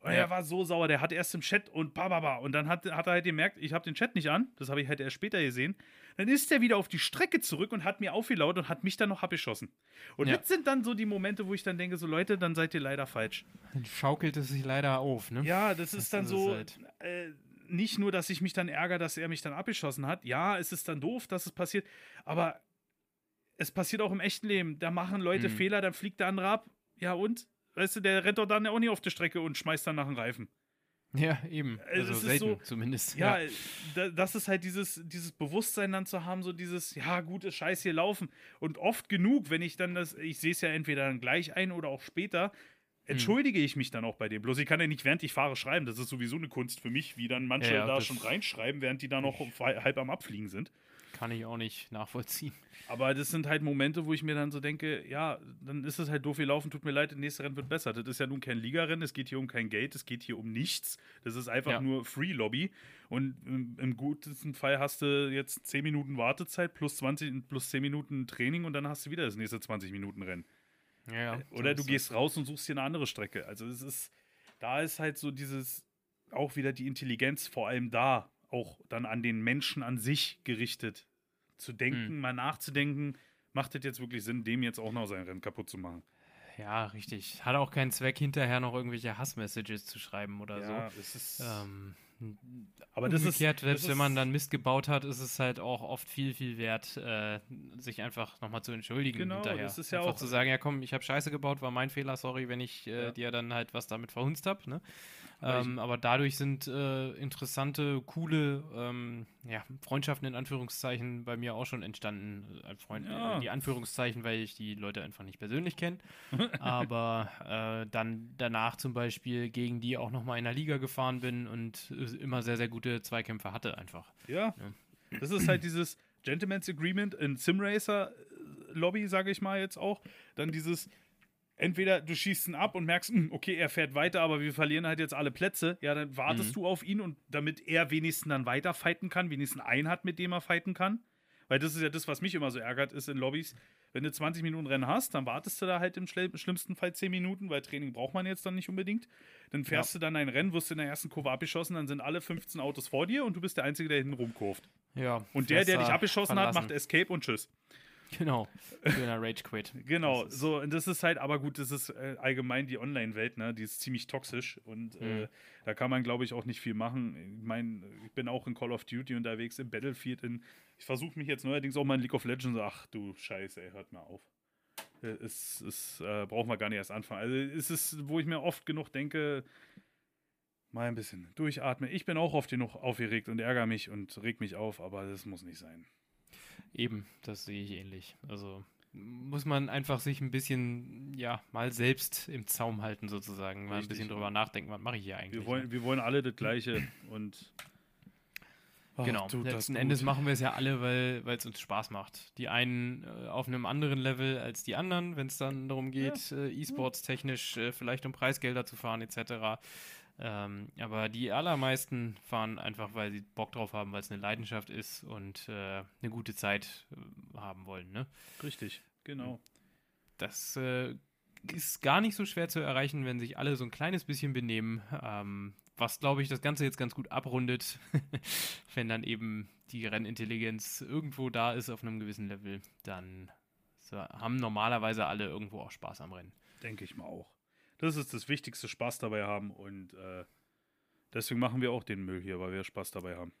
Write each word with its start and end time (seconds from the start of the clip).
Und 0.00 0.12
Ja. 0.12 0.18
er 0.18 0.30
war 0.30 0.42
so 0.44 0.62
sauer, 0.62 0.86
der 0.88 1.00
hat 1.00 1.10
erst 1.10 1.34
im 1.34 1.40
Chat 1.40 1.68
und 1.70 1.92
bababa. 1.94 2.36
Und 2.36 2.52
dann 2.52 2.68
hat, 2.68 2.84
hat 2.90 3.06
er 3.08 3.14
halt 3.14 3.24
gemerkt, 3.24 3.56
ich 3.60 3.72
habe 3.72 3.84
den 3.84 3.94
Chat 3.94 4.14
nicht 4.14 4.28
an. 4.30 4.48
Das 4.56 4.68
habe 4.68 4.80
ich 4.80 4.88
halt 4.88 5.00
erst 5.00 5.14
später 5.14 5.42
gesehen. 5.42 5.74
Dann 6.16 6.28
ist 6.28 6.52
er 6.52 6.60
wieder 6.60 6.76
auf 6.76 6.86
die 6.86 6.98
Strecke 6.98 7.40
zurück 7.40 7.72
und 7.72 7.82
hat 7.82 8.00
mir 8.00 8.12
aufgelaut 8.12 8.56
und 8.56 8.68
hat 8.68 8.84
mich 8.84 8.96
dann 8.96 9.08
noch 9.08 9.22
abgeschossen. 9.22 9.68
Und 10.16 10.28
Ja. 10.28 10.36
das 10.36 10.46
sind 10.48 10.66
dann 10.66 10.84
so 10.84 10.94
die 10.94 11.06
Momente, 11.06 11.46
wo 11.46 11.54
ich 11.54 11.62
dann 11.64 11.76
denke, 11.76 11.96
so 11.96 12.06
Leute, 12.06 12.38
dann 12.38 12.54
seid 12.54 12.72
ihr 12.74 12.80
leider 12.80 13.06
falsch. 13.06 13.44
Dann 13.72 13.84
schaukelt 13.84 14.36
es 14.36 14.48
sich 14.48 14.64
leider 14.64 15.00
auf, 15.00 15.30
ne? 15.30 15.42
Ja, 15.42 15.74
das 15.74 15.92
ist 15.92 16.12
dann 16.12 16.24
ist 16.24 16.30
so. 16.30 16.52
halt. 16.54 16.78
Äh, 17.00 17.30
nicht 17.68 17.98
nur, 17.98 18.12
dass 18.12 18.30
ich 18.30 18.40
mich 18.40 18.52
dann 18.52 18.68
ärgere, 18.68 18.98
dass 18.98 19.16
er 19.16 19.28
mich 19.28 19.42
dann 19.42 19.52
abgeschossen 19.52 20.06
hat. 20.06 20.24
Ja, 20.24 20.58
es 20.58 20.72
ist 20.72 20.88
dann 20.88 21.00
doof, 21.00 21.26
dass 21.26 21.46
es 21.46 21.52
passiert. 21.52 21.86
Aber 22.24 22.60
es 23.58 23.70
passiert 23.70 24.02
auch 24.02 24.12
im 24.12 24.20
echten 24.20 24.46
Leben. 24.48 24.78
Da 24.78 24.90
machen 24.90 25.20
Leute 25.20 25.48
Mhm. 25.48 25.52
Fehler, 25.52 25.80
dann 25.80 25.94
fliegt 25.94 26.20
der 26.20 26.26
andere 26.28 26.48
ab. 26.48 26.70
Ja, 26.96 27.12
und? 27.14 27.46
Weißt 27.74 27.96
du, 27.96 28.00
der 28.00 28.24
rennt 28.24 28.38
doch 28.38 28.46
dann 28.46 28.66
auch 28.66 28.78
nicht 28.78 28.88
auf 28.90 29.00
die 29.00 29.10
Strecke 29.10 29.40
und 29.40 29.56
schmeißt 29.58 29.86
dann 29.86 29.96
nach 29.96 30.06
dem 30.06 30.16
Reifen. 30.16 30.48
Ja, 31.14 31.38
eben. 31.48 31.78
Also 31.92 32.12
es 32.12 32.22
selten 32.22 32.38
so- 32.44 32.56
zumindest. 32.56 33.16
Ja, 33.16 33.38
da, 33.94 34.08
das 34.10 34.34
ist 34.34 34.48
halt 34.48 34.64
dieses, 34.64 35.00
dieses 35.04 35.32
Bewusstsein 35.32 35.92
dann 35.92 36.04
zu 36.04 36.24
haben, 36.24 36.42
so 36.42 36.52
dieses, 36.52 36.94
ja, 36.94 37.20
gut, 37.20 37.44
ist 37.44 37.54
scheiße 37.54 37.84
hier 37.84 37.92
laufen. 37.94 38.28
Und 38.60 38.76
oft 38.76 39.08
genug, 39.08 39.48
wenn 39.50 39.62
ich 39.62 39.76
dann 39.76 39.94
das, 39.94 40.14
ich 40.14 40.38
sehe 40.38 40.50
es 40.50 40.60
ja 40.60 40.68
entweder 40.70 41.06
dann 41.06 41.20
gleich 41.20 41.54
ein 41.56 41.70
oder 41.70 41.88
auch 41.88 42.02
später, 42.02 42.52
entschuldige 43.06 43.58
ich 43.58 43.76
mich 43.76 43.90
dann 43.90 44.04
auch 44.04 44.16
bei 44.16 44.28
dem. 44.28 44.42
Bloß 44.42 44.58
ich 44.58 44.66
kann 44.66 44.80
ja 44.80 44.86
nicht, 44.86 45.04
während 45.04 45.22
ich 45.22 45.32
fahre, 45.32 45.56
schreiben. 45.56 45.86
Das 45.86 45.98
ist 45.98 46.08
sowieso 46.08 46.36
eine 46.36 46.48
Kunst 46.48 46.80
für 46.80 46.90
mich, 46.90 47.16
wie 47.16 47.28
dann 47.28 47.46
manche 47.46 47.74
Ja, 47.74 47.86
da 47.86 48.00
schon 48.00 48.18
reinschreiben, 48.18 48.80
während 48.80 49.02
die 49.02 49.08
da 49.08 49.20
noch 49.20 49.38
halb 49.60 49.98
am 49.98 50.10
Abfliegen 50.10 50.48
sind. 50.48 50.70
Kann 51.12 51.30
ich 51.30 51.46
auch 51.46 51.56
nicht 51.56 51.90
nachvollziehen. 51.92 52.52
Aber 52.88 53.14
das 53.14 53.30
sind 53.30 53.46
halt 53.46 53.62
Momente, 53.62 54.04
wo 54.04 54.12
ich 54.12 54.22
mir 54.22 54.34
dann 54.34 54.50
so 54.52 54.60
denke, 54.60 55.02
ja, 55.08 55.38
dann 55.62 55.82
ist 55.84 55.98
es 55.98 56.10
halt 56.10 56.26
doof 56.26 56.36
gelaufen, 56.36 56.70
tut 56.70 56.84
mir 56.84 56.90
leid, 56.90 57.10
das 57.12 57.18
nächste 57.18 57.42
Rennen 57.42 57.56
wird 57.56 57.70
besser. 57.70 57.94
Das 57.94 58.06
ist 58.06 58.20
ja 58.20 58.26
nun 58.26 58.40
kein 58.40 58.58
Ligarennen, 58.58 59.00
es 59.02 59.14
geht 59.14 59.30
hier 59.30 59.38
um 59.38 59.46
kein 59.46 59.70
Geld, 59.70 59.94
es 59.94 60.04
geht 60.04 60.22
hier 60.22 60.36
um 60.38 60.52
nichts. 60.52 60.98
Das 61.24 61.34
ist 61.34 61.48
einfach 61.48 61.72
Ja. 61.72 61.80
nur 61.80 62.04
Free 62.04 62.32
Lobby. 62.32 62.70
Und 63.08 63.34
im, 63.46 63.76
im 63.80 63.96
gutesten 63.96 64.52
Fall 64.52 64.78
hast 64.78 65.00
du 65.00 65.30
jetzt 65.32 65.66
10 65.66 65.82
Minuten 65.84 66.18
Wartezeit 66.18 66.74
plus 66.74 66.96
20, 66.98 67.48
plus 67.48 67.70
10 67.70 67.80
Minuten 67.80 68.26
Training 68.26 68.64
und 68.64 68.74
dann 68.74 68.86
hast 68.86 69.06
du 69.06 69.10
wieder 69.10 69.24
das 69.24 69.36
nächste 69.36 69.58
20 69.58 69.92
Minuten 69.92 70.22
Rennen. 70.22 70.44
Ja, 71.12 71.38
so 71.50 71.56
Oder 71.56 71.74
du 71.74 71.84
gehst 71.84 72.12
raus 72.12 72.36
und 72.36 72.44
suchst 72.46 72.68
dir 72.68 72.72
eine 72.72 72.82
andere 72.82 73.06
Strecke. 73.06 73.46
Also 73.46 73.66
es 73.66 73.82
ist, 73.82 74.12
da 74.58 74.80
ist 74.80 74.98
halt 74.98 75.18
so 75.18 75.30
dieses, 75.30 75.84
auch 76.30 76.56
wieder 76.56 76.72
die 76.72 76.86
Intelligenz 76.86 77.46
vor 77.46 77.68
allem 77.68 77.90
da, 77.90 78.30
auch 78.48 78.80
dann 78.88 79.06
an 79.06 79.22
den 79.22 79.40
Menschen 79.40 79.82
an 79.82 79.98
sich 79.98 80.40
gerichtet. 80.44 81.06
Zu 81.58 81.72
denken, 81.72 82.08
Hm. 82.08 82.20
mal 82.20 82.32
nachzudenken, 82.32 83.16
macht 83.52 83.74
es 83.74 83.84
jetzt 83.84 84.00
wirklich 84.00 84.24
Sinn, 84.24 84.44
dem 84.44 84.62
jetzt 84.62 84.78
auch 84.78 84.92
noch 84.92 85.06
sein 85.06 85.22
Rennen 85.22 85.40
kaputt 85.40 85.70
zu 85.70 85.78
machen. 85.78 86.02
Ja, 86.58 86.86
richtig. 86.86 87.44
Hat 87.44 87.54
auch 87.54 87.70
keinen 87.70 87.90
Zweck, 87.92 88.18
hinterher 88.18 88.60
noch 88.60 88.74
irgendwelche 88.74 89.18
Hassmessages 89.18 89.86
zu 89.86 89.98
schreiben 89.98 90.40
oder 90.40 90.60
ja, 90.60 90.88
es 90.98 91.14
ist, 91.14 91.36
so. 91.38 91.44
Ähm, 91.44 91.94
aber 92.94 93.08
das 93.08 93.20
ist, 93.22 93.26
umgekehrt, 93.26 93.60
selbst 93.60 93.84
das 93.84 93.90
wenn 93.90 93.98
man 93.98 94.12
ist- 94.12 94.16
dann 94.16 94.30
Mist 94.30 94.50
gebaut 94.50 94.88
hat, 94.88 95.04
ist 95.04 95.20
es 95.20 95.38
halt 95.38 95.60
auch 95.60 95.82
oft 95.82 96.08
viel, 96.08 96.32
viel 96.34 96.56
wert, 96.58 96.96
äh, 96.96 97.40
sich 97.78 98.00
einfach 98.02 98.40
nochmal 98.40 98.62
zu 98.62 98.72
entschuldigen 98.72 99.18
Genau, 99.18 99.34
hinterher. 99.36 99.64
das 99.64 99.78
ist 99.78 99.90
ja 99.90 99.98
einfach 100.00 100.12
auch- 100.12 100.16
zu 100.16 100.26
sagen, 100.26 100.48
ja 100.48 100.58
komm, 100.58 100.82
ich 100.82 100.94
habe 100.94 101.04
Scheiße 101.04 101.30
gebaut, 101.30 101.60
war 101.62 101.70
mein 101.70 101.90
Fehler, 101.90 102.16
sorry, 102.16 102.48
wenn 102.48 102.60
ich 102.60 102.86
äh, 102.86 103.04
Ja. 103.04 103.10
dir 103.10 103.30
dann 103.30 103.52
halt 103.52 103.74
was 103.74 103.86
damit 103.86 104.12
verhunzt 104.12 104.46
habe. 104.46 104.68
Ne? 104.70 104.80
Ähm, 105.42 105.78
aber 105.78 105.98
dadurch 105.98 106.36
sind 106.36 106.66
äh, 106.66 107.10
interessante, 107.12 108.00
coole 108.06 108.64
ähm, 108.74 109.26
ja, 109.46 109.64
Freundschaften 109.82 110.26
in 110.26 110.34
Anführungszeichen 110.34 111.24
bei 111.24 111.36
mir 111.36 111.54
auch 111.54 111.66
schon 111.66 111.82
entstanden. 111.82 112.60
Äh, 112.64 112.74
Freund, 112.76 113.06
Ja. 113.06 113.38
die 113.38 113.50
Anführungszeichen, 113.50 114.24
weil 114.24 114.40
ich 114.40 114.54
die 114.54 114.74
Leute 114.74 115.02
einfach 115.02 115.24
nicht 115.24 115.38
persönlich 115.38 115.76
kenne. 115.76 115.98
aber 116.60 117.30
äh, 117.84 117.86
dann 117.90 118.34
danach 118.38 118.76
zum 118.76 118.94
Beispiel 118.94 119.50
gegen 119.50 119.80
die 119.80 119.98
auch 119.98 120.10
nochmal 120.10 120.38
in 120.38 120.44
der 120.44 120.54
Liga 120.54 120.78
gefahren 120.78 121.20
bin 121.20 121.46
und 121.46 121.90
äh, 121.90 122.16
immer 122.16 122.42
sehr, 122.42 122.56
sehr 122.56 122.68
gute 122.68 123.02
Zweikämpfe 123.02 123.52
hatte 123.52 123.76
einfach. 123.76 124.10
Ja. 124.26 124.54
Das 125.20 125.30
ist 125.30 125.48
halt 125.48 125.62
dieses 125.64 125.98
Gentleman's 126.22 126.68
Agreement 126.68 127.14
in 127.14 127.36
Simracer 127.36 128.10
Lobby, 128.72 129.06
sage 129.06 129.30
ich 129.30 129.40
mal 129.40 129.60
jetzt 129.60 129.76
auch. 129.78 130.00
Dann 130.34 130.50
dieses, 130.50 130.88
entweder 131.56 132.00
du 132.00 132.14
schießt 132.14 132.48
ihn 132.48 132.54
ab 132.54 132.74
und 132.74 132.84
merkst, 132.84 133.10
hm, 133.10 133.32
okay, 133.32 133.54
er 133.54 133.68
fährt 133.68 133.94
weiter, 133.94 134.20
aber 134.20 134.40
wir 134.40 134.52
verlieren 134.54 134.86
halt 134.86 134.98
jetzt 135.00 135.14
alle 135.14 135.30
Plätze. 135.30 135.78
Ja, 135.80 135.94
dann 135.94 136.16
wartest 136.16 136.50
Mhm. 136.50 136.54
du 136.54 136.66
auf 136.66 136.82
ihn 136.82 137.00
und 137.00 137.16
damit 137.28 137.66
er 137.66 137.90
wenigstens 137.90 138.28
dann 138.30 138.46
weiter 138.46 138.74
fighten 138.74 139.08
kann, 139.08 139.30
wenigstens 139.30 139.62
einen 139.62 139.88
hat, 139.88 140.04
mit 140.04 140.18
dem 140.18 140.32
er 140.32 140.40
fighten 140.40 140.74
kann. 140.74 141.00
Weil 141.48 141.58
das 141.60 141.74
ist 141.76 141.82
ja 141.82 141.88
das, 141.88 142.08
was 142.08 142.20
mich 142.22 142.34
immer 142.34 142.50
so 142.50 142.58
ärgert, 142.58 142.92
ist 142.92 143.08
in 143.08 143.16
Lobbys, 143.18 143.54
wenn 143.92 144.02
du 144.02 144.10
20 144.12 144.42
Minuten 144.42 144.66
Rennen 144.66 144.86
hast, 144.88 145.14
dann 145.14 145.24
wartest 145.24 145.62
du 145.62 145.66
da 145.66 145.78
halt 145.80 145.96
im 145.96 146.04
schl- 146.06 146.36
schlimmsten 146.36 146.74
Fall 146.76 146.92
10 146.92 147.10
Minuten, 147.10 147.48
weil 147.48 147.62
Training 147.62 147.92
braucht 147.92 148.12
man 148.14 148.26
jetzt 148.26 148.44
dann 148.44 148.56
nicht 148.56 148.68
unbedingt. 148.68 149.08
Dann 149.52 149.64
fährst 149.64 149.94
du 149.94 149.98
dann 150.00 150.16
ein 150.16 150.28
Rennen, 150.28 150.52
wirst 150.52 150.70
in 150.72 150.78
der 150.78 150.88
ersten 150.88 151.08
Kurve 151.08 151.30
abgeschossen, 151.30 151.74
dann 151.76 151.86
sind 151.86 152.00
alle 152.00 152.20
15 152.20 152.60
Autos 152.60 152.88
vor 152.88 153.06
dir 153.06 153.24
und 153.24 153.34
du 153.36 153.40
bist 153.40 153.56
der 153.56 153.64
Einzige, 153.64 153.88
der 153.88 153.98
hinten 153.98 154.14
rumkurft. 154.14 154.68
Ja. 154.96 155.24
Und 155.32 155.48
der, 155.48 155.64
der 155.64 155.78
dich 155.78 155.86
abgeschossen 155.88 156.38
hat, 156.38 156.52
macht 156.54 156.70
Escape 156.72 157.10
und 157.10 157.22
Tschüss. 157.24 157.48
Genau. 158.18 158.48
Schöner 158.84 159.20
Rage 159.20 159.42
Quit. 159.42 159.72
Genau, 159.86 160.24
Das 160.24 160.34
so, 160.38 160.60
und 160.60 160.72
das 160.72 160.86
ist 160.86 161.02
halt, 161.02 161.18
aber 161.18 161.38
gut, 161.40 161.58
das 161.58 161.70
ist 161.70 161.90
äh, 161.90 162.16
allgemein 162.18 162.66
die 162.66 162.78
Online-Welt, 162.78 163.36
ne? 163.38 163.52
Die 163.54 163.62
ist 163.64 163.80
ziemlich 163.80 164.06
toxisch 164.06 164.58
und 164.64 164.96
äh, 165.00 165.04
Mhm. 165.22 165.28
da 165.64 165.74
kann 165.74 165.90
man, 165.90 166.02
glaube 166.02 166.24
ich, 166.24 166.32
auch 166.32 166.44
nicht 166.44 166.60
viel 166.60 166.74
machen. 166.74 167.16
Ich 167.38 167.42
meine, 167.44 167.82
ich 168.04 168.12
bin 168.12 168.28
auch 168.28 168.46
in 168.46 168.54
Call 168.54 168.72
of 168.72 168.84
Duty 168.84 169.14
unterwegs, 169.14 169.58
im 169.58 169.70
Battlefield, 169.70 170.22
in, 170.22 170.42
ich 170.78 170.84
versuche 170.84 171.18
mich 171.18 171.28
jetzt 171.28 171.44
neuerdings 171.44 171.76
auch 171.76 171.84
mal 171.84 171.94
in 171.96 172.00
League 172.00 172.14
of 172.14 172.24
Legends, 172.24 172.58
ach 172.60 172.86
du 172.86 173.14
Scheiße, 173.14 173.62
ey, 173.62 173.70
hört 173.72 173.92
mal 173.92 174.00
auf. 174.00 174.22
Äh, 175.02 175.08
Es, 175.24 175.60
es 175.62 176.00
äh, 176.00 176.26
brauchen 176.26 176.48
wir 176.48 176.56
gar 176.56 176.68
nicht 176.68 176.76
erst 176.78 176.92
anfangen. 176.92 177.20
Also 177.22 177.34
es 177.34 177.70
ist, 177.70 178.08
wo 178.08 178.20
ich 178.20 178.26
mir 178.26 178.40
oft 178.42 178.64
genug 178.66 178.90
denke, 178.92 179.44
mal 180.72 180.88
ein 180.88 180.94
bisschen 180.94 181.28
durchatmen. 181.34 181.90
Ich 181.90 182.04
bin 182.04 182.16
auch 182.18 182.34
oft 182.34 182.50
genug 182.50 182.74
aufgeregt 182.76 183.28
und 183.28 183.38
ärgere 183.40 183.66
mich 183.66 183.88
und 183.90 184.22
reg 184.22 184.40
mich 184.40 184.54
auf, 184.56 184.80
aber 184.80 185.08
das 185.08 185.24
muss 185.26 185.42
nicht 185.42 185.58
sein. 185.58 185.86
Eben, 186.76 187.06
das 187.22 187.44
sehe 187.44 187.62
ich 187.62 187.72
ähnlich. 187.72 188.16
Also 188.28 188.62
muss 188.92 189.44
man 189.44 189.68
einfach 189.68 190.00
sich 190.00 190.20
ein 190.20 190.30
bisschen, 190.30 191.14
ja, 191.16 191.42
mal 191.52 191.72
selbst 191.72 192.28
im 192.28 192.46
Zaum 192.46 192.82
halten 192.82 193.08
sozusagen. 193.08 193.64
Mal 193.64 193.66
ein 193.66 193.72
Richtig. 193.78 193.88
bisschen 193.90 194.08
drüber 194.08 194.30
nachdenken, 194.30 194.70
was 194.70 194.80
mache 194.80 194.96
ich 194.96 195.04
hier 195.04 195.16
eigentlich. 195.18 195.40
Wir 195.40 195.46
wollen, 195.46 195.64
ne? 195.64 195.72
wir 195.72 195.82
wollen 195.82 196.00
alle 196.00 196.22
das 196.22 196.36
Gleiche 196.36 196.86
und 197.10 197.52
Ach, 198.98 199.04
Genau, 199.04 199.28
letzten. 199.28 199.76
Endes 199.76 200.02
machen 200.02 200.24
wir 200.24 200.32
es 200.32 200.40
ja 200.40 200.54
alle, 200.54 200.80
weil 200.80 201.36
es 201.36 201.44
uns 201.44 201.60
Spaß 201.60 201.90
macht. 201.90 202.36
Die 202.38 202.48
einen 202.48 203.04
äh, 203.04 203.28
auf 203.28 203.46
einem 203.46 203.66
anderen 203.66 203.98
Level 203.98 204.38
als 204.38 204.64
die 204.64 204.74
anderen, 204.74 205.16
wenn 205.16 205.26
es 205.26 205.36
dann 205.36 205.68
darum 205.68 205.90
geht, 205.90 206.32
äh, 206.32 206.48
E-Sports 206.48 207.02
technisch 207.02 207.58
äh, 207.58 207.72
vielleicht 207.72 208.06
um 208.06 208.12
Preisgelder 208.12 208.64
zu 208.64 208.74
fahren 208.74 209.02
etc. 209.02 209.60
Ähm, 210.18 210.72
aber 210.78 211.08
die 211.08 211.30
allermeisten 211.30 212.16
fahren 212.22 212.58
einfach, 212.58 212.94
weil 212.94 213.12
sie 213.12 213.20
Bock 213.20 213.52
drauf 213.52 213.72
haben, 213.74 213.92
weil 213.92 214.00
es 214.00 214.10
eine 214.10 214.20
Leidenschaft 214.20 214.70
ist 214.70 215.04
und 215.04 215.48
äh, 215.48 215.82
eine 216.00 216.10
gute 216.10 216.34
Zeit 216.34 216.86
äh, 216.92 217.38
haben 217.38 217.66
wollen. 217.66 217.90
Ne? 217.92 218.06
Richtig, 218.42 218.82
genau. 219.04 219.40
Das 220.16 220.56
äh, 220.56 220.94
ist 221.52 221.82
gar 221.82 222.00
nicht 222.00 222.16
so 222.16 222.24
schwer 222.24 222.48
zu 222.48 222.60
erreichen, 222.60 223.04
wenn 223.04 223.20
sich 223.20 223.36
alle 223.36 223.56
so 223.56 223.64
ein 223.64 223.70
kleines 223.70 224.04
bisschen 224.04 224.32
benehmen. 224.32 224.82
Ähm, 225.02 225.54
was, 225.76 226.00
glaube 226.00 226.22
ich, 226.22 226.28
das 226.28 226.40
Ganze 226.40 226.64
jetzt 226.64 226.78
ganz 226.78 226.94
gut 226.94 227.10
abrundet, 227.12 227.78
wenn 228.74 228.88
dann 228.88 229.02
eben 229.02 229.50
die 229.70 229.86
Rennintelligenz 229.86 230.80
irgendwo 230.80 231.28
da 231.28 231.52
ist 231.52 231.68
auf 231.68 231.82
einem 231.82 232.00
gewissen 232.00 232.28
Level, 232.28 232.62
dann 232.84 233.30
so, 233.80 233.98
haben 233.98 234.36
normalerweise 234.36 235.06
alle 235.06 235.26
irgendwo 235.26 235.60
auch 235.60 235.70
Spaß 235.70 236.00
am 236.00 236.12
Rennen. 236.12 236.32
Denke 236.62 236.84
ich 236.84 236.96
mal 236.96 237.04
auch. 237.04 237.35
Das 237.78 237.96
ist 237.96 238.14
das 238.14 238.28
Wichtigste, 238.28 238.68
Spaß 238.68 238.98
dabei 238.98 239.24
haben 239.24 239.50
und 239.50 239.92
äh, 239.94 240.24
deswegen 241.12 241.40
machen 241.40 241.60
wir 241.60 241.72
auch 241.72 241.84
den 241.84 242.04
Müll 242.04 242.20
hier, 242.20 242.40
weil 242.40 242.52
wir 242.52 242.64
Spaß 242.64 242.90
dabei 242.90 243.16
haben. 243.16 243.32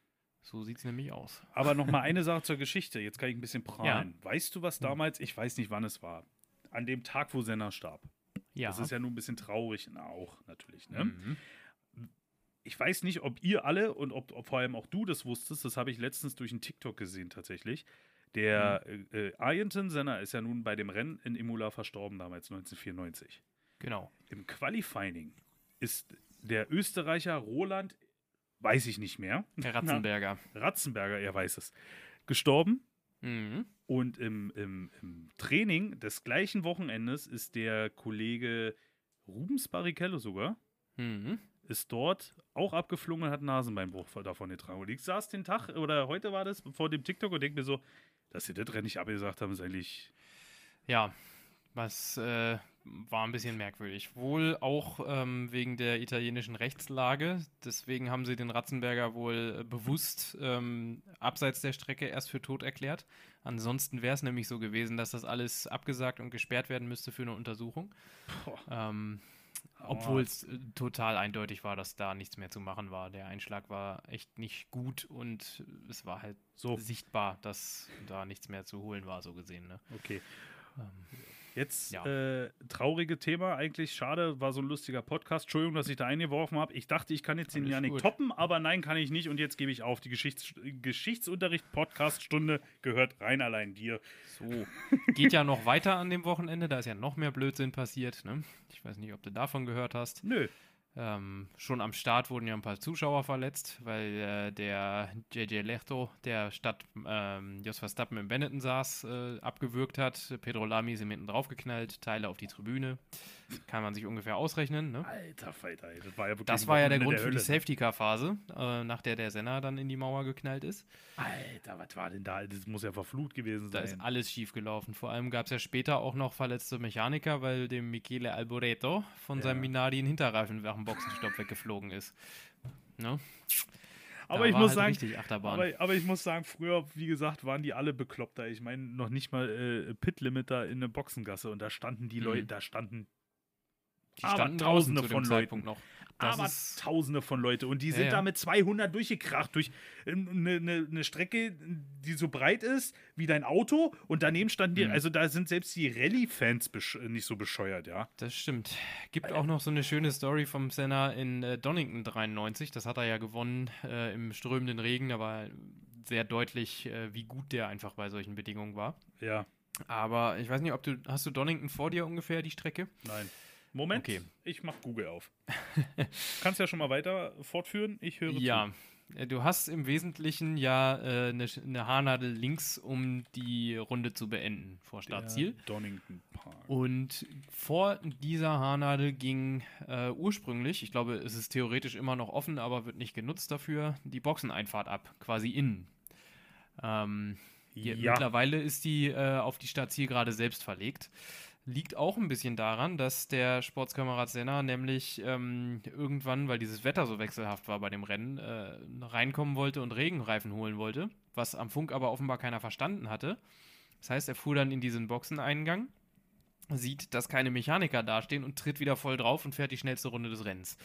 So 0.42 0.62
sieht 0.62 0.78
es 0.78 0.84
nämlich 0.84 1.10
aus. 1.10 1.42
Aber 1.54 1.74
noch 1.74 1.86
mal 1.86 2.00
eine 2.02 2.22
Sache 2.22 2.42
zur 2.42 2.56
Geschichte. 2.56 3.00
Jetzt 3.00 3.18
kann 3.18 3.28
ich 3.28 3.36
ein 3.36 3.40
bisschen 3.40 3.64
prahlen. 3.64 4.14
Weißt 4.22 4.54
du, 4.54 4.62
was 4.62 4.78
damals, 4.78 5.18
ich 5.18 5.36
weiß 5.36 5.56
nicht, 5.56 5.70
wann 5.70 5.82
es 5.84 6.02
war, 6.02 6.24
an 6.70 6.86
dem 6.86 7.02
Tag, 7.02 7.34
wo 7.34 7.42
Senna 7.42 7.72
starb. 7.72 8.02
Ja. 8.54 8.68
Das 8.68 8.78
ist 8.78 8.90
ja 8.90 8.98
nun 8.98 9.12
ein 9.12 9.14
bisschen 9.14 9.36
traurig, 9.36 9.88
na, 9.92 10.06
auch 10.06 10.38
natürlich. 10.46 10.88
Ne? 10.88 11.06
Mhm. 11.06 11.36
Ich 12.62 12.78
weiß 12.78 13.02
nicht, 13.02 13.22
ob 13.22 13.42
ihr 13.42 13.64
alle 13.64 13.92
und 13.92 14.12
ob, 14.12 14.32
ob 14.32 14.46
vor 14.46 14.60
allem 14.60 14.76
auch 14.76 14.86
du 14.86 15.04
das 15.04 15.24
wusstest, 15.24 15.64
das 15.64 15.76
habe 15.76 15.90
ich 15.90 15.98
letztens 15.98 16.36
durch 16.36 16.52
einen 16.52 16.60
TikTok 16.60 16.96
gesehen 16.96 17.28
tatsächlich. 17.30 17.84
Der 18.34 18.84
äh, 18.86 19.28
äh, 19.28 19.32
Ayrton 19.38 19.90
Senna 19.90 20.18
ist 20.18 20.32
ja 20.32 20.40
nun 20.40 20.62
bei 20.62 20.76
dem 20.76 20.90
Rennen 20.90 21.20
in 21.24 21.36
Imola 21.36 21.70
verstorben 21.70 22.18
damals, 22.18 22.50
1994. 22.50 23.42
Genau. 23.78 24.10
Im 24.30 24.46
Qualifying 24.46 25.32
ist 25.80 26.16
der 26.40 26.70
Österreicher 26.72 27.36
Roland, 27.36 27.94
weiß 28.60 28.86
ich 28.86 28.98
nicht 28.98 29.18
mehr, 29.18 29.44
Herr 29.62 29.74
Ratzenberger. 29.74 30.38
Ratzenberger, 30.54 31.18
er 31.18 31.34
weiß 31.34 31.58
es, 31.58 31.72
gestorben. 32.26 32.80
Mhm. 33.20 33.66
Und 33.86 34.18
im, 34.18 34.52
im, 34.56 34.90
im 35.00 35.28
Training 35.38 35.98
des 36.00 36.24
gleichen 36.24 36.64
Wochenendes 36.64 37.26
ist 37.26 37.54
der 37.54 37.90
Kollege 37.90 38.74
Rubens 39.28 39.68
Barrichello 39.68 40.18
sogar, 40.18 40.56
Mhm. 40.98 41.38
ist 41.68 41.92
dort 41.92 42.34
auch 42.54 42.72
abgeflogen 42.72 43.24
und 43.24 43.30
hat 43.30 43.40
einen 43.40 43.46
Nasenbeinbruch 43.46 44.08
davon 44.22 44.48
getragen. 44.48 44.80
Und 44.80 44.88
ich 44.88 45.02
saß 45.02 45.28
den 45.28 45.44
Tag, 45.44 45.68
oder 45.76 46.08
heute 46.08 46.32
war 46.32 46.44
das, 46.44 46.62
vor 46.72 46.88
dem 46.88 47.04
TikTok 47.04 47.32
und 47.32 47.42
denke 47.42 47.56
mir 47.60 47.64
so, 47.64 47.82
dass 48.30 48.46
sie 48.46 48.54
das 48.54 48.72
Rennen 48.72 48.84
nicht 48.84 48.98
abgesagt 48.98 49.40
haben, 49.42 49.52
ist 49.52 49.60
eigentlich. 49.60 50.10
Ja, 50.86 51.14
was 51.74 52.16
äh, 52.16 52.58
war 53.10 53.24
ein 53.24 53.32
bisschen 53.32 53.56
merkwürdig. 53.56 54.14
Wohl 54.16 54.56
auch 54.60 55.00
ähm, 55.06 55.50
wegen 55.52 55.76
der 55.76 56.00
italienischen 56.00 56.56
Rechtslage. 56.56 57.44
Deswegen 57.64 58.10
haben 58.10 58.24
sie 58.26 58.36
den 58.36 58.50
Ratzenberger 58.50 59.14
wohl 59.14 59.58
äh, 59.60 59.64
bewusst 59.64 60.36
ähm, 60.40 61.02
abseits 61.20 61.60
der 61.60 61.72
Strecke 61.72 62.06
erst 62.06 62.30
für 62.30 62.40
tot 62.40 62.62
erklärt. 62.62 63.06
Ansonsten 63.44 64.02
wäre 64.02 64.14
es 64.14 64.22
nämlich 64.22 64.48
so 64.48 64.58
gewesen, 64.58 64.96
dass 64.96 65.10
das 65.10 65.24
alles 65.24 65.66
abgesagt 65.66 66.20
und 66.20 66.30
gesperrt 66.30 66.68
werden 66.68 66.88
müsste 66.88 67.12
für 67.12 67.22
eine 67.22 67.34
Untersuchung. 67.34 67.94
Ähm, 68.70 69.20
obwohl 69.80 70.22
es 70.22 70.44
äh, 70.44 70.58
total 70.74 71.16
eindeutig 71.16 71.62
war, 71.64 71.76
dass 71.76 71.96
da 71.96 72.14
nichts 72.14 72.36
mehr 72.36 72.50
zu 72.50 72.60
machen 72.60 72.90
war. 72.90 73.10
Der 73.10 73.26
Einschlag 73.26 73.68
war 73.68 74.02
echt 74.08 74.38
nicht 74.38 74.70
gut 74.70 75.04
und 75.04 75.64
es 75.88 76.04
war 76.06 76.22
halt 76.22 76.36
So. 76.56 76.76
sichtbar, 76.78 77.38
dass 77.42 77.88
da 78.06 78.24
nichts 78.24 78.48
mehr 78.48 78.64
zu 78.64 78.80
holen 78.82 79.06
war, 79.06 79.22
so 79.22 79.34
gesehen. 79.34 79.66
Ne? 79.68 79.78
Okay. 79.94 80.20
Jetzt 81.56 81.90
Ja. 81.92 82.04
äh, 82.06 82.50
traurige 82.68 83.18
Thema, 83.18 83.56
eigentlich 83.56 83.92
schade, 83.94 84.38
war 84.40 84.52
so 84.52 84.60
ein 84.60 84.68
lustiger 84.68 85.00
Podcast. 85.02 85.46
Entschuldigung, 85.46 85.74
dass 85.74 85.88
ich 85.88 85.96
da 85.96 86.06
eingeworfen 86.06 86.58
habe. 86.58 86.72
Ich 86.74 86.86
dachte, 86.86 87.14
ich 87.14 87.22
kann 87.22 87.38
jetzt 87.38 87.54
den 87.56 87.62
Alles 87.64 87.72
Janik 87.72 87.92
gut. 87.92 88.02
toppen, 88.02 88.30
aber 88.30 88.60
nein, 88.60 88.82
kann 88.82 88.98
ich 88.98 89.10
nicht 89.10 89.28
und 89.30 89.40
jetzt 89.40 89.56
gebe 89.56 89.70
ich 89.72 89.82
auf. 89.82 90.00
Die 90.00 90.10
Geschichts 90.10 90.54
Geschichtsunterricht-Podcast-Stunde 90.82 92.60
gehört 92.82 93.16
rein 93.20 93.40
allein 93.40 93.74
dir. 93.74 94.00
So, 94.38 94.66
geht 95.14 95.32
ja 95.32 95.44
noch 95.44 95.64
weiter 95.66 95.96
an 95.96 96.10
dem 96.10 96.24
Wochenende, 96.24 96.68
da 96.68 96.78
ist 96.78 96.86
ja 96.86 96.94
noch 96.94 97.16
mehr 97.16 97.30
Blödsinn 97.32 97.72
passiert. 97.72 98.24
Ne? 98.24 98.42
Ich 98.70 98.84
weiß 98.84 98.98
nicht, 98.98 99.12
ob 99.12 99.22
du 99.22 99.30
davon 99.30 99.66
gehört 99.66 99.94
hast. 99.94 100.24
Nö. 100.24 100.48
Ähm, 100.98 101.48
schon 101.58 101.82
am 101.82 101.92
Start 101.92 102.30
wurden 102.30 102.46
ja 102.46 102.54
ein 102.54 102.62
paar 102.62 102.80
Zuschauer 102.80 103.22
verletzt, 103.22 103.78
weil 103.84 104.14
äh, 104.14 104.52
der 104.52 105.12
JJ 105.30 105.60
Lechto, 105.60 106.10
der 106.24 106.50
statt 106.50 106.84
ähm, 107.06 107.58
Jos 107.62 107.78
Verstappen 107.78 108.16
im 108.16 108.28
Benetton 108.28 108.60
saß, 108.60 109.04
äh, 109.04 109.38
abgewürgt 109.40 109.98
hat. 109.98 110.38
Pedro 110.40 110.64
Lamy 110.64 110.94
ist 110.94 111.02
ihm 111.02 111.10
hinten 111.10 111.26
draufgeknallt, 111.26 112.00
Teile 112.00 112.30
auf 112.30 112.38
die 112.38 112.46
Tribüne. 112.46 112.96
Kann 113.68 113.82
man 113.82 113.94
sich 113.94 114.04
ungefähr 114.06 114.36
ausrechnen. 114.36 114.90
Ne? 114.90 115.06
Alter 115.06 115.52
Falter, 115.52 115.88
ey, 115.92 116.00
das 116.02 116.18
war 116.18 116.26
ja 116.28 116.32
wirklich 116.34 116.46
Das 116.46 116.66
war 116.66 116.80
ja 116.80 116.88
der 116.88 116.98
Grund 116.98 117.18
für 117.20 117.30
die 117.30 117.36
Hölle. 117.36 117.40
Safety-Car-Phase, 117.40 118.36
äh, 118.56 118.82
nach 118.84 119.02
der 119.02 119.14
der 119.16 119.30
Senna 119.30 119.60
dann 119.60 119.78
in 119.78 119.88
die 119.88 119.96
Mauer 119.96 120.24
geknallt 120.24 120.64
ist. 120.64 120.84
Alter, 121.16 121.78
was 121.78 121.94
war 121.94 122.10
denn 122.10 122.24
da? 122.24 122.44
Das 122.46 122.66
muss 122.66 122.82
ja 122.82 122.92
verflucht 122.92 123.34
gewesen 123.34 123.70
Da 123.70 123.78
sein. 123.78 123.84
ist 123.84 124.00
alles 124.00 124.30
schief 124.32 124.52
gelaufen. 124.52 124.94
Vor 124.94 125.10
allem 125.10 125.30
gab 125.30 125.46
es 125.46 125.50
ja 125.50 125.58
später 125.60 125.98
auch 125.98 126.14
noch 126.14 126.32
verletzte 126.32 126.78
Mechaniker, 126.80 127.40
weil 127.40 127.68
dem 127.68 127.90
Michele 127.90 128.34
Alboreto 128.34 129.04
von 129.26 129.40
seinem 129.42 129.58
Ja. 129.58 129.60
Minardi 129.62 129.98
ein 130.00 130.06
Hinterreifen 130.06 130.62
nach 130.62 130.74
dem 130.74 130.84
Boxenstopp 130.84 131.38
weggeflogen 131.38 131.92
ist. 131.92 132.14
Ne? 132.98 133.18
aber 134.28 134.40
Da 134.40 134.44
ich 134.46 134.56
muss 134.56 134.76
halt 134.76 134.98
sagen, 134.98 135.14
aber, 135.30 135.68
aber 135.78 135.94
ich 135.94 136.04
muss 136.04 136.22
sagen, 136.24 136.44
früher, 136.44 136.84
wie 136.96 137.06
gesagt, 137.06 137.44
waren 137.44 137.62
die 137.62 137.74
alle 137.74 137.92
bekloppter. 137.92 138.48
Ich 138.48 138.60
meine, 138.60 138.82
noch 138.82 139.08
nicht 139.08 139.30
mal 139.30 139.48
äh, 139.48 139.94
Pit-Limiter 139.94 140.66
in 140.66 140.78
eine 140.78 140.88
Boxengasse 140.88 141.50
und 141.50 141.60
da 141.62 141.70
standen 141.70 142.08
die 142.08 142.18
Mhm. 142.18 142.24
Leute, 142.24 142.46
da 142.46 142.60
standen 142.60 143.06
die 144.18 144.24
aber 144.24 144.34
standen 144.34 144.58
Tausende 144.58 145.00
draußen 145.00 145.08
zu 145.08 145.14
von 145.14 145.22
dem 145.24 145.30
Leuten. 145.30 145.42
Zeitpunkt 145.44 145.66
noch. 145.66 145.78
Das 146.18 146.38
aber 146.38 146.82
Tausende 146.82 147.20
von 147.20 147.40
Leute 147.40 147.66
und 147.66 147.82
die 147.82 147.88
Ja, 147.90 147.94
sind 147.94 148.04
ja. 148.06 148.10
da 148.10 148.22
mit 148.22 148.38
200 148.38 148.94
durchgekracht 148.94 149.54
durch 149.54 149.70
eine, 150.06 150.52
eine, 150.56 150.86
eine 150.90 151.04
Strecke, 151.04 151.54
die 151.60 152.14
so 152.14 152.28
breit 152.28 152.62
ist 152.62 152.96
wie 153.16 153.26
dein 153.26 153.44
Auto 153.44 153.92
und 154.06 154.22
daneben 154.22 154.48
standen 154.48 154.76
die, 154.76 154.86
Mhm. 154.86 154.92
also 154.92 155.10
da 155.10 155.28
sind 155.28 155.46
selbst 155.46 155.76
die 155.76 155.88
Rallye-Fans 155.88 156.70
nicht 157.08 157.26
so 157.26 157.36
bescheuert, 157.36 157.86
ja. 157.86 158.08
das 158.16 158.34
stimmt. 158.34 158.74
Gibt 159.12 159.30
auch 159.30 159.44
noch 159.44 159.60
so 159.60 159.68
eine 159.70 159.84
schöne 159.84 160.10
Story 160.10 160.46
vom 160.46 160.70
Senna 160.70 161.12
in 161.12 161.42
äh, 161.42 161.58
Donington 161.58 162.02
93. 162.02 162.70
Das 162.70 162.86
hat 162.86 162.96
er 162.96 163.04
ja 163.04 163.18
gewonnen 163.18 163.68
äh, 163.84 164.14
im 164.14 164.32
strömenden 164.32 164.78
Regen. 164.78 165.10
Da 165.10 165.18
war 165.18 165.48
sehr 166.08 166.24
deutlich, 166.24 166.86
äh, 166.86 167.12
wie 167.12 167.24
gut 167.24 167.52
der 167.52 167.68
einfach 167.68 167.92
bei 167.92 168.08
solchen 168.08 168.36
Bedingungen 168.36 168.74
war. 168.74 168.96
Ja, 169.20 169.44
Aber 169.86 170.38
ich 170.38 170.48
weiß 170.48 170.62
nicht, 170.62 170.72
ob 170.72 170.82
du, 170.82 170.96
hast 171.06 171.26
du 171.26 171.30
Donington 171.30 171.68
vor 171.68 171.90
dir 171.90 172.06
ungefähr, 172.06 172.40
die 172.40 172.50
Strecke? 172.52 172.88
nein. 173.06 173.28
Moment, 173.76 174.00
Okay. 174.08 174.20
ich 174.44 174.62
mach 174.62 174.80
Google 174.80 175.06
auf. 175.08 175.30
Kannst 176.42 176.58
ja 176.60 176.66
schon 176.66 176.78
mal 176.78 176.90
weiter 176.90 177.32
fortführen, 177.42 177.98
ich 178.00 178.20
höre 178.20 178.32
Ja, 178.32 178.70
äh, 179.14 179.26
du 179.26 179.42
hast 179.44 179.68
im 179.68 179.86
Wesentlichen 179.86 180.56
ja 180.56 180.96
äh, 180.98 181.28
eine, 181.28 181.46
eine 181.62 181.86
Haarnadel 181.86 182.32
links, 182.32 182.78
um 182.78 183.24
die 183.34 183.76
Runde 183.76 184.14
zu 184.14 184.28
beenden 184.28 184.78
vor 184.82 185.00
zu. 185.00 185.06
Startziel. 185.08 185.52
Der 185.52 185.64
Donington 185.66 186.22
Park. 186.32 186.56
Und 186.68 187.26
vor 187.50 187.96
dieser 188.02 188.58
Haarnadel 188.58 189.12
ging 189.12 189.62
äh, 189.86 190.10
ursprünglich, 190.10 190.82
ich 190.82 190.90
glaube, 190.90 191.14
es 191.16 191.34
ist 191.34 191.50
theoretisch 191.50 191.94
immer 191.94 192.16
noch 192.16 192.30
offen, 192.30 192.58
aber 192.58 192.86
wird 192.86 192.96
nicht 192.96 193.14
genutzt 193.14 193.50
dafür, 193.50 193.94
die 194.04 194.20
Boxeneinfahrt 194.20 194.88
ab, 194.88 195.14
quasi 195.20 195.50
innen. 195.50 195.86
Ähm, 196.82 197.36
Ja. 197.74 197.94
Mittlerweile 197.94 198.60
ist 198.60 198.84
die 198.86 199.08
äh, 199.08 199.38
auf 199.38 199.58
die 199.58 199.66
Startzielgerade 199.68 200.32
selbst 200.32 200.64
verlegt. 200.64 201.10
Liegt 201.68 201.96
auch 201.96 202.16
ein 202.16 202.28
bisschen 202.28 202.54
daran, 202.54 202.96
dass 202.96 203.26
der 203.26 203.60
Sportskamerad 203.60 204.28
Senna 204.28 204.62
nämlich 204.62 205.20
ähm, 205.24 205.82
irgendwann, 205.84 206.46
weil 206.46 206.60
dieses 206.60 206.84
Wetter 206.84 207.06
so 207.06 207.18
wechselhaft 207.18 207.66
war 207.66 207.80
bei 207.80 207.90
dem 207.90 208.04
Rennen, 208.04 208.38
äh, 208.38 208.78
reinkommen 209.04 209.56
wollte 209.56 209.82
und 209.82 209.90
Regenreifen 209.90 210.52
holen 210.52 210.78
wollte, 210.78 211.08
was 211.34 211.56
am 211.56 211.68
Funk 211.68 211.90
aber 211.90 212.12
offenbar 212.12 212.38
keiner 212.38 212.60
verstanden 212.60 213.10
hatte. 213.10 213.36
Das 213.98 214.10
heißt, 214.10 214.28
er 214.28 214.36
fuhr 214.36 214.54
dann 214.54 214.70
in 214.70 214.80
diesen 214.80 215.08
Boxeneingang, 215.08 215.88
sieht, 216.72 217.12
dass 217.14 217.28
keine 217.28 217.50
Mechaniker 217.50 218.04
dastehen 218.04 218.44
und 218.44 218.56
tritt 218.56 218.78
wieder 218.78 218.94
voll 218.94 219.16
drauf 219.16 219.44
und 219.44 219.52
fährt 219.54 219.72
die 219.72 219.76
schnellste 219.76 220.06
Runde 220.08 220.30
des 220.30 220.44
Rennens 220.44 220.76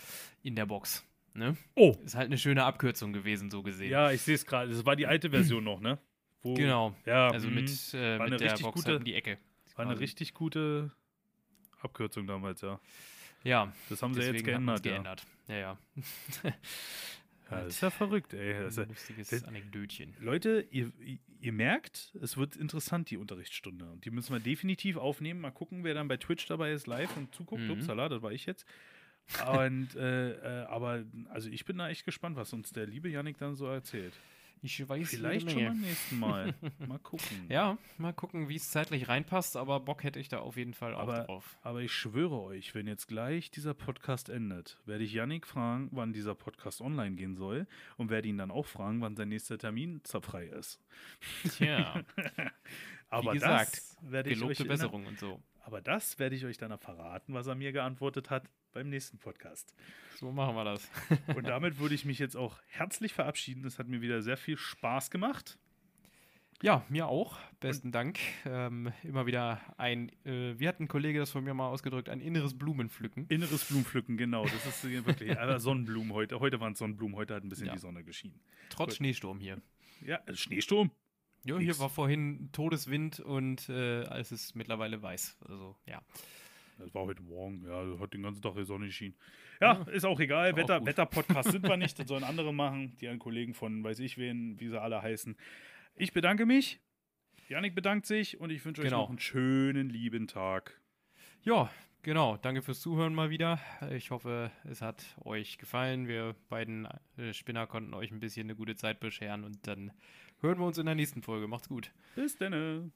in 0.42 0.56
der 0.56 0.66
Box. 0.66 1.06
Ne? 1.36 1.56
Oh, 1.76 1.96
Ist 2.04 2.16
halt 2.16 2.26
eine 2.26 2.38
schöne 2.40 2.64
Abkürzung 2.64 3.14
gewesen, 3.14 3.52
so 3.52 3.62
gesehen. 3.62 3.92
ja, 3.92 4.12
ich 4.12 4.22
sehe 4.24 4.34
es 4.36 4.48
gerade. 4.48 4.72
Das 4.72 4.84
war 4.86 4.96
die 4.96 5.06
alte 5.06 5.30
Version 5.30 5.64
noch, 5.64 5.80
ne? 5.80 6.00
Wo, 6.42 6.56
Genau. 6.56 6.96
Ja, 7.06 7.30
Also 7.30 7.50
mit, 7.50 7.70
äh, 7.94 8.18
War 8.18 8.26
eine 8.26 8.32
mit 8.32 8.42
der 8.42 8.48
richtig 8.54 8.64
Box 8.64 8.76
gute- 8.78 8.90
halt 8.94 9.00
in 9.00 9.06
die 9.06 9.14
Ecke. 9.14 9.38
War 9.76 9.86
eine 9.86 10.00
richtig 10.00 10.34
gute 10.34 10.92
Abkürzung 11.82 12.28
damals, 12.28 12.62
ja. 12.62 12.80
Ja, 13.44 13.74
Das 13.90 14.04
haben 14.04 14.14
sie 14.14 14.22
jetzt 14.22 14.44
geändert, 14.44 14.86
ja. 14.86 14.92
geändert. 14.92 15.26
Ja, 15.48 15.56
ja. 15.56 15.78
ja. 16.44 16.52
Das 17.50 17.68
ist 17.68 17.82
ja 17.82 17.90
verrückt, 17.90 18.34
ey. 18.34 18.54
Das 18.64 18.74
ist 18.74 18.80
Ein 18.80 18.90
lustiges 18.90 19.30
das- 19.30 19.44
Anekdötchen. 19.46 20.14
Leute, 20.20 20.68
ihr, 20.72 20.92
ihr 21.40 21.52
merkt, 21.52 22.16
es 22.22 22.38
wird 22.38 22.56
interessant, 22.56 23.10
die 23.10 23.18
Unterrichtsstunde. 23.18 23.86
Und 23.92 24.06
die 24.06 24.12
müssen 24.12 24.32
wir 24.34 24.40
definitiv 24.40 24.98
aufnehmen. 24.98 25.42
Mal 25.42 25.52
gucken, 25.52 25.84
wer 25.84 25.94
dann 25.96 26.08
bei 26.08 26.18
Twitch 26.18 26.46
dabei 26.48 26.72
ist, 26.72 26.86
live 26.88 27.16
und 27.18 27.34
zuguckt. 27.34 27.64
Mhm. 27.64 27.72
Upsala, 27.72 28.10
das 28.10 28.22
war 28.22 28.32
ich 28.32 28.46
jetzt. 28.46 28.66
Und, 29.56 29.96
äh, 29.96 30.62
äh, 30.64 30.66
aber, 30.66 31.04
also 31.30 31.50
ich 31.50 31.66
bin 31.66 31.78
da 31.78 31.90
echt 31.90 32.06
gespannt, 32.06 32.36
was 32.36 32.54
uns 32.54 32.72
der 32.74 32.86
liebe 32.86 33.10
Yannick 33.10 33.38
dann 33.38 33.56
so 33.56 33.66
erzählt. 33.68 34.14
Ich 34.64 34.88
weiß 34.88 35.10
Vielleicht 35.10 35.50
schon 35.52 35.66
beim 35.66 35.82
nächsten 35.82 36.20
Mal. 36.20 36.54
Mal 36.88 37.00
gucken. 37.00 37.48
Ja, 37.50 37.80
mal 37.98 38.14
gucken, 38.14 38.48
wie 38.48 38.58
es 38.58 38.70
zeitlich 38.70 39.08
reinpasst, 39.08 39.58
aber 39.58 39.80
Bock 39.80 40.04
hätte 40.04 40.20
ich 40.20 40.30
da 40.30 40.38
auf 40.40 40.56
jeden 40.56 40.76
Fall 40.76 40.94
auch 40.94 41.00
Aber- 41.00 41.24
drauf. 41.24 41.58
Aber 41.64 41.82
ich 41.82 41.92
schwöre 41.92 42.40
euch, 42.42 42.76
wenn 42.76 42.86
jetzt 42.86 43.08
gleich 43.08 43.50
dieser 43.50 43.74
Podcast 43.74 44.30
endet, 44.30 44.80
werde 44.86 45.04
ich 45.04 45.14
Yannick 45.14 45.48
fragen, 45.48 45.90
wann 45.92 46.14
dieser 46.14 46.36
Podcast 46.36 46.80
online 46.80 47.16
gehen 47.16 47.36
soll 47.36 47.66
und 47.98 48.12
werde 48.12 48.28
ihn 48.28 48.38
dann 48.38 48.52
auch 48.52 48.68
fragen, 48.68 49.02
wann 49.02 49.16
sein 49.16 49.30
nächster 49.30 49.58
Termin 49.58 50.00
frei 50.06 50.46
ist. 50.46 50.80
Tja, 51.58 52.04
Aber 53.10 53.34
gesagt, 53.34 53.72
das 53.74 53.98
werde 54.04 54.30
ich 54.30 54.40
gelobte 54.40 54.66
Besserung 54.66 55.06
und 55.08 55.18
so. 55.20 55.42
Aber 55.64 55.82
das 55.82 56.20
werde 56.20 56.36
ich 56.36 56.46
euch 56.46 56.58
dann 56.58 56.78
verraten, 56.78 57.34
was 57.34 57.48
er 57.48 57.56
mir 57.56 57.72
geantwortet 57.72 58.30
hat 58.30 58.50
beim 58.74 58.90
nächsten 58.90 59.18
Podcast. 59.20 59.76
So 60.16 60.32
machen 60.32 60.56
wir 60.56 60.64
das. 60.64 60.90
Und 61.36 61.48
damit 61.48 61.80
würde 61.80 61.96
ich 61.96 62.06
mich 62.06 62.20
jetzt 62.20 62.36
auch 62.36 62.60
herzlich 62.68 63.14
verabschieden. 63.14 63.66
Es 63.66 63.80
hat 63.80 63.88
mir 63.88 64.02
wieder 64.02 64.22
sehr 64.22 64.38
viel 64.38 64.58
Spaß 64.58 65.12
gemacht. 65.12 65.58
Ja, 66.64 66.86
mir 66.90 67.08
auch. 67.08 67.40
Besten 67.60 67.92
Dank. 67.92 68.20
Ähm, 68.46 68.94
immer 69.04 69.26
wieder 69.26 69.60
ein, 69.78 70.10
äh, 70.26 70.60
wie 70.60 70.68
hat 70.68 70.80
ein 70.80 70.88
Kollege 70.88 71.18
das 71.18 71.32
von 71.32 71.44
mir 71.44 71.56
mal 71.56 71.68
ausgedrückt, 71.68 72.08
ein 72.08 72.22
inneres 72.22 72.56
Blumenpflücken. 72.58 73.26
Inneres 73.30 73.66
Blumenpflücken, 73.66 74.16
genau. 74.16 74.44
Das 74.44 74.66
ist 74.68 74.84
wirklich 75.06 75.38
aber 75.40 75.60
Sonnenblumen 75.60 76.14
heute. 76.14 76.40
Heute 76.40 76.60
waren 76.60 76.74
es 76.74 76.80
Sonnenblumen, 76.80 77.16
heute 77.16 77.34
hat 77.34 77.44
ein 77.44 77.50
bisschen 77.50 77.68
Ja. 77.68 77.74
die 77.74 77.80
Sonne 77.80 78.04
geschienen. 78.04 78.40
Trotz 78.70 78.90
Gut. 78.90 78.98
Schneesturm 78.98 79.40
hier. 79.40 79.58
Ja, 80.06 80.20
äh, 80.28 80.36
Schneesturm. 80.36 80.92
Jo, 81.44 81.58
hier 81.60 81.78
war 81.80 81.90
vorhin 81.90 82.50
Todeswind 82.52 83.20
und 83.20 83.68
äh, 83.70 84.04
es 84.20 84.32
ist 84.32 84.56
mittlerweile 84.56 85.02
weiß. 85.02 85.38
Also, 85.48 85.76
ja. 85.88 86.02
Das 86.78 86.94
war 86.94 87.04
heute 87.06 87.22
Morgen. 87.24 87.64
Ja, 87.68 88.00
hat 88.00 88.14
den 88.14 88.24
ganzen 88.24 88.42
Tag 88.42 88.56
die 88.56 88.64
Sonne 88.64 88.86
geschienen. 88.88 89.16
Ja, 89.60 89.84
ist 89.92 90.06
auch 90.06 90.20
egal. 90.20 90.56
Wetter. 90.56 90.84
Wetter-Podcast 90.86 91.52
sind 91.52 91.68
wir 91.68 91.78
nicht. 91.78 91.98
Das 92.00 92.08
sollen 92.08 92.24
andere 92.24 92.54
machen. 92.54 92.96
Die 93.02 93.08
einen 93.08 93.20
Kollegen 93.20 93.54
von 93.54 93.84
weiß 93.84 94.00
ich 94.00 94.18
wen, 94.18 94.60
wie 94.60 94.68
sie 94.70 94.80
alle 94.82 95.02
heißen. 95.02 95.36
Ich 95.96 96.14
bedanke 96.14 96.46
mich. 96.46 96.80
Janik 97.50 97.76
bedankt 97.76 98.06
sich 98.06 98.40
und 98.40 98.50
ich 98.50 98.64
wünsche 98.66 98.82
euch 98.82 98.88
Genau. 98.88 99.02
noch 99.02 99.10
einen 99.10 99.20
schönen, 99.20 99.90
lieben 99.90 100.28
Tag. 100.28 100.80
Ja, 101.44 101.70
genau. 102.02 102.38
Danke 102.38 102.62
fürs 102.62 102.80
Zuhören 102.82 103.14
mal 103.14 103.30
wieder. 103.30 103.60
Ich 103.92 104.10
hoffe, 104.12 104.52
es 104.64 104.82
hat 104.82 105.04
euch 105.26 105.58
gefallen. 105.58 106.08
Wir 106.08 106.36
beiden 106.50 106.88
äh, 107.18 107.34
Spinner 107.34 107.68
konnten 107.68 107.94
euch 107.94 108.12
ein 108.12 108.20
bisschen 108.22 108.46
eine 108.48 108.56
gute 108.56 108.76
Zeit 108.76 109.00
bescheren 109.00 109.44
und 109.44 109.68
dann 109.68 109.92
hören 110.42 110.60
wir 110.60 110.66
uns 110.66 110.78
in 110.78 110.86
der 110.86 110.96
nächsten 110.96 111.22
Folge. 111.22 111.48
Macht's 111.48 111.70
gut. 111.70 111.92
Bis 112.16 112.38
dann. 112.38 112.92